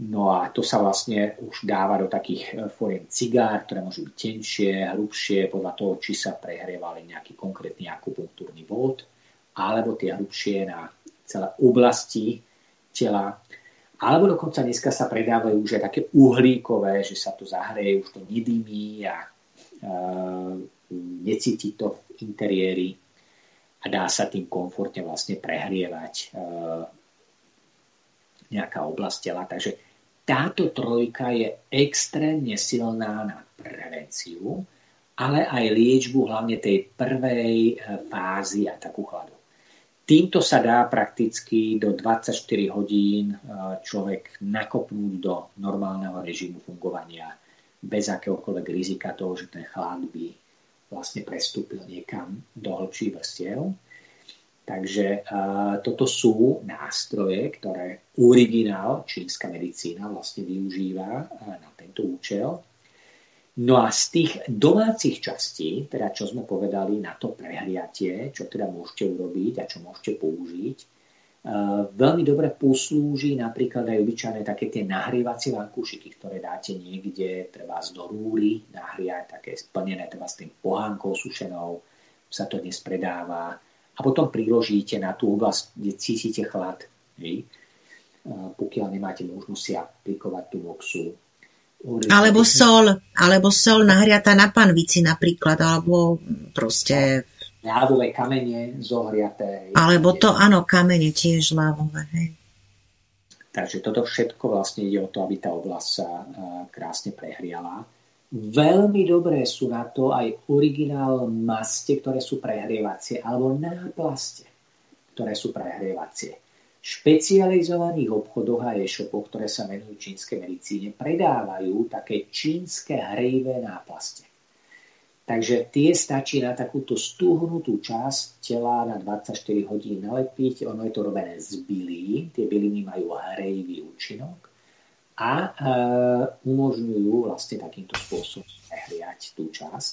[0.00, 4.14] No a to sa vlastne už dáva do takých e, foriem cigár, ktoré môžu byť
[4.16, 9.04] tenšie, hrubšie, podľa toho, či sa prehrievali nejaký konkrétny akupunktúrny bod,
[9.60, 10.88] alebo tie hrubšie na
[11.28, 12.40] celé oblasti
[12.96, 13.36] tela.
[14.00, 18.20] Alebo dokonca dneska sa predávajú už aj také uhlíkové, že sa to zahreje, už to
[18.24, 19.28] nedymí a e,
[21.28, 22.96] necíti to v interiéri
[23.84, 26.26] a dá sa tým komfortne vlastne prehrievať e,
[28.48, 29.44] nejaká oblasť tela.
[29.44, 29.89] Takže
[30.30, 34.62] táto trojka je extrémne silná na prevenciu,
[35.18, 39.34] ale aj liečbu hlavne tej prvej eh, fázy a takú chladu.
[40.06, 42.30] Týmto sa dá prakticky do 24
[42.70, 43.38] hodín eh,
[43.82, 47.34] človek nakopnúť do normálneho režimu fungovania
[47.82, 50.30] bez akéhokoľvek rizika toho, že ten chlad by
[50.94, 53.66] vlastne prestúpil niekam do hĺbších vrstiev.
[54.64, 55.26] Takže
[55.82, 61.26] toto sú nástroje, ktoré originál čínska medicína vlastne využíva
[61.58, 62.62] na tento účel.
[63.60, 68.70] No a z tých domácich častí, teda čo sme povedali na to prehriatie, čo teda
[68.70, 70.78] môžete urobiť a čo môžete použiť,
[71.90, 77.96] veľmi dobre poslúži napríklad aj obyčajné také tie nahrievacie vankúšiky, ktoré dáte niekde, treba z
[77.96, 81.80] do rúry, nahriať také splnené treba s tým pohánkou sušenou,
[82.30, 83.58] sa to dnes predáva,
[84.00, 86.80] a potom priložíte na tú oblasť, kde cítite chlad.
[87.20, 87.44] Hej.
[88.56, 91.12] Pokiaľ nemáte možnosť si aplikovať tú moxu.
[92.08, 96.16] Alebo sol, alebo sol nahriata na panvici napríklad, alebo
[96.56, 97.28] proste...
[97.60, 99.76] Lávové kamene zohriaté.
[99.76, 102.08] Alebo to, áno, kamene tiež lávové.
[102.16, 102.28] Hej.
[103.52, 106.08] Takže toto všetko vlastne ide o to, aby tá oblasť sa
[106.72, 107.84] krásne prehriala
[108.30, 114.46] Veľmi dobré sú na to aj originál maste, ktoré sú prehrievacie, alebo náplaste,
[115.18, 116.38] ktoré sú prehrievacie.
[116.78, 124.30] V špecializovaných obchodoch a e-shopoch, ktoré sa venujú čínskej medicíne, predávajú také čínske hrejivé náplaste.
[125.26, 129.34] Takže tie stačí na takúto stúhnutú časť tela na 24
[129.66, 130.70] hodín nalepiť.
[130.70, 132.30] Ono je to robené z bylín.
[132.30, 134.49] Tie byliny majú hrejivý účinok
[135.20, 135.48] a e,
[136.48, 139.92] umožňujú vlastne takýmto spôsobom prehriať tú časť.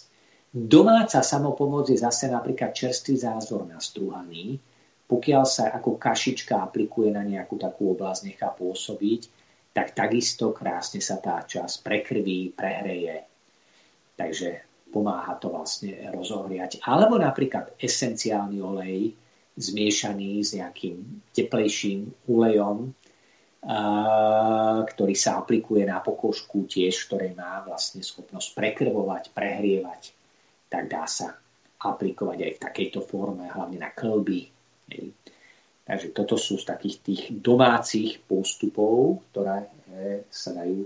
[0.55, 4.55] Domáca samopomoc je zase napríklad čerstvý zázor nastrúhaný.
[5.07, 9.21] Pokiaľ sa ako kašička aplikuje na nejakú takú oblasť, nechá pôsobiť,
[9.75, 13.27] tak takisto krásne sa tá časť prekrví, prehreje.
[14.15, 14.49] Takže
[14.89, 16.81] pomáha to vlastne rozohriať.
[16.87, 19.13] Alebo napríklad esenciálny olej
[19.59, 22.95] zmiešaný s nejakým teplejším ulejom,
[24.88, 30.01] ktorý sa aplikuje na pokožku tiež, ktoré má vlastne schopnosť prekrvovať, prehrievať,
[30.69, 31.35] tak dá sa
[31.77, 34.49] aplikovať aj v takejto forme, hlavne na klby.
[35.88, 39.67] Takže toto sú z takých tých domácich postupov, ktoré e,
[40.27, 40.84] sa dajú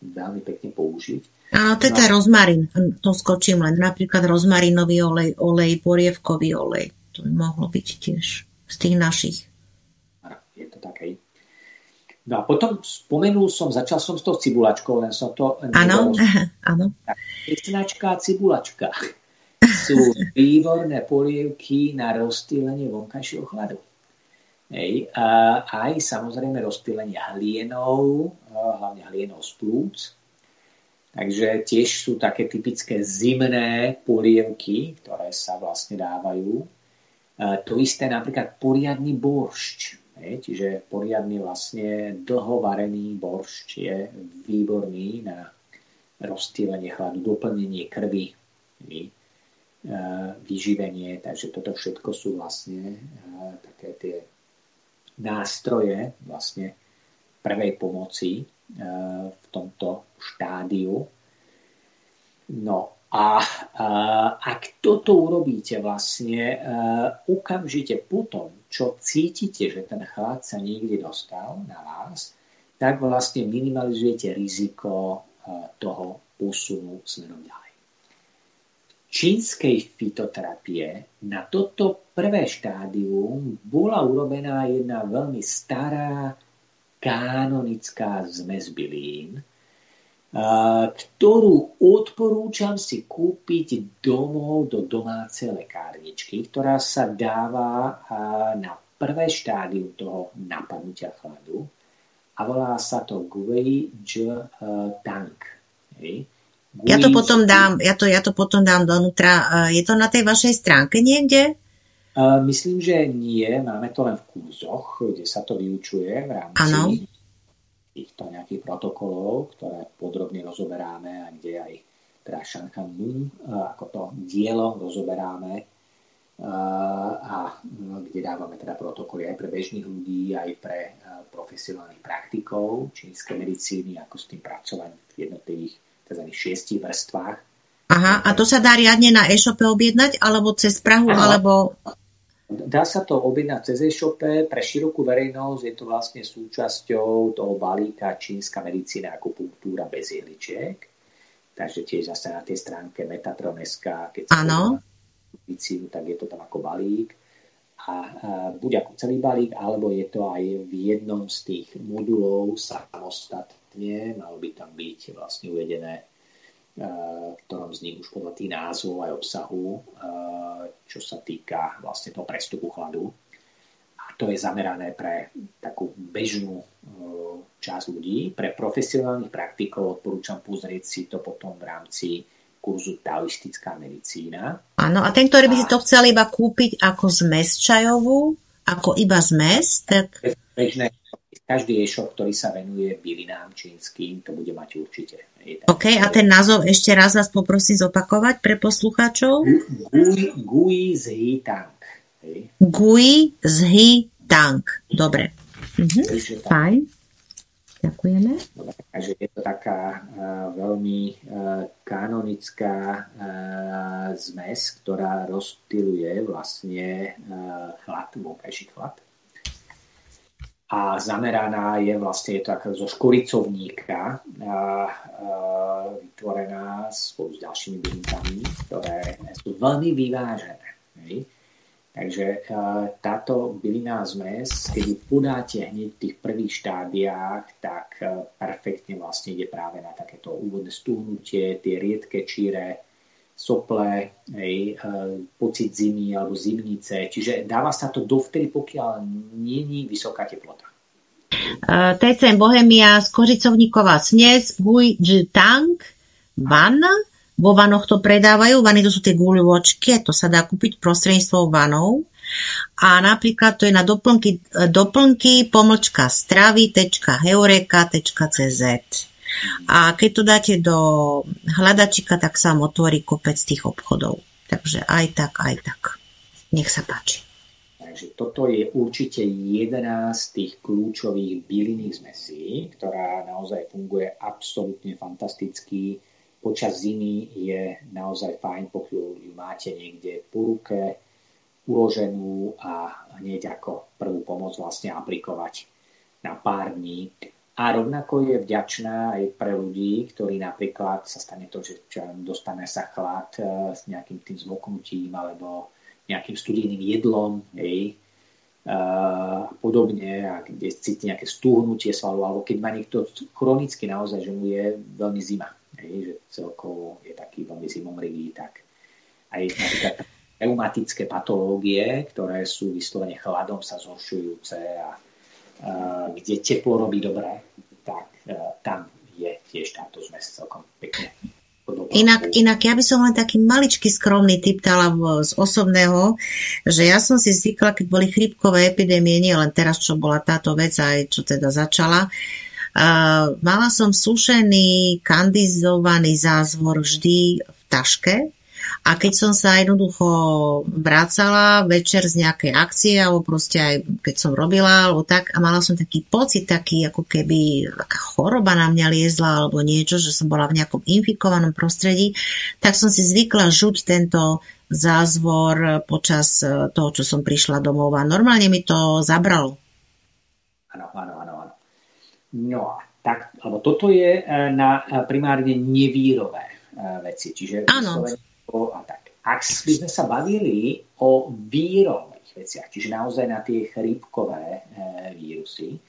[0.00, 1.50] veľmi pekne použiť.
[1.50, 2.14] Áno, to je no.
[2.14, 2.70] rozmarín.
[3.02, 3.74] To skočím len.
[3.74, 6.94] Napríklad rozmarinový olej, olej, porievkový olej.
[7.18, 9.36] To by mohlo byť tiež z tých našich.
[10.54, 11.18] Je to také
[12.28, 15.56] No a potom spomenul som, začal som s tou cibulačkou, len som to...
[15.72, 16.12] Áno,
[16.70, 16.92] áno.
[17.48, 18.92] Česnačka a cibulačka
[19.64, 19.96] sú
[20.36, 23.80] výborné polievky na rozstýlenie vonkajšieho chladu.
[24.70, 25.10] Hej.
[25.16, 25.26] A
[25.66, 29.96] aj samozrejme rozptýlenie hlienov, hlavne hlienov z plúc.
[31.10, 36.62] Takže tiež sú také typické zimné polievky, ktoré sa vlastne dávajú.
[37.40, 39.98] To isté napríklad poriadny boršč.
[40.20, 43.96] Čiže poriadny vlastne dlhovarený boršč je
[44.44, 45.48] výborný na
[46.20, 48.36] rozstýlenie chladu, doplnenie krvi,
[50.44, 51.24] vyživenie.
[51.24, 53.00] Takže toto všetko sú vlastne
[53.64, 54.16] také tie
[55.20, 56.76] nástroje vlastne
[57.40, 58.44] prvej pomoci
[59.24, 61.00] v tomto štádiu.
[62.60, 62.78] No
[63.10, 63.42] a
[64.38, 66.62] ak toto urobíte vlastne
[67.26, 72.38] okamžite potom, čo cítite, že ten chlad sa niekde dostal na vás,
[72.78, 75.26] tak vlastne minimalizujete riziko
[75.82, 77.72] toho posunu smerom ďalej.
[79.10, 86.38] Čínskej fitoterapie na toto prvé štádium bola urobená jedna veľmi stará
[87.02, 89.42] kanonická zmes bylín,
[90.30, 97.98] ktorú odporúčam si kúpiť domov do domácej lekárničky, ktorá sa dáva
[98.54, 101.66] na prvé štádium toho napadnutia chladu
[102.38, 104.46] a volá sa to Gui J
[105.02, 105.38] Tank.
[106.86, 109.66] Ja to potom dám, ja to, ja to potom dám donútra.
[109.74, 111.58] Je to na tej vašej stránke niekde?
[112.46, 113.50] Myslím, že nie.
[113.58, 116.94] Máme to len v kurzoch, kde sa to vyučuje v rámci ano
[117.90, 121.72] týchto nejakých protokolov, ktoré podrobne rozoberáme a kde aj
[122.20, 125.64] teda Shanghai Moon, ako to dielo rozoberáme
[127.20, 127.60] a
[128.06, 130.78] kde dávame teda protokoly aj pre bežných ľudí, aj pre
[131.28, 135.74] profesionálnych praktikov čínskej medicíny, ako s tým pracovať v jednotlivých
[136.08, 136.22] tzv.
[136.32, 137.36] šiestich vrstvách.
[137.90, 141.36] Aha, a to sa dá riadne na e-shope objednať, alebo cez Prahu, Aha.
[141.36, 141.74] alebo...
[142.50, 148.18] Dá sa to objednať cez e-shope, pre širokú verejnosť je to vlastne súčasťou toho balíka
[148.18, 150.82] čínska medicína ako kultúra bez jehličiek.
[151.54, 154.42] Takže tiež zase na tej stránke Metatron.sk, keď sa
[155.46, 157.14] medicínu, tak je to tam ako balík.
[157.86, 157.96] A, a
[158.50, 164.42] buď ako celý balík, alebo je to aj v jednom z tých modulov samostatne, malo
[164.42, 166.09] by tam byť vlastne uvedené
[166.78, 169.66] v ktorom z nich už podľa tých názvov aj obsahu,
[170.86, 173.10] čo sa týka vlastne toho prestupu chladu.
[174.00, 176.62] A to je zamerané pre takú bežnú
[177.60, 178.32] časť ľudí.
[178.32, 182.08] Pre profesionálnych praktikov odporúčam pozrieť si to potom v rámci
[182.60, 184.56] kurzu Taoistická medicína.
[184.76, 188.36] Áno, a ten, ktorý by si to chcel iba kúpiť ako zmes čajovú,
[188.68, 190.20] ako iba zmes, tak...
[190.52, 190.92] Bežné
[191.30, 195.16] každý e-shop, ktorý sa venuje bylinám čínskym, to bude mať určite.
[195.70, 199.46] OK, a ten názov ešte raz vás poprosím zopakovať pre poslucháčov.
[199.94, 201.78] Gui, gui z Hitang.
[202.58, 204.66] Gui z Hitang.
[204.90, 205.30] Dobre.
[205.78, 206.02] Mhm.
[206.44, 206.78] Fajn.
[207.80, 208.32] Ďakujeme.
[208.52, 217.72] Dobre, takže je to taká uh, veľmi uh, kanonická uh, zmes, ktorá rozptiluje vlastne uh,
[217.80, 219.00] chlad, vonkajší chlad
[220.70, 224.56] a zameraná je vlastne je to zo škoricovníka a, a,
[225.98, 228.38] vytvorená spolu s ďalšími bylinkami,
[228.68, 230.68] ktoré sú veľmi vyvážené.
[231.02, 231.26] Hej.
[231.90, 232.46] Takže
[233.02, 237.98] táto bylinná zmes, keď ju podáte hneď v tých prvých štádiách, tak
[238.38, 242.89] perfektne vlastne ide práve na takéto úvodné stúhnutie, tie riedke číre,
[243.40, 244.76] sople, hej,
[245.40, 247.08] pocit zimy alebo zimnice.
[247.08, 249.00] Čiže dáva sa to dovtedy, pokiaľ
[249.40, 250.68] je vysoká teplota.
[251.96, 255.00] TCM Bohemia z Kořicovníková snes, Gui
[255.32, 255.80] Tang,
[256.36, 256.76] Van,
[257.40, 262.04] vo vanoch to predávajú, vany to sú tie guľočky, to sa dá kúpiť prostredníctvom vanov.
[262.84, 264.38] A napríklad to je na doplnky,
[264.68, 268.62] doplnky pomlčka stravy.heureka.cz.
[269.70, 270.78] A keď to dáte do
[271.46, 274.20] hľadačika, tak sa vám otvorí kopec tých obchodov.
[274.50, 275.80] Takže aj tak, aj tak.
[276.50, 277.22] Nech sa páči.
[277.78, 285.98] Takže toto je určite jedna z tých kľúčových bylinných zmesí, ktorá naozaj funguje absolútne fantasticky.
[286.38, 291.02] Počas zimy je naozaj fajn, pokiaľ ju máte niekde po ruke,
[291.66, 295.66] uloženú a hneď ako prvú pomoc vlastne aplikovať
[296.22, 297.10] na pár dní
[297.60, 301.84] a rovnako je vďačná aj pre ľudí, ktorí napríklad sa stane to, že
[302.24, 305.68] dostane sa chlad e, s nejakým tým zmoknutím alebo
[306.08, 308.00] nejakým studeným jedlom, hej,
[308.64, 314.32] a podobne, a kde cíti nejaké stúhnutie svalu, alebo keď má niekto chronicky naozaj, že
[314.36, 315.48] mu je veľmi zima,
[315.80, 318.60] hej, že celkovo je taký veľmi zimomrivý, tak
[319.32, 319.94] aj napríklad
[320.40, 324.92] reumatické patológie, ktoré sú vyslovene chladom sa zhoršujúce a
[326.16, 327.44] kde teplo robí dobre,
[327.84, 328.34] tak e,
[328.64, 331.12] tam je tiež táto zmes celkom pekne.
[331.94, 334.90] Inak, inak ja by som len taký maličký skromný typ dala
[335.22, 336.18] z osobného,
[336.66, 340.58] že ja som si zvykla, keď boli chrípkové epidémie, nie len teraz, čo bola táto
[340.58, 348.34] vec, aj čo teda začala, uh, mala som sušený, kandizovaný zázvor vždy v taške,
[348.80, 350.08] a keď som sa jednoducho
[350.64, 355.60] vracala večer z nejakej akcie, alebo proste aj keď som robila, alebo tak, a mala
[355.60, 360.32] som taký pocit, taký ako keby taká choroba na mňa liezla, alebo niečo, že som
[360.32, 362.16] bola v nejakom infikovanom prostredí,
[362.58, 368.06] tak som si zvykla žuť tento zázvor počas e, toho, čo som prišla domov a
[368.06, 369.58] normálne mi to zabralo.
[370.70, 371.32] Áno, áno, áno.
[372.30, 376.46] No, tak, lebo toto je e, na e, primárne nevírové
[377.02, 377.34] veci.
[377.34, 378.06] Čiže áno
[378.74, 379.14] a tak.
[379.20, 384.62] Ak by sme sa bavili o vírových veciach, čiže naozaj na tie chrípkové e,
[385.14, 385.80] vírusy, e,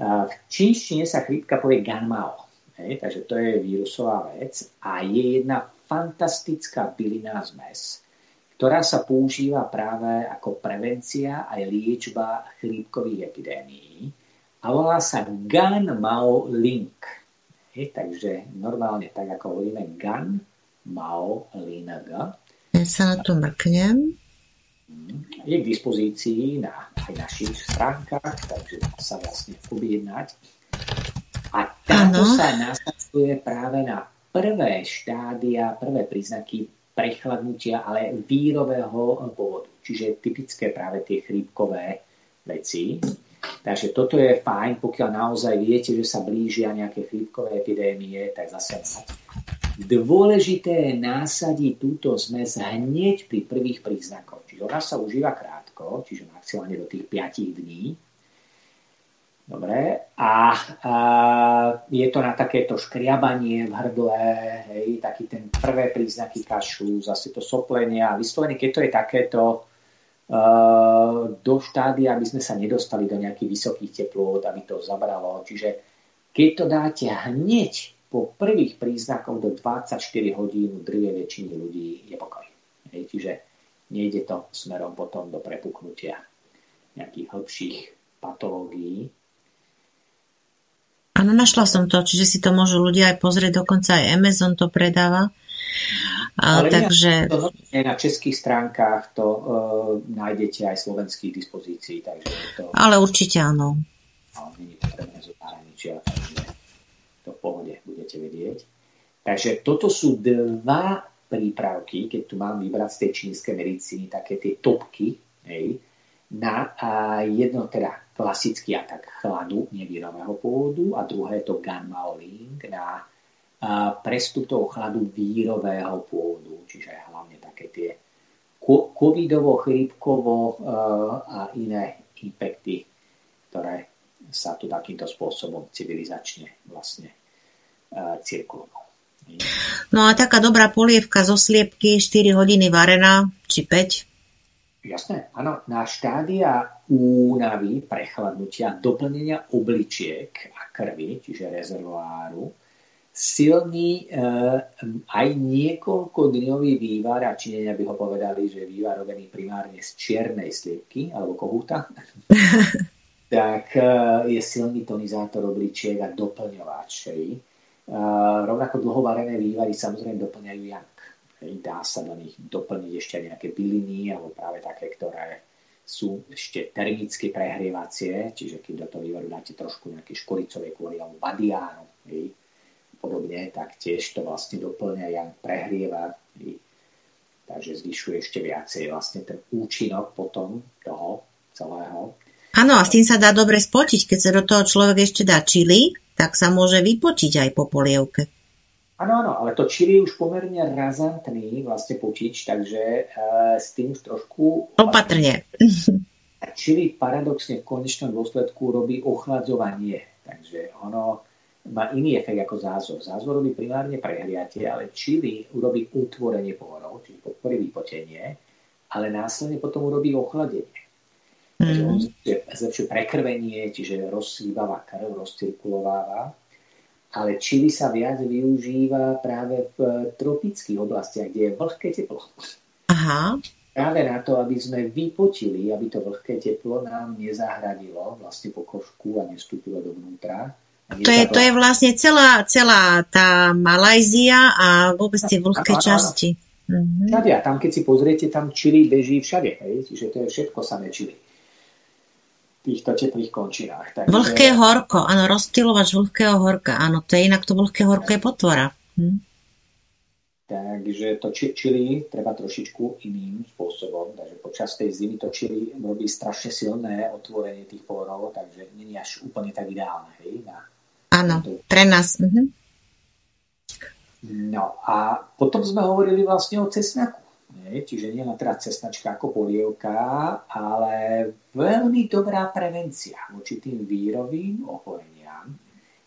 [0.00, 2.46] v čínštine sa chrípka povie ganmao.
[2.74, 8.02] Hej, takže to je vírusová vec a je jedna fantastická bylinná zmes,
[8.58, 14.10] ktorá sa používa práve ako prevencia aj liečba chrípkových epidémií
[14.64, 17.04] a volá sa Gan Mao Link.
[17.76, 20.40] Hej, takže normálne tak ako hovoríme Gan
[20.88, 22.36] Mao Linaga.
[22.74, 24.18] Ja sa na to mrknem.
[25.44, 30.36] Je k dispozícii na aj našich stránkach, takže dá sa vlastne objednať.
[31.52, 32.36] A táto ano.
[32.36, 39.70] sa nasadzuje práve na prvé štádia, prvé príznaky prechladnutia, ale vírového pôvodu.
[39.84, 42.00] Čiže typické práve tie chrípkové
[42.46, 42.98] veci.
[43.64, 49.04] Takže toto je fajn, pokiaľ naozaj viete, že sa blížia nejaké chrípkové epidémie, tak zase
[49.74, 54.46] Dôležité je násadiť túto zmes hneď pri prvých príznakoch.
[54.46, 57.98] Čiže ona sa užíva krátko, čiže maximálne do tých 5 dní.
[59.44, 60.08] Dobre.
[60.16, 60.94] A, a
[61.90, 64.16] je to na takéto škriabanie v hrdle,
[64.72, 69.40] hej, taký ten prvé príznaky kašlu, zase to soplenie a vyslovene, keď to je takéto
[71.44, 75.44] do štádia, aby sme sa nedostali do nejakých vysokých teplôt, aby to zabralo.
[75.44, 75.68] Čiže
[76.32, 80.00] keď to dáte hneď po prvých príznakoch do 24
[80.38, 82.46] hodín u drvej väčšiny ľudí je pokoj.
[82.94, 83.32] Hej, čiže
[83.90, 86.22] nejde to smerom potom do prepuknutia
[86.94, 87.78] nejakých hĺbších
[88.22, 89.10] patológií.
[91.14, 94.70] Áno, našla som to, čiže si to môžu ľudia aj pozrieť, dokonca aj Amazon to
[94.70, 95.30] predáva.
[96.34, 97.30] Ale takže...
[97.30, 99.42] To na českých stránkach to uh,
[100.02, 102.02] nájdete aj slovenských dispozícií.
[102.02, 102.62] Takže to...
[102.74, 103.78] Ale určite áno.
[104.34, 106.42] Ale je potrebné zo zahraničia, takže
[107.22, 108.58] to v pohode budete vedieť.
[109.24, 114.60] Takže toto sú dva prípravky, keď tu mám vybrať z tej čínskej medicíny také tie
[114.60, 115.16] topky,
[115.48, 115.80] hej,
[116.34, 122.62] na a jedno teda klasický atak chladu nevírového pôvodu a druhé je to gamma link
[122.70, 123.02] na
[123.64, 127.96] a prestup toho chladu vírového pôvodu, čiže hlavne také tie
[128.60, 130.36] covidovo-chrípkovo
[131.24, 132.84] a iné infekty,
[133.48, 133.88] ktoré
[134.28, 137.12] sa tu takýmto spôsobom civilizačne vlastne
[137.92, 138.84] uh, cirkuloval.
[139.92, 144.84] No a taká dobrá polievka zo sliepky, 4 hodiny varená, či 5?
[144.84, 145.64] Jasné, áno.
[145.64, 152.52] Na štádia únavy, prechladnutia, doplnenia obličiek a krvi, čiže rezervoáru,
[153.14, 154.18] silný e,
[155.06, 159.94] aj niekoľko dňový vývar, a Číňania by ho povedali, že je vývar robený primárne z
[159.94, 161.86] čiernej sliepky alebo kohúta,
[163.30, 163.86] tak e,
[164.34, 166.92] je silný tonizátor obličiek a doplňovač.
[167.14, 167.38] Hej.
[168.48, 170.92] Rovnako dlhovarené vývary samozrejme doplňajú jak.
[171.60, 175.44] Dá sa do nich doplniť ešte nejaké byliny alebo práve také, ktoré
[175.84, 181.20] sú ešte termicky prehrievacie, čiže keď do toho vývaru dáte trošku nejaké škoricové kôry alebo
[181.20, 182.32] badiánu, hej,
[183.04, 186.16] podobne, tak tiež to vlastne doplňa, jak prehrieva.
[187.44, 192.16] Takže zvyšuje ešte viacej vlastne ten účinok potom toho celého.
[192.56, 195.44] Áno, a s tým sa dá dobre spotiť, keď sa do toho človek ešte dá
[195.44, 198.30] čili, tak sa môže vypočiť aj po polievke.
[198.94, 203.90] Áno, áno, ale to čili je už pomerne razantný vlastne počič, takže uh, s tým
[203.92, 204.70] už trošku...
[204.78, 205.44] Opatrne.
[206.54, 211.24] Čili paradoxne v konečnom dôsledku robí ochladzovanie, takže ono
[211.72, 212.98] má iný efekt ako zázor.
[213.00, 218.36] Zázor robí primárne prehriatie, ale čili urobí utvorenie pohorov, čiže podporí vypotenie,
[218.92, 220.84] ale následne potom urobí ochladenie.
[221.54, 222.10] Takže on mhm.
[222.52, 226.34] zlepšuje prekrvenie, čiže rozsývava krv, rozcirkulováva.
[227.14, 232.26] Ale čili sa viac využíva práve v tropických oblastiach, kde je vlhké teplo.
[232.90, 233.38] Aha.
[233.70, 239.22] Práve na to, aby sme vypotili, aby to vlhké teplo nám nezahradilo vlastne po košku
[239.22, 245.40] a nestúpilo dovnútra, To je, to je vlastne celá, celá tá Malajzia a vôbec tie
[245.40, 246.36] vlhké časti.
[246.68, 247.08] Mm-hmm.
[247.08, 247.30] Všade.
[247.32, 249.64] A tam, keď si pozriete, tam čili beží všade.
[249.64, 249.74] Hej?
[249.88, 251.16] Čiže to je všetko samé čili.
[252.64, 253.92] Týchto teplých končinách.
[253.92, 254.12] Takže...
[254.12, 256.76] Vlhké horko, áno, rozptýlovač vlhkého horka.
[256.76, 258.66] Áno, to je inak to vlhké horko je potvora.
[259.00, 259.20] Hm?
[260.44, 264.12] Takže to čili treba trošičku iným spôsobom.
[264.16, 269.24] Takže počas tej zimy to čili robí strašne silné otvorenie tých porov, takže je až
[269.24, 270.12] úplne tak ideálne.
[270.20, 270.60] Hej, na
[271.24, 272.20] Áno, pre nás.
[272.20, 272.52] Mhm.
[274.24, 277.20] No a potom sme hovorili vlastne o cesnaku.
[277.64, 277.84] Nie?
[277.84, 279.92] Čiže nie len teda cesnačka ako polievka,
[280.48, 280.94] ale
[281.52, 285.54] veľmi dobrá prevencia voči tým výrovým ochoreniam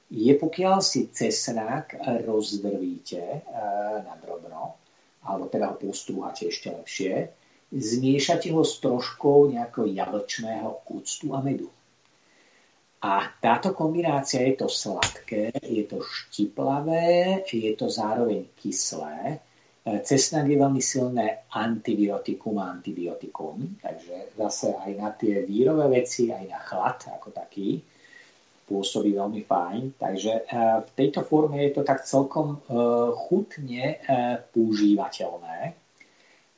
[0.08, 3.40] je, pokiaľ si cesnak rozdrvíte e,
[4.02, 4.80] na drobno,
[5.28, 7.14] alebo teda ho postrúhate ešte lepšie,
[7.76, 11.68] zmiešate ho s troškou nejakého jablčného úctu a medu.
[13.08, 19.20] A táto kombinácia je to sladké, je to štiplavé, je to zároveň kyslé.
[19.32, 19.38] E,
[20.04, 26.46] cesnak je veľmi silné antibiotikum a antibiotikum, takže zase aj na tie vírové veci, aj
[26.52, 27.80] na chlad ako taký
[28.68, 29.82] pôsobí veľmi fajn.
[29.96, 32.76] Takže eh, v tejto forme je to tak celkom eh,
[33.16, 34.04] chutne
[34.52, 35.87] používateľné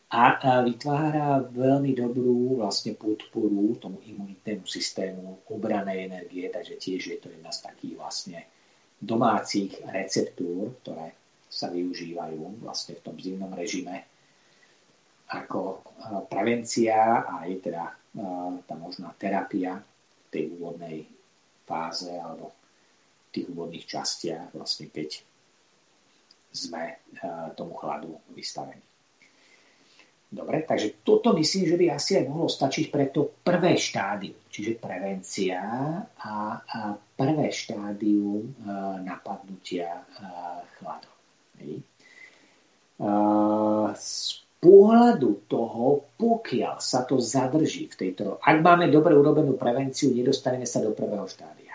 [0.10, 7.30] a vytvára veľmi dobrú vlastne podporu tomu imunitnému systému obranej energie, takže tiež je to
[7.30, 8.40] jedna z takých vlastne
[8.98, 11.14] domácich receptúr, ktoré
[11.46, 14.10] sa využívajú vlastne v tom zimnom režime
[15.30, 15.86] ako
[16.26, 17.86] prevencia a aj teda
[18.66, 19.78] tá možná terapia
[20.34, 21.06] tej úvodnej
[21.70, 25.22] fáze alebo v tých úvodných častiach, vlastne keď
[26.50, 26.98] sme
[27.54, 28.89] tomu chladu vystavení.
[30.30, 34.78] Dobre, takže toto myslím, že by asi aj mohlo stačiť pre to prvé štádium, čiže
[34.78, 35.58] prevencia
[36.06, 38.54] a, a prvé štádium e,
[39.10, 40.04] napadnutia e,
[40.78, 41.16] chladom.
[41.66, 41.82] E,
[43.98, 44.14] z
[44.62, 48.38] pohľadu toho, pokiaľ sa to zadrží v tejto...
[48.46, 51.74] Ak máme dobre urobenú prevenciu, nedostaneme sa do prvého štádia.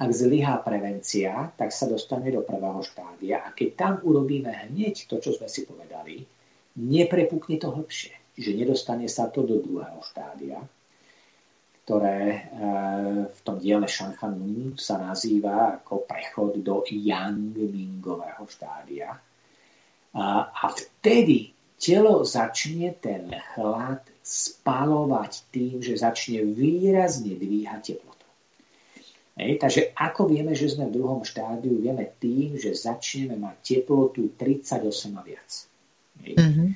[0.00, 5.20] Ak zlyhá prevencia, tak sa dostane do prvého štádia a keď tam urobíme hneď to,
[5.20, 6.24] čo sme si povedali,
[6.76, 8.14] neprepukne to hlbšie.
[8.32, 10.60] Čiže nedostane sa to do druhého štádia,
[11.84, 12.40] ktoré e,
[13.28, 19.12] v tom diele Shanghanu sa nazýva ako prechod do Yang-Mingového štádia.
[20.12, 28.12] A vtedy telo začne ten chlad spalovať tým, že začne výrazne dvíhať teplo.
[29.32, 31.80] Hej, takže ako vieme, že sme v druhom štádiu?
[31.80, 35.71] Vieme tým, že začneme mať teplotu 38 a viac.
[36.22, 36.68] Mm-hmm.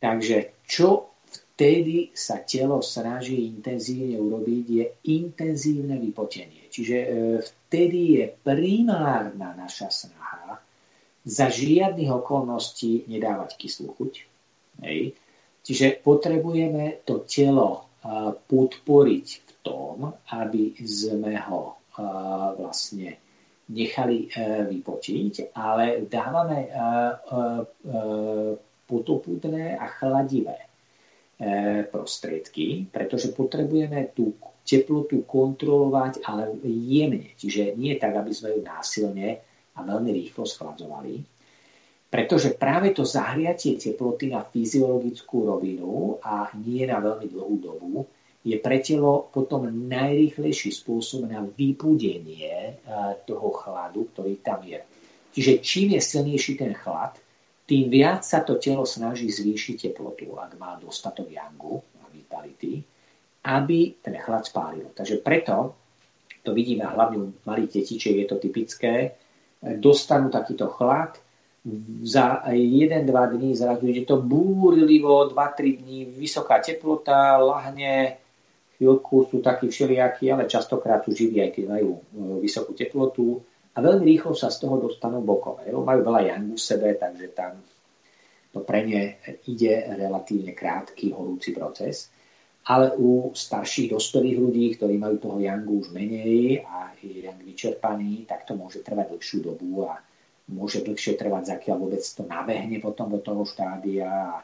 [0.00, 0.36] Takže
[0.68, 4.84] čo vtedy sa telo snaží intenzívne urobiť, je
[5.16, 6.68] intenzívne vypotenie.
[6.68, 7.08] Čiže e,
[7.40, 10.60] vtedy je primárna naša snaha
[11.26, 14.12] za žiadnych okolností nedávať kyslú chuť.
[14.84, 15.16] Hej.
[15.66, 17.90] Čiže potrebujeme to telo
[18.46, 21.74] podporiť v tom, aby sme ho
[22.54, 23.18] vlastne
[23.66, 26.86] nechali e, vypočiť, ale dávame e, e,
[28.86, 30.66] potopudné a chladivé
[31.92, 34.32] prostriedky, pretože potrebujeme tú
[34.64, 37.36] teplotu kontrolovať, ale jemne.
[37.36, 39.44] Čiže nie tak, aby sme ju násilne
[39.76, 41.20] a veľmi rýchlo schladzovali.
[42.08, 48.08] Pretože práve to zahriatie teploty na fyziologickú rovinu a nie na veľmi dlhú dobu
[48.46, 52.72] je pre telo potom najrýchlejší spôsob na vypudenie e,
[53.26, 54.78] toho chladu, ktorý tam je.
[55.34, 57.18] Čiže čím je silnejší ten chlad,
[57.66, 62.78] tým viac sa to telo snaží zvýšiť teplotu, ak má dostatok yangu a vitality,
[63.46, 64.94] aby ten chlad spálil.
[64.94, 65.74] Takže preto,
[66.46, 69.18] to vidíme hlavne u malých detičiek, je to typické,
[69.82, 71.18] dostanú takýto chlad,
[72.06, 78.22] za 1-2 dní zrazu je to búrlivo, 2-3 dní, vysoká teplota, lahne,
[78.78, 82.00] chvíľku sú takí všelijakí, ale častokrát sú živí, aj keď majú e,
[82.44, 83.42] vysokú teplotu
[83.76, 85.60] a veľmi rýchlo sa z toho dostanú bokom.
[85.60, 87.60] Majú veľa jangu v sebe, takže tam
[88.56, 92.08] to pre ne ide relatívne krátky horúci proces.
[92.66, 98.26] Ale u starších dospelých ľudí, ktorí majú toho jangu už menej a je yang vyčerpaný,
[98.26, 100.02] tak to môže trvať dlhšiu dobu a
[100.50, 104.42] môže dlhšie trvať, zakiaľ vôbec to nabehne potom do toho štádia a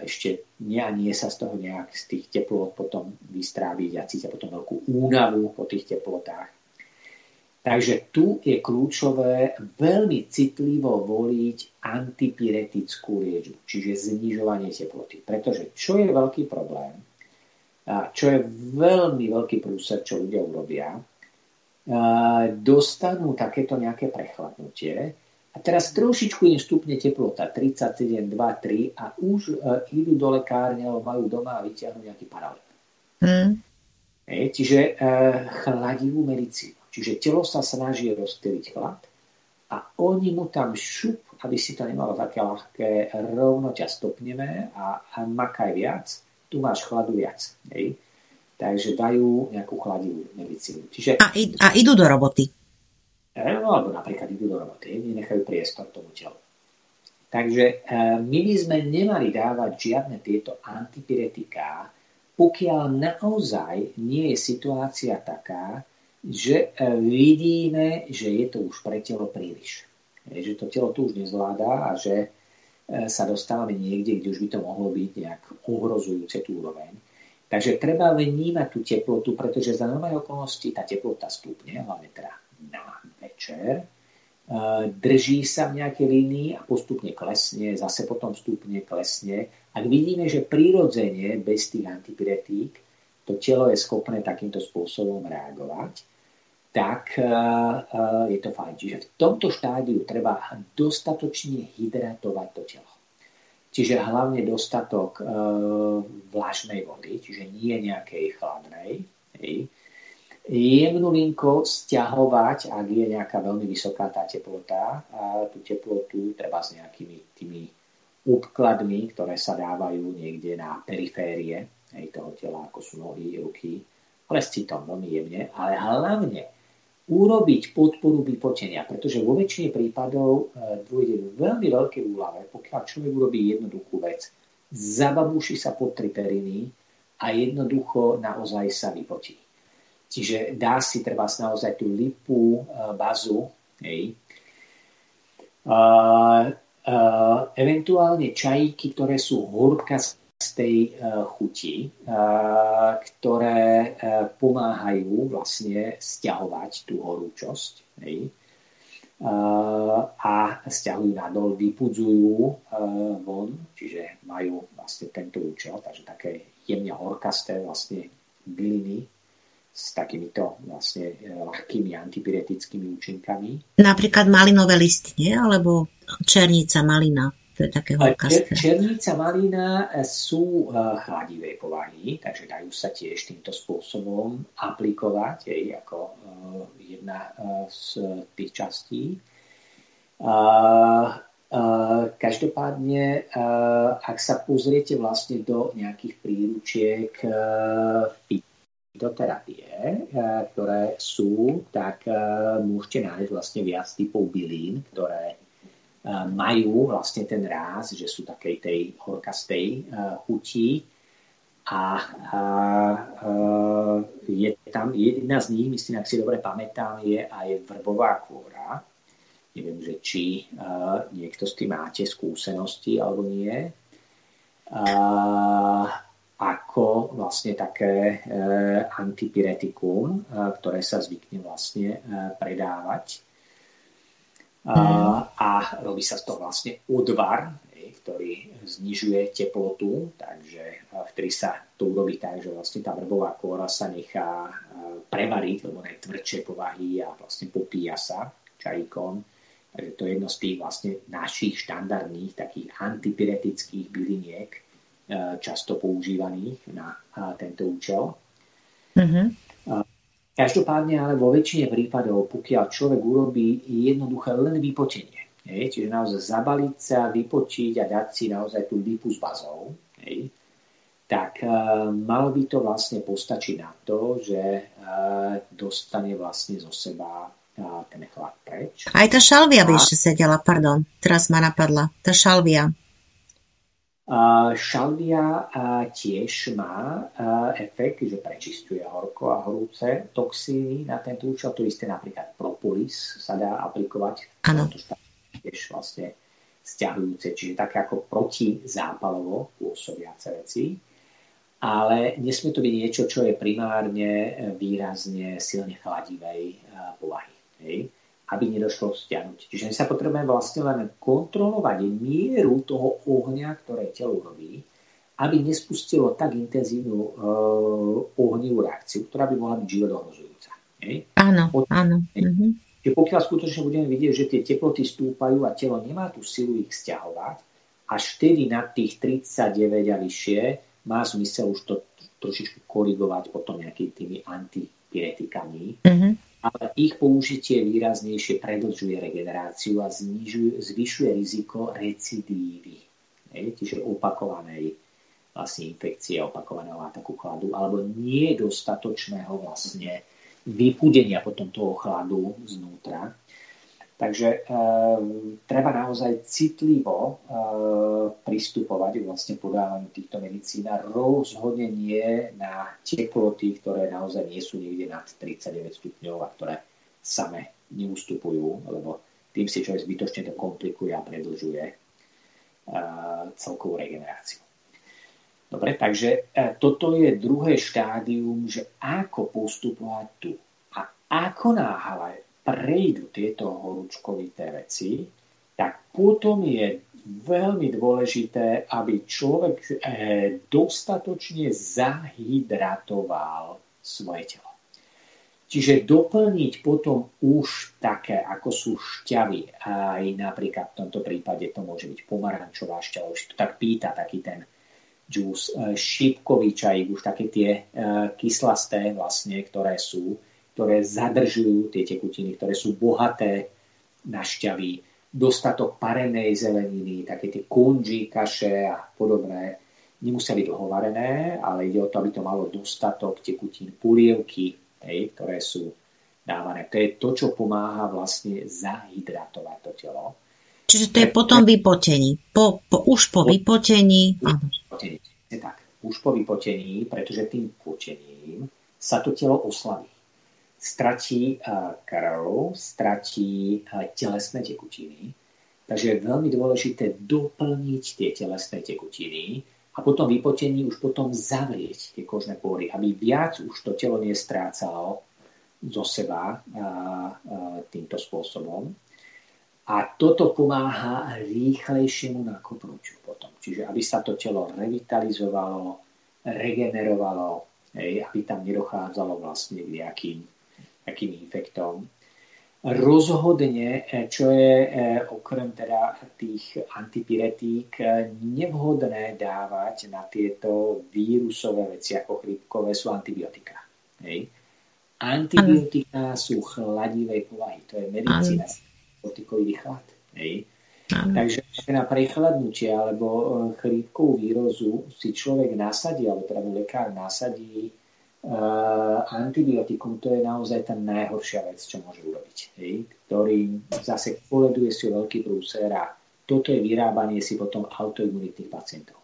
[0.00, 4.32] ešte nie a nie sa z toho nejak z tých teplot potom vystráviť a cítia
[4.32, 6.57] potom veľkú únavu po tých teplotách.
[7.68, 15.20] Takže tu je kľúčové veľmi citlivo voliť antipyretickú liečbu, čiže znižovanie teploty.
[15.20, 16.96] Pretože čo je veľký problém,
[17.88, 18.40] a čo je
[18.72, 20.96] veľmi veľký prúser, čo ľudia urobia,
[22.56, 25.12] dostanú takéto nejaké prechladnutie
[25.52, 30.86] a teraz trošičku im stupne teplota 37, 2, 3 a už uh, idú do lekárne
[30.86, 32.62] alebo majú doma a vyťahnú nejaký paralel.
[33.18, 33.58] Mm.
[34.28, 36.77] E, čiže uh, chladivú medicínu.
[36.98, 38.98] Čiže telo sa snaží rozptýliť chlad
[39.70, 44.98] a oni mu tam šup, aby si to nemalo také ľahké, rovno ťa stopneme a,
[44.98, 46.10] a makaj viac,
[46.50, 47.38] tu máš chladu viac.
[47.70, 47.94] Hej.
[48.58, 50.90] Takže dajú nejakú chladivú medicínu.
[50.90, 52.50] Čiže, a, a idú do roboty.
[53.30, 56.34] E, no, alebo napríklad idú do roboty, nechajú priestor tomu telu.
[57.30, 57.74] Takže e,
[58.18, 61.94] my by sme nemali dávať žiadne tieto antipyretiká,
[62.34, 65.86] pokiaľ naozaj nie je situácia taká,
[66.24, 69.86] že e, vidíme, že je to už pre telo príliš.
[70.28, 72.32] Že to telo tu už nezvláda a že
[72.88, 76.96] sa dostávame niekde, kde už by to mohlo byť nejak ohrozujúce tú úroveň.
[77.48, 82.32] Takže treba vnímať tú teplotu, pretože za normálne okolnosti tá teplota stúpne, hlavne teda
[82.68, 83.84] na večer, e,
[84.92, 89.48] drží sa v nejakej línii a postupne klesne, zase potom stupne, klesne.
[89.72, 92.72] Ak vidíme, že prirodzene bez tých antipyretík
[93.28, 96.00] to telo je schopné takýmto spôsobom reagovať,
[96.72, 97.28] tak e, e,
[98.32, 98.74] je to fajn.
[98.80, 100.40] Čiže v tomto štádiu treba
[100.72, 102.92] dostatočne hydratovať to telo.
[103.68, 105.24] Čiže hlavne dostatok e,
[106.32, 109.04] vlažnej vody, čiže nie nejakej chladnej.
[109.36, 109.68] Hej.
[110.48, 117.36] Jemnulinko stiahovať, ak je nejaká veľmi vysoká tá teplota, a tú teplotu treba s nejakými
[117.36, 117.68] tými
[118.24, 123.80] úkladmi, ktoré sa dávajú niekde na periférie hej, toho tela, ako sú nohy, ruky,
[124.28, 126.42] ale s citom veľmi jemne, ale hlavne
[127.08, 133.56] urobiť podporu vypočenia, pretože vo väčšine prípadov e, dôjde veľmi veľkej úlave, pokiaľ človek urobí
[133.56, 134.28] jednoduchú vec.
[134.68, 136.68] Zababúši sa pod tri periny
[137.24, 139.40] a jednoducho naozaj sa vypotí.
[140.08, 143.48] Čiže dá si treba naozaj tú lipu, e, bazu,
[143.80, 144.12] hej.
[145.68, 146.48] Uh,
[147.52, 150.00] eventuálne čajíky, ktoré sú horka
[150.38, 157.86] z tej uh, chuti, uh, ktoré uh, pomáhajú vlastne stiahovať tú horúčosť.
[160.22, 162.38] A stiahujú nadol, vypudzujú
[163.26, 168.06] von, čiže majú vlastne tento účel, takže také jemne horkasté vlastne
[168.46, 169.02] byliny
[169.74, 173.82] s takýmito vlastne ľahkými antipyretickými účinkami.
[173.82, 175.34] Napríklad malinové listy, nie?
[175.34, 175.90] Alebo
[176.22, 177.34] černica, malina.
[177.58, 178.54] To je také horkasté.
[178.54, 185.98] Černica, malina sú eh, chladivej povahy, takže dajú sa tiež týmto spôsobom aplikovať jej ako
[186.06, 186.14] eh,
[186.94, 189.18] jedna eh, z tých častí.
[192.18, 193.06] Každopádne,
[194.02, 197.14] ak sa pozriete vlastne do nejakých príručiek
[198.26, 200.10] fitoterapie,
[200.50, 202.02] ktoré sú, tak
[202.66, 205.38] môžete nájsť vlastne viac typov bylín, ktoré
[206.08, 209.92] majú vlastne ten ráz, že sú takej tej horkastej
[210.24, 210.80] chuti
[211.68, 211.84] a, a,
[212.32, 212.40] a
[214.24, 218.80] je tam jedna z nich, myslím, ak si dobre pamätám, je aj vrbová kôra.
[219.52, 220.48] Neviem, že či
[221.12, 223.68] niekto s tým máte skúsenosti alebo nie.
[224.68, 225.88] Uh,
[226.36, 233.24] ako vlastne také uh, antipyretikum, uh, ktoré sa zvykne vlastne uh, predávať
[234.68, 235.48] a, a
[235.80, 237.56] robí sa z toho vlastne odvar,
[237.88, 243.92] ktorý znižuje teplotu, takže vtedy sa to urobí tak, že vlastne tá vrbová kôra sa
[243.92, 244.48] nechá
[245.12, 249.20] prevariť, lebo je tvrdšie povahy a vlastne popíja sa čajíkom.
[249.76, 254.50] Takže to je jedno z tých vlastne našich štandardných takých antipyretických byliniek,
[255.44, 256.96] často používaných na
[257.36, 258.16] tento účel.
[258.96, 259.47] Mm-hmm.
[260.38, 266.74] Každopádne ale vo väčšine prípadov, pokiaľ človek urobí jednoduché len vypočenie, hej, čiže naozaj zabaliť
[266.78, 269.74] sa, vypočiť a dať si naozaj tú lipu s bazou,
[270.06, 270.30] hej,
[271.10, 274.38] tak uh, malo by to vlastne postačiť na to, že
[274.78, 278.86] uh, dostane vlastne zo seba uh, ten chlad preč.
[278.94, 282.70] Aj tá šalvia by ešte sedela, pardon, teraz ma napadla, tá šalvia.
[284.56, 285.52] Šalvia
[285.92, 287.04] tiež má
[287.60, 291.52] efekt, že prečistuje horko a horúce toxíny na tento účel.
[291.52, 294.48] To isté napríklad propolis sa dá aplikovať.
[294.48, 294.64] Áno.
[295.44, 296.16] Tiež vlastne
[296.64, 300.72] stiahujúce, čiže tak ako protizápalovo pôsobiace veci.
[301.58, 306.64] Ale nesmie to byť niečo, čo je primárne výrazne silne chladivej
[306.96, 307.36] povahy.
[307.60, 307.78] Hej?
[308.28, 309.48] Aby nedošlo stiahnuť.
[309.48, 314.60] Čiže my sa potrebujeme vlastne len kontrolovať mieru toho ohňa, ktoré telo robí,
[315.18, 320.50] aby nespustilo tak intenzívnu uh, ohnivú reakciu, ktorá by mohla byť život ohrozujúca.
[320.84, 321.10] Hej?
[321.18, 322.04] Áno, Od, áno.
[322.14, 322.54] Hej?
[322.88, 327.42] pokiaľ skutočne budeme vidieť, že tie teploty stúpajú a telo nemá tú silu ich stiahovať,
[327.88, 330.40] až vtedy nad tých 39 a vyššie
[330.88, 331.74] má zmysel už to
[332.20, 335.84] trošičku korigovať potom nejakými tými antipiretikami.
[335.84, 336.12] Uh-huh.
[336.38, 342.78] Ale ich použitie výraznejšie predlžuje regeneráciu a znižuje, zvyšuje riziko recidívy,
[343.34, 344.78] hej, čiže opakovanej
[345.34, 350.02] vlastne infekcie, opakovaného ataku chladu, alebo nie dostatočného vlastne
[350.46, 353.14] vypudenia potom toho chladu znútra.
[353.98, 354.38] Takže e,
[355.42, 357.12] treba naozaj citlivo e,
[358.14, 364.86] pristupovať vlastne podávaniu týchto medicín a rozhodne nie na teploty, ktoré naozaj nie sú niekde
[364.86, 366.54] nad 39 stupňov a ktoré
[367.02, 369.02] same neustupujú, lebo
[369.34, 371.74] tým si človek zbytočne to komplikuje a predlžuje e,
[373.34, 374.46] celkovú regeneráciu.
[375.50, 380.38] Dobre, takže e, toto je druhé štádium, že ako postupovať tu.
[380.78, 385.04] A ako náhle prejdú tieto horúčkovité veci,
[385.52, 386.80] tak potom je
[387.28, 389.76] veľmi dôležité, aby človek eh,
[390.48, 394.48] dostatočne zahydratoval svoje telo.
[395.48, 401.88] Čiže doplniť potom už také, ako sú šťavy, aj napríklad v tomto prípade to môže
[401.88, 404.44] byť pomarančová šťava, už to tak pýta taký ten
[405.08, 407.64] džús, eh, šípkový čajík, už také tie eh,
[408.16, 410.16] kyslasté vlastne, ktoré sú,
[410.58, 413.54] ktoré zadržujú tie tekutiny, ktoré sú bohaté
[414.10, 419.62] na šťavy, dostatok parenej zeleniny, také tie kunži, kaše a podobné.
[420.02, 425.14] Nemusia byť dlho varené, ale ide o to, aby to malo dostatok tekutín, pulievky, hej,
[425.14, 425.70] ktoré sú
[426.26, 426.66] dávané.
[426.66, 430.18] To je to, čo pomáha vlastne zahydratovať to telo.
[430.66, 432.34] Čiže to je potom vypotení.
[432.34, 434.18] Po, po, už po vypotení.
[434.18, 434.98] Po vypotení.
[435.38, 439.86] Tak, už po vypotení, pretože tým potením sa to telo oslaví
[440.58, 441.38] stratí
[441.86, 443.62] krv, stratí
[443.94, 445.14] telesné tekutiny.
[445.70, 452.02] Takže je veľmi dôležité doplniť tie telesné tekutiny a potom vypotení už potom zavrieť tie
[452.02, 455.06] kožné pory, aby viac už to telo nestrácalo
[455.62, 456.42] zo seba
[457.70, 458.74] týmto spôsobom.
[459.68, 463.28] A toto pomáha rýchlejšiemu nakopnutiu potom.
[463.36, 465.84] Čiže aby sa to telo revitalizovalo,
[466.24, 467.44] regenerovalo,
[467.76, 470.18] aby tam nedochádzalo vlastne k nejakým
[470.88, 471.84] takým infektom.
[472.58, 481.78] Rozhodne, eh, čo je eh, okrem teda tých antipiretík eh, nevhodné dávať na tieto vírusové
[481.78, 483.62] veci ako chrípkové sú antibiotika.
[484.02, 484.26] Hej.
[484.98, 488.50] Antibiotika sú chladivej povahy, to je medicína,
[489.06, 489.86] kortikoidný chlad.
[490.18, 490.50] Hej.
[490.90, 493.06] Takže na prechladnutie alebo
[493.60, 497.70] chrípkovú výrozu si človek nasadí, alebo teda lekár nasadí
[499.14, 502.38] antibiotikum to je naozaj tá najhoršia vec, čo môže urobiť.
[502.58, 502.72] Hej?
[503.06, 503.38] Ktorý
[503.78, 505.94] zase koleduje si veľký prúser a
[506.28, 508.98] toto je vyrábanie si potom autoimunitných pacientov.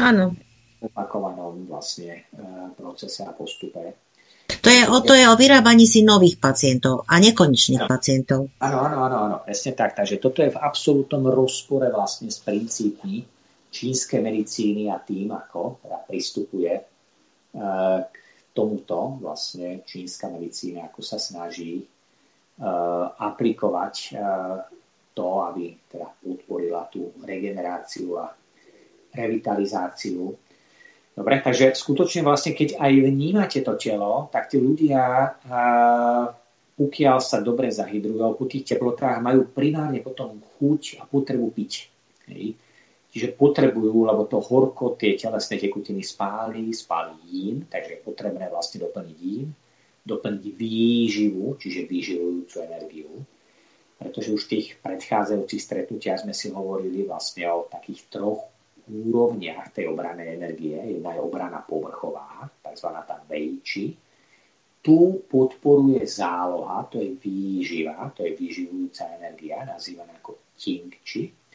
[0.00, 0.34] Áno.
[0.82, 4.02] Opakovanom vlastne uh, procese a postupe.
[4.46, 7.90] To je, o, to je o vyrábaní si nových pacientov a nekonečných no.
[7.90, 8.40] pacientov.
[8.62, 9.94] Áno, áno, áno, áno, presne tak.
[9.94, 13.26] Takže toto je v absolútnom rozpore vlastne s princípmi
[13.70, 18.25] čínskej medicíny a tým, ako teda pristupuje uh, k
[18.56, 24.64] tomuto vlastne čínska medicína, ako sa snaží uh, aplikovať uh,
[25.12, 28.32] to, aby teda podporila tú regeneráciu a
[29.12, 30.32] revitalizáciu.
[31.16, 36.24] Dobre, takže skutočne vlastne, keď aj vnímate to telo, tak tí ľudia, uh,
[36.76, 41.72] pokiaľ sa dobre zahydrujú, po tých teplotách majú primárne potom chuť a potrebu piť.
[42.28, 42.56] Hej.
[43.16, 48.84] Čiže potrebujú, lebo to horko tie telesné tekutiny spáli, spáli jín, takže je potrebné vlastne
[48.84, 49.56] doplniť jín,
[50.04, 53.24] doplniť výživu, čiže vyživujúcu energiu.
[53.96, 58.52] Pretože už v tých predchádzajúcich stretnutiach sme si hovorili vlastne o takých troch
[58.84, 60.76] úrovniach tej obranej energie.
[60.76, 62.88] Jedna je obrana povrchová, tzv.
[63.00, 63.96] tá vejči.
[64.84, 71.45] Tu podporuje záloha, to je výživa, to je vyživujúca energia, nazývaná ako tingči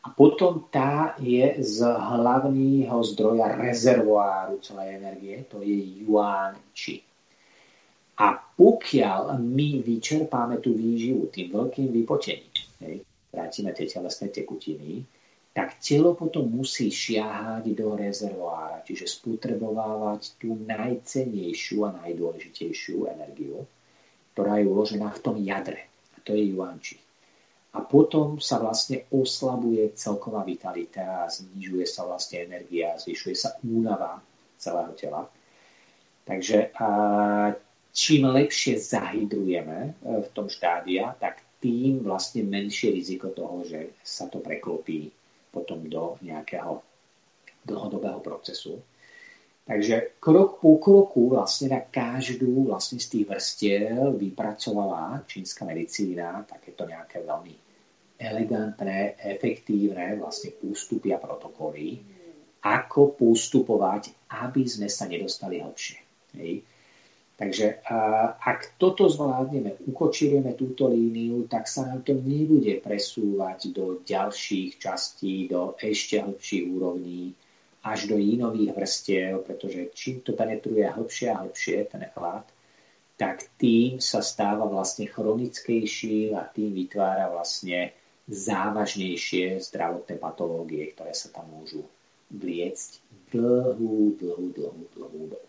[0.00, 7.04] a potom tá je z hlavného zdroja rezervoáru celej energie, to je yuan chi.
[8.16, 15.04] A pokiaľ my vyčerpáme tú výživu tým veľkým vypočením, hej, vrátime tie telesné tekutiny,
[15.52, 23.68] tak telo potom musí šiahať do rezervoára, čiže spotrebovávať tú najcennejšiu a najdôležitejšiu energiu,
[24.32, 25.92] ktorá je uložená v tom jadre.
[26.16, 26.96] A to je yuan chi
[27.70, 34.18] a potom sa vlastne oslabuje celková vitalita znižuje sa vlastne energia, zvyšuje sa únava
[34.58, 35.30] celého tela.
[36.26, 36.88] Takže a
[37.94, 44.42] čím lepšie zahydrujeme v tom štádia, tak tým vlastne menšie riziko toho, že sa to
[44.42, 45.12] preklopí
[45.54, 46.82] potom do nejakého
[47.66, 48.80] dlhodobého procesu.
[49.70, 56.90] Takže krok po kroku vlastne na každú vlastne z tých vrstiev vypracovala čínska medicína takéto
[56.90, 57.54] nejaké veľmi
[58.18, 62.02] elegantné, efektívne vlastne ústupy a protokoly,
[62.66, 64.10] ako postupovať,
[64.42, 66.02] aby sme sa nedostali hlbšie.
[67.38, 67.86] Takže
[68.42, 75.46] ak toto zvládneme, ukočírujeme túto líniu, tak sa nám to nebude presúvať do ďalších častí,
[75.46, 77.38] do ešte hlbších úrovní,
[77.80, 82.44] až do jínových vrstiev, pretože čím to penetruje hlbšie a hlbšie, ten chlad,
[83.16, 87.92] tak tým sa stáva vlastne chronickejší a tým vytvára vlastne
[88.28, 91.84] závažnejšie zdravotné patológie, ktoré sa tam môžu
[92.32, 92.90] vliecť
[93.32, 95.48] dlhú, dlhú, dlhú, dlhú dobu.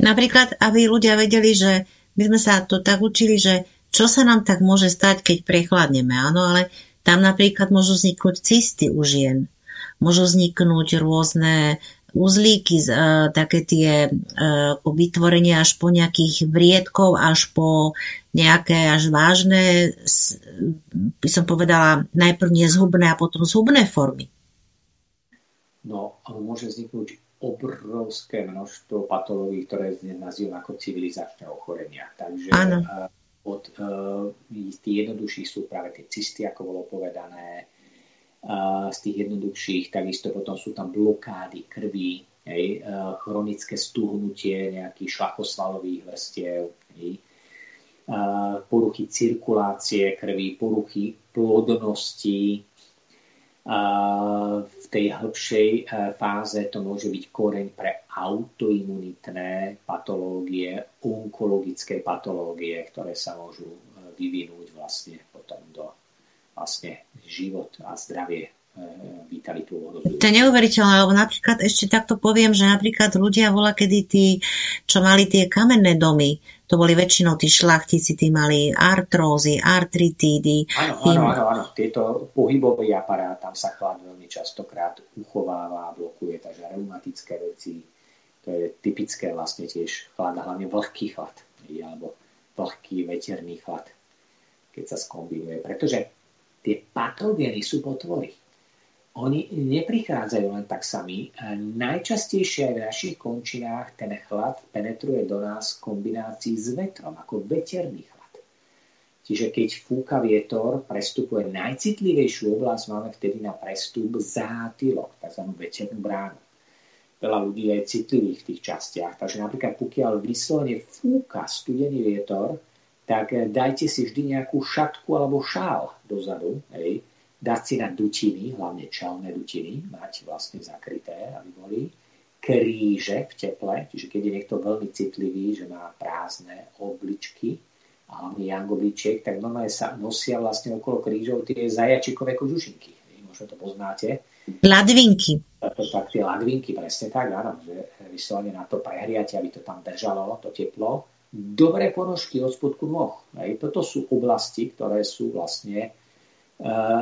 [0.00, 1.84] Napríklad, aby ľudia vedeli, že
[2.16, 6.16] my sme sa to tak učili, že čo sa nám tak môže stať, keď prechladneme.
[6.16, 6.72] Áno, ale
[7.04, 9.52] tam napríklad môžu vzniknúť cysty u žien
[10.02, 11.78] môžu vzniknúť rôzne
[12.12, 12.86] uzlíky, e,
[13.32, 14.10] také tie e,
[14.84, 17.96] vytvorenie až po nejakých vriedkov, až po
[18.36, 19.96] nejaké až vážne,
[21.22, 24.28] by som povedala, najprv nezhubné a potom zhubné formy.
[25.82, 32.06] No, môže vzniknúť obrovské množstvo patológií, ktoré dnes nazývam ako civilizačné ochorenia.
[32.14, 32.78] Takže ano.
[32.82, 33.10] E,
[33.42, 34.30] od uh,
[34.86, 37.66] tých jednoduchších sú práve tie cysty, ako bolo povedané,
[38.90, 42.82] z tých jednoduchších, takisto potom sú tam blokády krvi, hej,
[43.22, 47.22] chronické stuhnutie nejakých šlachosvalových vrstiev, hej,
[48.68, 52.66] poruchy cirkulácie krvi, poruchy plodnosti.
[54.62, 55.82] V tej hĺbšej e,
[56.18, 63.78] fáze to môže byť koreň pre autoimunitné patológie, onkologické patológie, ktoré sa môžu e,
[64.18, 65.94] vyvinúť vlastne potom do
[66.52, 68.50] vlastne život a zdravie e,
[69.28, 70.20] vitalitu ohrozujú.
[70.20, 74.26] To je neuveriteľné, lebo napríklad ešte takto poviem, že napríklad ľudia vola, kedy tí,
[74.84, 76.36] čo mali tie kamenné domy,
[76.72, 80.64] to boli väčšinou tí šlachtici, tí mali artrózy, artritídy.
[80.80, 81.64] Áno, áno, áno.
[81.76, 87.84] Tieto pohybový aparát, tam sa chlad veľmi častokrát uchováva, blokuje, takže reumatické veci,
[88.40, 91.36] to je typické vlastne tiež chlad, hlavne vlhký chlad,
[91.68, 92.16] alebo
[92.56, 93.84] vlhký veterný chlad,
[94.72, 95.60] keď sa skombinuje.
[95.60, 96.21] Pretože
[96.62, 98.32] tie patogény sú potvory.
[99.12, 101.28] Oni neprichádzajú len tak sami.
[101.76, 107.44] Najčastejšie aj v našich končinách ten chlad penetruje do nás v kombinácii s vetrom, ako
[107.44, 108.34] veterný chlad.
[109.28, 115.44] Čiže keď fúka vietor, prestupuje najcitlivejšiu oblasť, máme vtedy na prestup zátylok, tzv.
[115.60, 116.40] veternú bránu.
[117.20, 119.14] Veľa ľudí je citlivých v tých častiach.
[119.20, 122.58] Takže napríklad pokiaľ vyslovene fúka studený vietor,
[123.06, 127.02] tak eh, dajte si vždy nejakú šatku alebo šál dozadu, hej,
[127.42, 131.80] dať si na dutiny, hlavne čelné dutiny, mať vlastne zakryté, aby boli
[132.42, 137.58] kríže v teple, čiže keď je niekto veľmi citlivý, že má prázdne obličky,
[138.12, 142.92] a hlavne jangobličiek, tak normálne sa nosia vlastne okolo krížov tie zajačikové kožušinky.
[143.24, 144.20] Možno to poznáte.
[144.60, 145.40] Ladvinky.
[145.64, 149.80] To tak tie ladvinky, presne tak, áno, že vyslovene na to prehriate, aby to tam
[149.80, 153.16] držalo, to teplo dobré ponožky od spodku nôh.
[153.56, 155.90] Toto sú oblasti, ktoré sú vlastne e,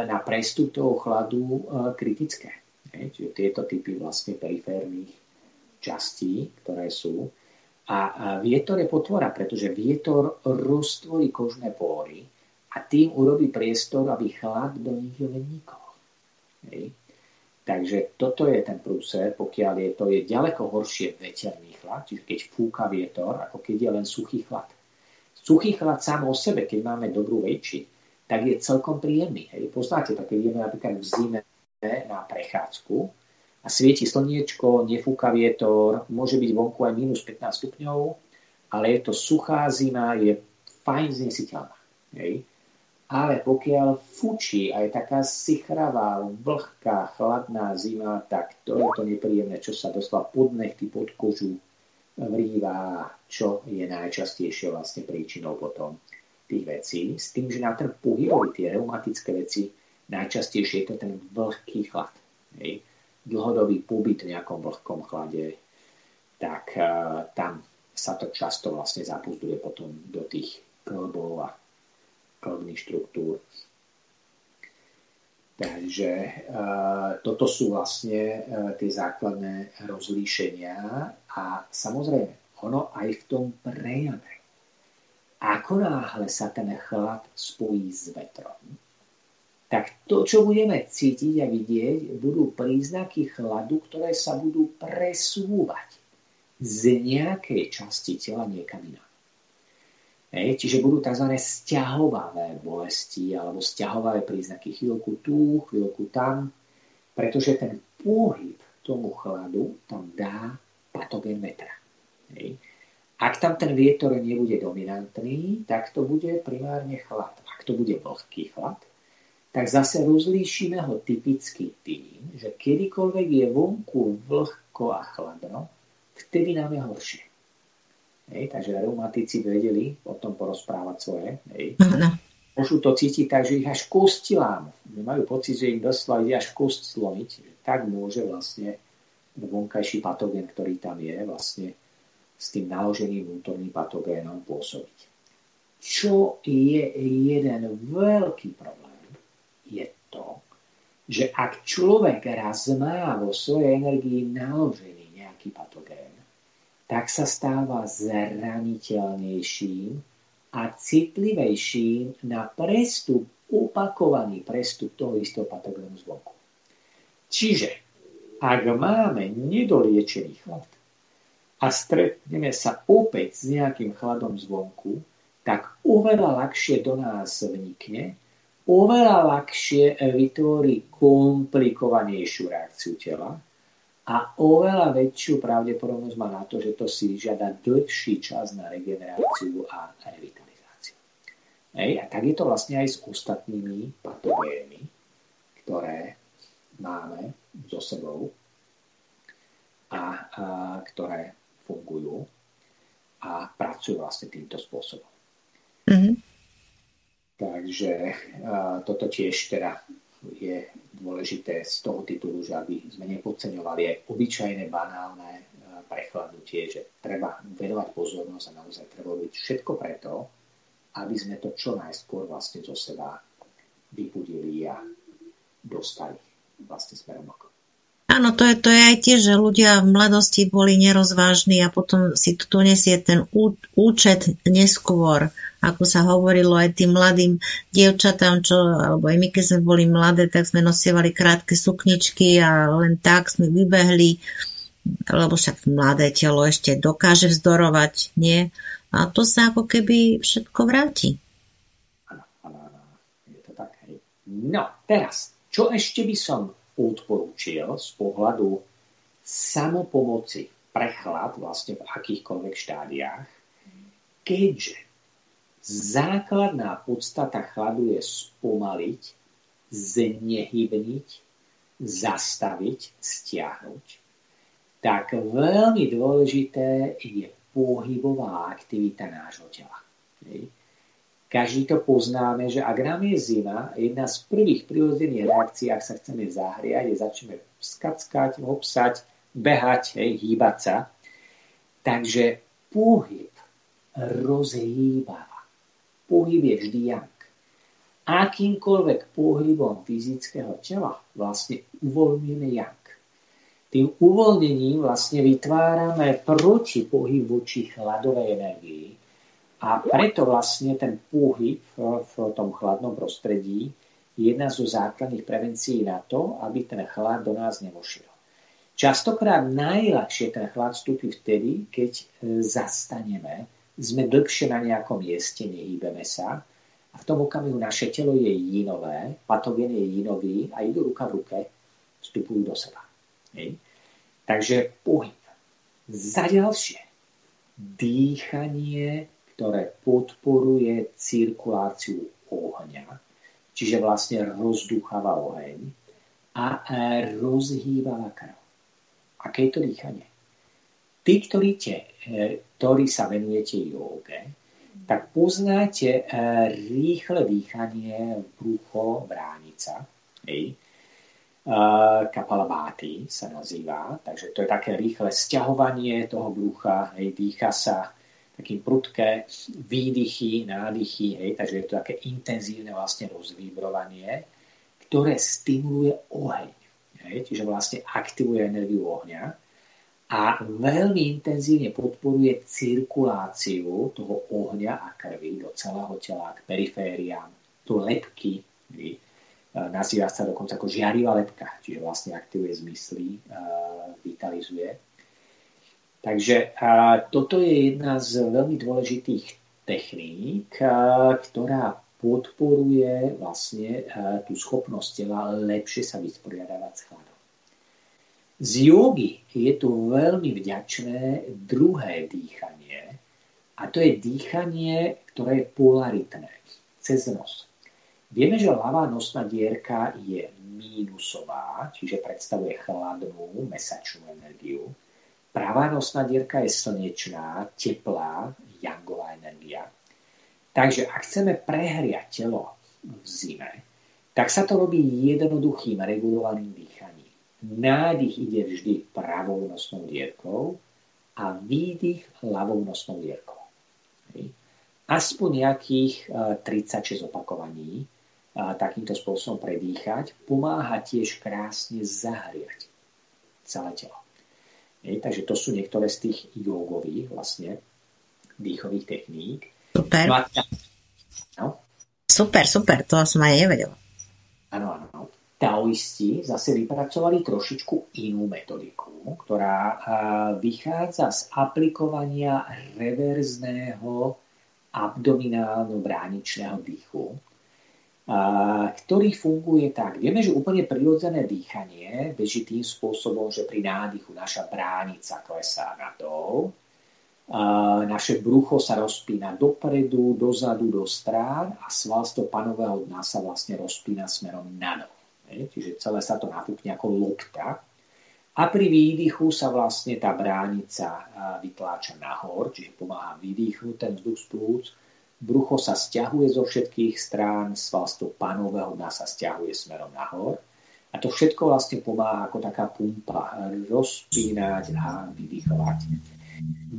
[0.07, 1.61] na prestup toho chladu e,
[1.98, 2.62] kritické.
[3.35, 5.11] Tieto typy vlastne periférnych
[5.82, 7.27] častí, ktoré sú.
[7.90, 12.23] A vietor je potvora, pretože vietor roztvorí kožné pory
[12.70, 15.86] a tým urobí priestor, aby chlad do nich vnikol.
[16.70, 16.94] Hej.
[17.61, 22.39] Takže toto je ten prúser, pokiaľ je to je ďaleko horšie veterný chlad, čiže keď
[22.51, 24.66] fúka vietor, ako keď je len suchý chlad.
[25.37, 27.85] Suchý chlad sám o sebe, keď máme dobrú väčši,
[28.31, 29.51] tak je celkom príjemný.
[29.51, 29.74] Hej.
[29.74, 31.41] Poznáte to, keď ideme napríklad v zime
[31.82, 32.97] na prechádzku
[33.65, 37.99] a svieti slniečko, nefúka vietor, môže byť vonku aj minus 15 stupňov,
[38.70, 40.39] ale je to suchá zima, je
[40.87, 41.77] fajn znesiteľná.
[42.16, 42.45] Hej.
[43.11, 49.59] Ale pokiaľ fučí a je taká sichravá, vlhká, chladná zima, tak to je to nepríjemné,
[49.59, 51.59] čo sa doslova pod nechty, pod kožu
[52.15, 55.99] vrýva, čo je najčastejšie vlastne príčinou potom
[56.47, 57.01] tých vecí.
[57.19, 59.70] S tým, že na ten pohybový, tie reumatické veci,
[60.11, 62.15] najčastejšie je to ten vlhký chlad.
[62.62, 62.82] Hej.
[63.27, 65.59] Dlhodobý pobyt v nejakom vlhkom chlade,
[66.39, 71.49] tak uh, tam sa to často vlastne zapuzduje potom do tých klbov a
[72.41, 73.39] kódnych štruktúr.
[75.61, 76.12] Takže
[76.49, 80.81] uh, toto sú vlastne uh, tie základné rozlíšenia
[81.37, 82.33] a samozrejme,
[82.65, 84.41] ono aj v tom prejave
[85.41, 88.61] ako náhle sa ten chlad spojí s vetrom,
[89.73, 95.97] tak to, čo budeme cítiť a vidieť, budú príznaky chladu, ktoré sa budú presúvať
[96.61, 99.10] z nejakej časti tela niekam inám.
[100.31, 101.27] Hej, čiže budú tzv.
[101.35, 106.55] stiahovavé bolesti alebo stiahovavé príznaky chvíľku tu, chvíľku tam,
[107.19, 108.55] pretože ten pohyb
[108.86, 110.55] tomu chladu tam dá
[110.94, 111.74] patogen vetra.
[112.31, 112.62] Hej.
[113.20, 117.35] Ak tam ten vietor nebude dominantný, tak to bude primárne chlad.
[117.44, 118.81] Ak to bude vlhký chlad,
[119.51, 125.66] tak zase rozlíšime ho typicky tým, že kedykoľvek je vonku vlhko a chladno,
[126.15, 127.30] vtedy nám je horšie.
[128.31, 131.28] Hej, takže reumatici vedeli o tom porozprávať svoje.
[131.55, 131.78] Hej.
[131.82, 132.15] No.
[132.55, 133.90] Môžu to cítiť tak, že ich až
[134.36, 134.70] lámu.
[134.90, 137.28] Majú pocit, že im doslova ide až kost zlomiť.
[137.43, 138.78] Že tak môže vlastne
[139.35, 141.69] vonkajší patogen, ktorý tam je, vlastne
[142.40, 144.98] s tým naloženým vnútorným patogénom pôsobiť.
[145.81, 146.85] Čo je
[147.28, 149.05] jeden veľký problém,
[149.69, 150.40] je to,
[151.05, 155.99] že ak človek raz má vo svojej energii naložený nejaký patogén,
[156.91, 159.95] tak sa stáva zraniteľnejším
[160.51, 166.35] a citlivejším na prestup, opakovaný prestup toho istého patogénu zvonku.
[167.31, 167.71] Čiže,
[168.43, 170.67] ak máme nedoliečený chlad
[171.62, 174.99] a stretneme sa opäť s nejakým chladom zvonku,
[175.47, 178.19] tak oveľa ľahšie do nás vnikne,
[178.67, 183.39] oveľa ľahšie vytvorí komplikovanejšiu reakciu tela,
[184.09, 189.68] a oveľa väčšiu pravdepodobnosť má na to, že to si žiada dlhší čas na regeneráciu
[189.68, 190.97] a revitalizáciu.
[191.77, 194.82] Hej, a tak je to vlastne aj s ostatnými patogénmi,
[195.62, 196.16] ktoré
[196.81, 197.36] máme
[197.68, 198.32] so sebou
[199.93, 200.02] a,
[200.32, 200.44] a
[200.90, 201.36] ktoré
[201.68, 202.24] fungujú
[203.20, 205.12] a pracujú vlastne týmto spôsobom.
[205.86, 206.14] Mm-hmm.
[207.36, 209.85] Takže a, toto tiež teda
[210.20, 210.68] je
[211.01, 215.42] dôležité z toho titulu, že aby sme nepodceňovali aj obyčajné, banálne e,
[215.88, 220.12] prechladnutie, že treba venovať pozornosť a naozaj treba robiť všetko preto,
[221.01, 223.16] aby sme to čo najskôr vlastne zo seba
[223.97, 224.76] vypudili a
[225.64, 226.18] dostali
[226.68, 227.49] vlastne smerom okolo.
[228.11, 232.19] Áno, to je, to je aj tiež, že ľudia v mladosti boli nerozvážni a potom
[232.19, 235.31] si tu nesie ten ú, účet neskôr,
[235.62, 237.39] ako sa hovorilo aj tým mladým
[237.70, 242.66] dievčatám, čo, alebo aj my, keď sme boli mladé, tak sme nosievali krátke sukničky a
[242.82, 244.19] len tak sme vybehli,
[245.07, 248.51] lebo však mladé telo ešte dokáže vzdorovať, nie?
[248.91, 251.15] A to sa ako keby všetko vráti.
[252.11, 252.81] Áno, áno, áno,
[253.31, 253.70] je to tak.
[254.27, 258.60] No, teraz, čo ešte by som odporúčil z pohľadu
[259.24, 263.28] samopomoci prechlad vlastne v akýchkoľvek štádiách,
[264.22, 264.78] keďže
[265.62, 269.02] základná podstata chladu je spomaliť,
[269.70, 271.09] znehybniť,
[271.80, 273.86] zastaviť, stiahnuť,
[274.80, 279.78] tak veľmi dôležité je pohybová aktivita nášho tela.
[281.31, 285.94] Každý to poznáme, že ak nám je zima, jedna z prvých prirodzených reakcií, ak sa
[285.94, 288.94] chceme zahriať, je začneme skackať, hopsať,
[289.39, 290.77] behať, hej, hýbať sa.
[291.86, 292.43] Takže
[292.74, 293.31] pohyb
[293.94, 295.47] rozhýbava.
[296.11, 297.15] Pohyb je vždy jak.
[298.11, 302.98] Akýmkoľvek pohybom fyzického tela vlastne uvoľníme jak.
[303.70, 308.98] Tým uvoľnením vlastne vytvárame proti pohyb voči chladovej energii,
[309.61, 313.69] a preto vlastne ten pohyb v tom chladnom prostredí
[314.16, 318.09] je jedna zo základných prevencií na to, aby ten chlad do nás nevošiel.
[318.81, 322.05] Častokrát najľahšie ten chlad vstúpi vtedy, keď e,
[322.41, 323.45] zastaneme,
[323.77, 326.41] sme dlhšie na nejakom mieste, nehýbeme sa
[326.91, 331.20] a v tom okamihu naše telo je jinové, patogen je jinový a idú ruka v
[331.20, 331.39] ruke,
[332.01, 332.81] vstupujú do seba.
[333.37, 333.61] Hej.
[334.24, 335.20] Takže pohyb.
[335.91, 336.81] Za ďalšie,
[337.61, 342.93] dýchanie ktoré podporuje cirkuláciu ohňa,
[343.57, 345.65] čiže vlastne rozducháva oheň
[346.37, 346.61] a
[347.17, 348.37] rozhýva krv.
[349.25, 350.05] Aké je to dýchanie?
[351.01, 351.89] Tí, ktorí, te,
[352.61, 354.21] ktorí sa venujete joge,
[354.85, 356.05] tak poznáte
[356.53, 359.89] rýchle dýchanie brucho bránica.
[360.29, 360.53] Hej.
[362.12, 367.97] Kapalabáty sa nazýva, takže to je také rýchle sťahovanie toho brucha, hej, dýcha sa
[368.41, 369.29] také prudké
[369.69, 374.25] výdychy, nádychy, hej, takže je to také intenzívne vlastne rozvibrovanie,
[374.89, 376.51] ktoré stimuluje oheň.
[377.01, 379.37] Hej, čiže vlastne aktivuje energiu ohňa.
[380.11, 387.31] a veľmi intenzívne podporuje cirkuláciu toho ohňa a krvi do celého tela, k perifériám,
[387.62, 388.43] do lepky,
[389.55, 393.23] nazýva sa dokonca ako žiarivá lepka, čiže vlastne aktivuje zmysly,
[394.03, 394.90] vitalizuje.
[396.01, 396.56] Takže
[397.12, 399.36] toto je jedna z veľmi dôležitých
[399.68, 400.48] techník,
[401.20, 403.85] ktorá podporuje vlastne
[404.24, 407.18] tú schopnosť tela lepšie sa vysporiadavať s chladom.
[408.40, 412.97] Z jogy je tu veľmi vďačné druhé dýchanie
[413.60, 416.32] a to je dýchanie, ktoré je polaritné,
[416.81, 417.44] cez nos.
[418.09, 424.72] Vieme, že ľavá nosná dierka je mínusová, čiže predstavuje chladnú mesačnú energiu.
[425.31, 429.70] Pravá nosná dierka je slnečná, teplá, jangová energia.
[430.51, 433.62] Takže ak chceme prehriať telo v zime,
[434.11, 437.15] tak sa to robí jednoduchým regulovaným dýchaním.
[437.40, 440.59] Nádych ide vždy pravou nosnou dierkou
[441.16, 443.39] a výdych ľavou nosnou dierkou.
[444.90, 446.11] Aspoň nejakých
[446.43, 447.86] 36 eh, opakovaní
[448.35, 452.70] takýmto spôsobom predýchať, pomáha tiež krásne zahriať
[453.47, 453.98] celé telo.
[454.81, 457.61] Hej, takže to sú niektoré z tých jogových vlastne
[458.40, 459.52] dýchových techník.
[459.77, 460.09] Super.
[460.09, 460.24] No,
[461.36, 461.47] no?
[462.09, 463.77] Super, super, to som aj nevedela.
[464.51, 465.12] Áno, áno.
[465.40, 469.81] Taoisti zase vypracovali trošičku inú metodiku, ktorá
[470.36, 472.44] vychádza z aplikovania
[472.77, 474.20] reverzného
[474.69, 477.16] abdominálno-bráničného dýchu,
[478.74, 480.03] ktorý funguje tak.
[480.03, 485.95] Vieme, že úplne prirodzené dýchanie beží tým spôsobom, že pri nádychu naša bránica klesá na
[485.95, 486.51] dol,
[487.87, 494.11] naše brucho sa rozpína dopredu, dozadu, do strán a sval panového dna sa vlastne rozpína
[494.11, 494.91] smerom nadol.
[495.31, 497.62] Čiže celé sa to nafúkne ako lopta.
[498.35, 501.07] A pri výdychu sa vlastne tá bránica
[501.39, 504.65] vytláča nahor, čiže pomáha vydýchnuť ten vzduch z plúc
[505.20, 510.40] Brucho sa stiahuje zo všetkých strán, svalstvo panového dna sa stiahuje smerom nahor.
[510.90, 513.36] A to všetko vlastne pomáha ako taká pumpa
[513.68, 515.78] rozpínať a vydýchovať.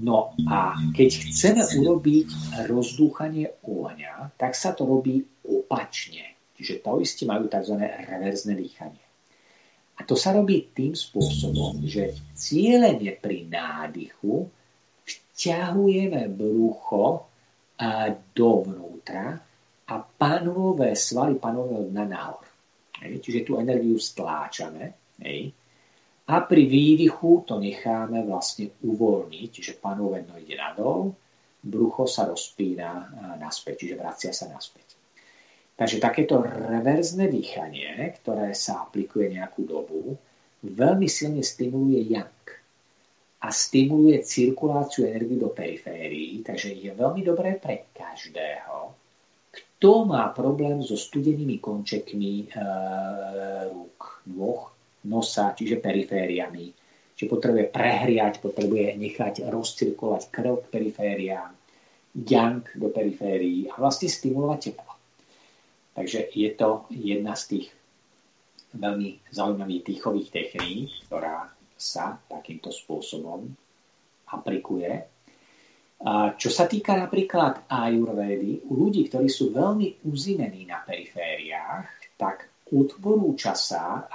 [0.01, 2.27] No a keď chceme urobiť
[2.65, 6.33] rozdúchanie ohňa, tak sa to robí opačne.
[6.57, 7.77] Čiže taoisti majú tzv.
[7.79, 9.05] reverzné dýchanie.
[9.95, 14.49] A to sa robí tým spôsobom, že cieľene pri nádychu
[15.05, 17.30] vťahujeme brucho
[18.31, 19.41] dovnútra
[19.89, 22.45] a panové svaly panového dna nahor.
[23.01, 23.19] Hej.
[23.25, 25.15] Čiže tú energiu stláčame.
[25.19, 25.51] Hej.
[26.31, 31.11] A pri výdychu to necháme vlastne uvoľniť, čiže panové dno ide nadol,
[31.59, 34.95] brucho sa rozpína naspäť, čiže vracia sa naspäť.
[35.75, 40.13] Takže takéto reverzné dýchanie, ktoré sa aplikuje nejakú dobu,
[40.61, 42.29] veľmi silne stimuluje yang
[43.41, 48.93] a stimuluje cirkuláciu energie do periférií, takže je veľmi dobré pre každého,
[49.49, 52.47] kto má problém so studenými končekmi e,
[53.73, 54.69] rúk, nôh,
[55.09, 56.69] nosa, čiže perifériami,
[57.17, 61.51] či potrebuje prehriať, potrebuje nechať rozcirkulovať krv k perifériám,
[62.13, 64.93] yang do periférií a vlastne stimulovať teplo.
[65.97, 67.67] Takže je to jedna z tých
[68.77, 71.51] veľmi zaujímavých dýchových techník, ktorá
[71.81, 73.49] sa takýmto spôsobom
[74.29, 75.09] aplikuje.
[76.01, 82.49] A čo sa týka napríklad ajurvédy, u ľudí, ktorí sú veľmi uzinení na perifériách, tak
[82.71, 84.05] odporúča sa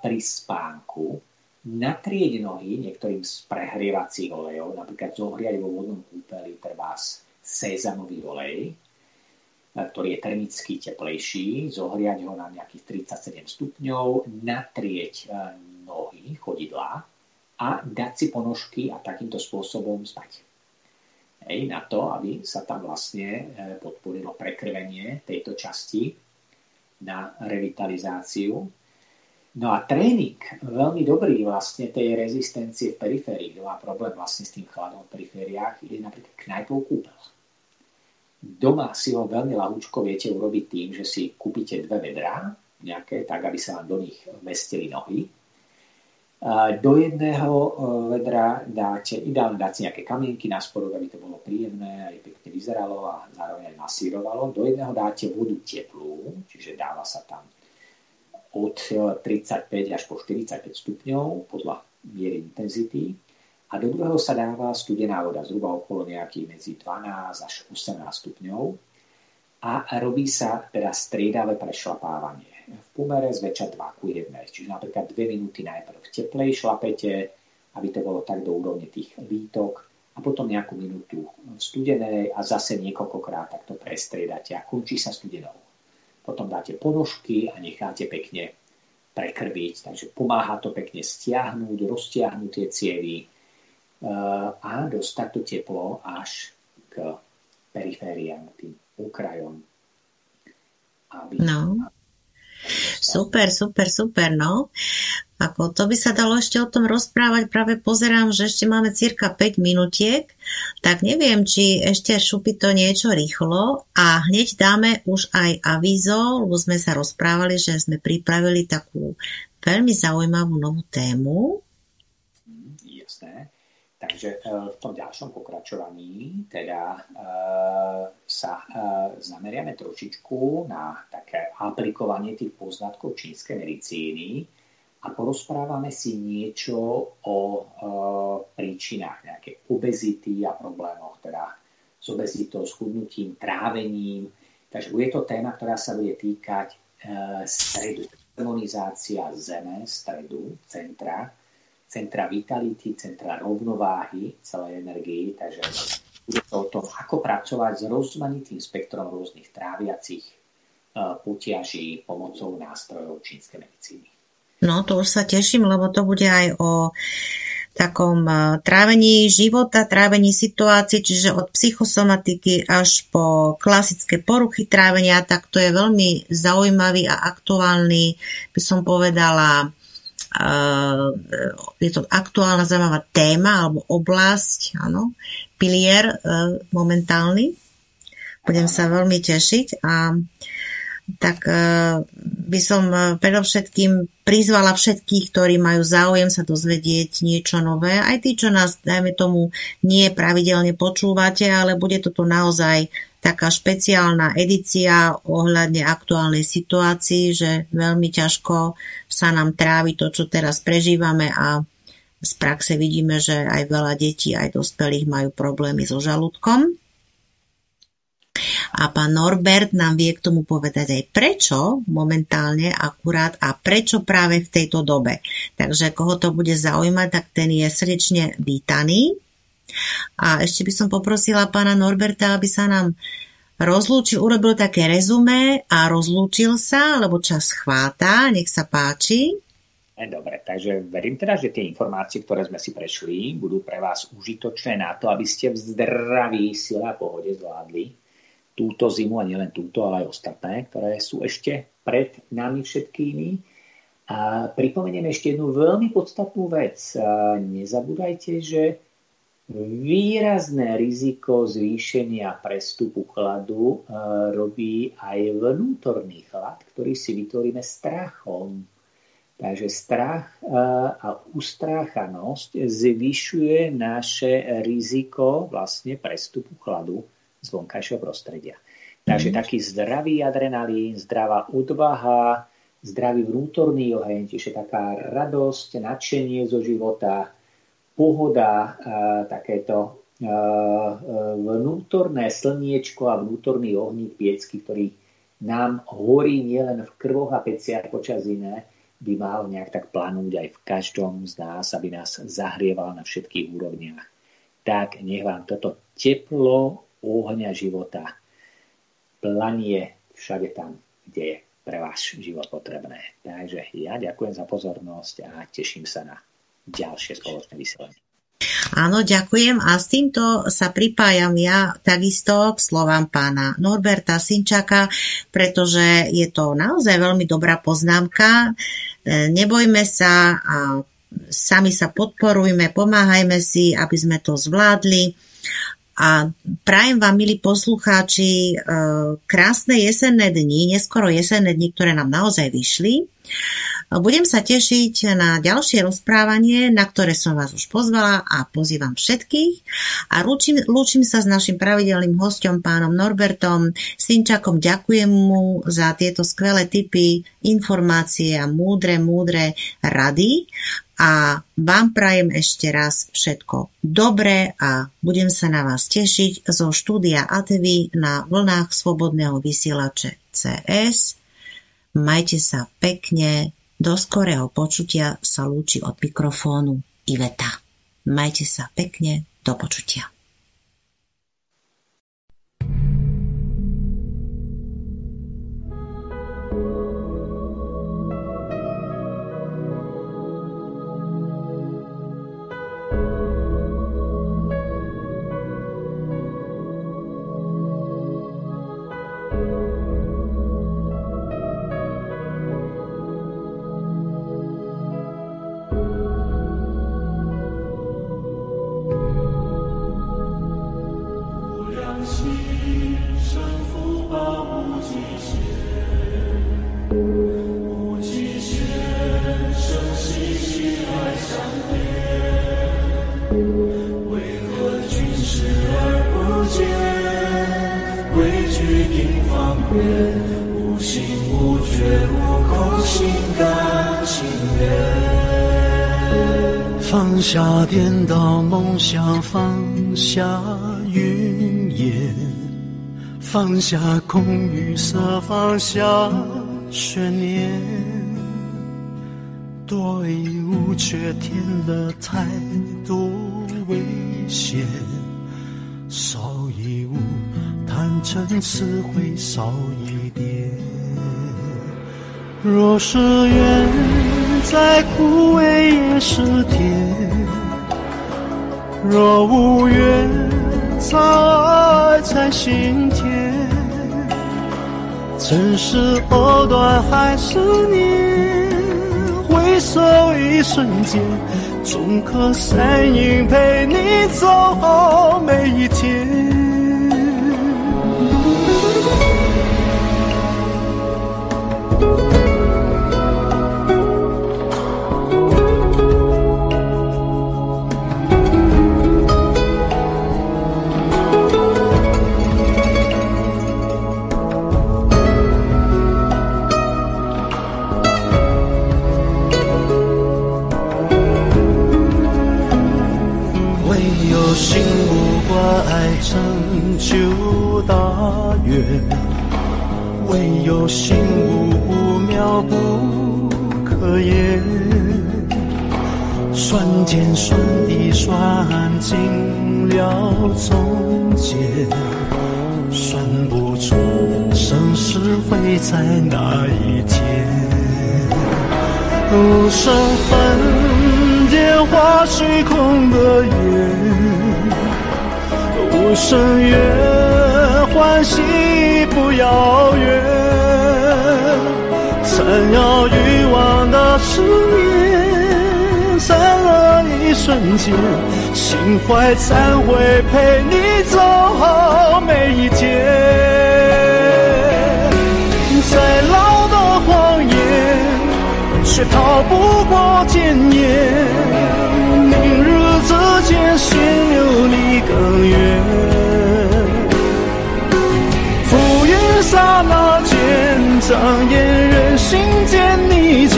[0.00, 1.20] pri spánku
[1.64, 6.92] natrieť nohy niektorým z prehrievacích olejov, napríklad zohriať vo vodnom kúpeli treba
[7.44, 8.72] sezamový olej,
[9.74, 15.28] ktorý je termicky teplejší, zohriať ho na nejakých 37 stupňov, natrieť
[15.84, 17.04] nohy, chodidlá
[17.60, 20.42] a dať si ponožky a takýmto spôsobom spať.
[21.44, 23.44] Hej, na to, aby sa tam vlastne e,
[23.76, 26.16] podporilo prekrvenie tejto časti
[27.04, 28.64] na revitalizáciu.
[29.54, 34.56] No a tréning veľmi dobrý vlastne tej rezistencie v periférii, kto má problém vlastne s
[34.56, 37.20] tým chladom v perifériách, je napríklad knajpov kúpel.
[38.40, 43.46] Doma si ho veľmi lahúčko viete urobiť tým, že si kúpite dve vedrá, nejaké, tak
[43.46, 45.28] aby sa vám do nich vmestili nohy
[46.76, 47.70] do jedného e,
[48.12, 53.08] vedra dáte, ideálne dáte nejaké kamienky na spodok, aby to bolo príjemné, aj pekne vyzeralo
[53.08, 54.52] a zároveň aj masírovalo.
[54.52, 57.48] Do jedného dáte vodu teplú, čiže dáva sa tam
[58.60, 61.80] od 35 až po 45 stupňov podľa
[62.12, 63.16] miery intenzity.
[63.72, 68.62] A do druhého sa dáva studená voda, zhruba okolo nejakých medzi 12 až 18 stupňov.
[69.64, 74.30] A robí sa teda striedavé prešlapávanie v pomere zväčša 2 ku 1.
[74.30, 77.12] Čiže napríklad 2 minúty najprv v teplej šlapete,
[77.74, 79.84] aby to bolo tak do úrovne tých lítok
[80.14, 85.54] a potom nejakú minútu v studenej a zase niekoľkokrát takto prestriedate a končí sa studenou.
[86.24, 88.54] Potom dáte ponožky a necháte pekne
[89.14, 96.54] prekrviť, takže pomáha to pekne stiahnuť, roztiahnuť tie cievy eh, a dostať to teplo až
[96.90, 97.14] k
[97.74, 99.58] perifériám, tým okrajom.
[101.14, 101.90] Aby, no.
[103.00, 104.72] Super, super, super, no.
[105.34, 109.34] Ako to by sa dalo ešte o tom rozprávať, práve pozerám, že ešte máme cirka
[109.34, 110.30] 5 minutiek,
[110.78, 116.54] tak neviem, či ešte šupí to niečo rýchlo a hneď dáme už aj avízo, lebo
[116.54, 119.18] sme sa rozprávali, že sme pripravili takú
[119.58, 121.63] veľmi zaujímavú novú tému.
[124.14, 126.98] Takže e, v tom ďalšom pokračovaní teda e,
[128.22, 128.66] sa e,
[129.18, 134.46] zameriame trošičku na také aplikovanie tých poznatkov čínskej medicíny
[135.02, 136.78] a porozprávame si niečo
[137.26, 137.38] o
[138.54, 141.50] príčinách nejakej obezity a problémoch teda
[141.98, 144.30] s obezitou, s chudnutím, trávením.
[144.70, 146.78] Takže bude to téma, ktorá sa bude týkať
[147.44, 151.34] stredu, harmonizácia zeme, stredu, centra,
[151.94, 155.62] centra vitality, centra rovnováhy celej energii, takže
[156.26, 160.34] bude to o tom, ako pracovať s rozmanitým spektrom rôznych tráviacich e,
[161.22, 164.08] potiaží pomocou nástrojov čínskej medicíny.
[164.66, 166.90] No, to už sa teším, lebo to bude aj o
[167.76, 175.46] takom e, trávení života, trávení situácií, čiže od psychosomatiky až po klasické poruchy trávenia, tak
[175.46, 178.18] to je veľmi zaujímavý a aktuálny,
[178.50, 179.70] by som povedala,
[181.78, 185.14] je to aktuálna zaujímavá téma alebo oblasť, áno,
[185.54, 186.16] pilier e,
[186.74, 187.54] momentálny.
[188.44, 190.18] Budem sa veľmi tešiť a
[191.20, 191.52] tak e,
[192.48, 198.00] by som e, predovšetkým prizvala všetkých, ktorí majú záujem sa dozvedieť niečo nové.
[198.00, 199.52] Aj tí, čo nás, dajme tomu,
[199.84, 202.88] nie pravidelne počúvate, ale bude toto naozaj
[203.20, 208.76] taká špeciálna edícia ohľadne aktuálnej situácii, že veľmi ťažko
[209.08, 211.64] sa nám trávi to, čo teraz prežívame a
[212.24, 216.83] z praxe vidíme, že aj veľa detí, aj dospelých majú problémy so žalúdkom.
[218.74, 224.42] A pán Norbert nám vie k tomu povedať aj prečo momentálne akurát a prečo práve
[224.42, 225.22] v tejto dobe.
[225.54, 229.14] Takže koho to bude zaujímať, tak ten je srdečne vítaný.
[230.18, 232.98] A ešte by som poprosila pána Norberta, aby sa nám
[233.62, 238.34] rozlúčil, urobil také rezumé a rozlúčil sa, lebo čas chváta.
[238.34, 239.30] Nech sa páči.
[239.94, 244.10] E, dobre, takže verím teda, že tie informácie, ktoré sme si prešli, budú pre vás
[244.10, 248.03] užitočné na to, aby ste v zdraví, sile a pohode zvládli
[248.54, 253.28] túto zimu a nielen túto, ale aj ostatné, ktoré sú ešte pred nami všetkými.
[254.14, 256.76] A pripomeniem ešte jednu veľmi podstatnú vec.
[257.40, 258.62] Nezabúdajte, že
[259.44, 263.92] Výrazné riziko zvýšenia prestupu chladu e,
[264.32, 268.64] robí aj vnútorný chlad, ktorý si vytvoríme strachom.
[269.36, 270.48] Takže strach e,
[270.96, 277.04] a ustráchanosť zvyšuje naše riziko vlastne prestupu chladu
[277.44, 278.56] z vonkajšieho prostredia.
[279.04, 279.36] Takže mm.
[279.36, 282.48] taký zdravý adrenalín, zdravá odvaha,
[282.80, 287.28] zdravý vnútorný oheň, čiže taká radosť, nadšenie zo života,
[287.96, 288.80] pohoda,
[289.28, 290.04] takéto
[291.36, 294.92] vnútorné slniečko a vnútorný ohník piecky, ktorý
[295.44, 298.64] nám horí nielen v krvoch a peciach počas iné,
[299.04, 303.52] by mal nejak tak planúť aj v každom z nás, aby nás zahrieval na všetkých
[303.52, 304.06] úrovniach.
[304.64, 308.16] Tak nech vám toto teplo ohňa života
[309.20, 313.16] planie všade tam, kde je pre váš život potrebné.
[313.24, 316.16] Takže ja ďakujem za pozornosť a teším sa na
[316.68, 318.00] ďalšie spoločné vysielanie.
[318.74, 324.90] Áno, ďakujem a s týmto sa pripájam ja takisto k slovám pána Norberta Sinčaka,
[325.30, 328.50] pretože je to naozaj veľmi dobrá poznámka.
[328.50, 330.56] E, nebojme sa a
[331.30, 335.14] sami sa podporujme, pomáhajme si, aby sme to zvládli.
[335.94, 336.26] A
[336.66, 338.54] prajem vám, milí poslucháči, e,
[339.30, 343.06] krásne jesenné dni, neskoro jesenné dni, ktoré nám naozaj vyšli.
[343.94, 349.54] Budem sa tešiť na ďalšie rozprávanie, na ktoré som vás už pozvala a pozývam všetkých.
[350.10, 354.58] A lúčim, lúčim sa s našim pravidelným hostom, pánom Norbertom Sinčakom.
[354.58, 360.50] Ďakujem mu za tieto skvelé tipy, informácie a múdre, múdre rady.
[360.94, 367.26] A vám prajem ešte raz všetko dobré a budem sa na vás tešiť zo štúdia
[367.26, 371.18] ATV na vlnách Slobodného vysielače CS.
[371.98, 376.78] Majte sa pekne, do skorého počutia sa lúči od mikrofónu
[377.10, 377.58] Iveta.
[378.06, 380.13] Majte sa pekne, do počutia.
[437.14, 439.56] 放下颠倒梦想，放
[439.94, 440.42] 下
[440.90, 442.12] 云烟，
[443.20, 443.78] 放下
[444.08, 446.10] 空与色，放下
[446.72, 447.52] 悬念。
[449.64, 452.26] 多一物却添了太
[452.84, 453.08] 多
[453.68, 453.78] 危
[454.26, 454.66] 险，
[455.88, 456.96] 少一物
[457.64, 459.52] 坦诚词汇少
[459.86, 460.50] 一点。
[462.42, 463.68] 若是缘，
[464.44, 466.60] 再枯萎也是甜。
[468.88, 470.08] 若无缘，
[470.78, 473.02] 才爱在心田。
[475.18, 477.38] 曾是藕断还是
[477.68, 478.50] 念，
[479.26, 479.80] 回首
[480.14, 481.00] 一瞬间，
[481.64, 486.13] 总可身影陪你走好每一天。
[520.08, 523.28] 唯有心无不妙不
[523.64, 524.42] 可言
[526.32, 527.38] 算天算
[527.68, 528.14] 地算
[528.80, 528.98] 尽
[529.68, 531.38] 了从前
[532.70, 533.74] 算不出
[534.32, 535.78] 生世会在
[536.10, 537.26] 哪一天
[539.12, 539.72] 无声
[540.08, 543.32] 分蝶化虚空的夜
[545.72, 546.56] 无声月
[547.72, 548.53] 欢喜
[548.94, 550.02] 不遥远。
[552.04, 552.92] 曾要遗
[553.32, 557.74] 忘的思念，在了一瞬间，
[558.32, 558.56] 心
[558.86, 562.84] 怀忏悔，陪你走好每一天。
[565.70, 566.56] 再老的
[566.86, 567.34] 谎言，
[568.62, 570.62] 却逃不过检验。
[572.04, 572.14] 明
[572.44, 572.48] 日
[572.86, 572.92] 之
[573.26, 573.76] 间，心
[574.16, 574.54] 有你
[574.86, 574.92] 更
[575.26, 575.83] 远。
[579.30, 580.16] 刹那间，
[580.80, 580.92] 张
[581.30, 581.34] 眼
[581.70, 583.36] 人心间你见，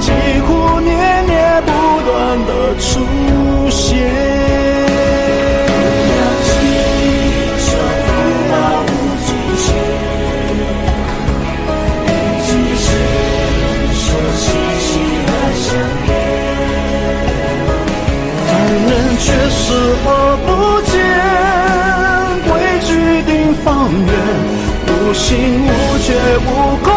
[0.00, 0.10] 疾
[0.46, 1.70] 苦念念不
[2.06, 2.10] 断
[2.46, 2.88] 的出
[25.20, 25.36] 心
[25.66, 26.14] 无觉
[26.46, 26.89] 无空，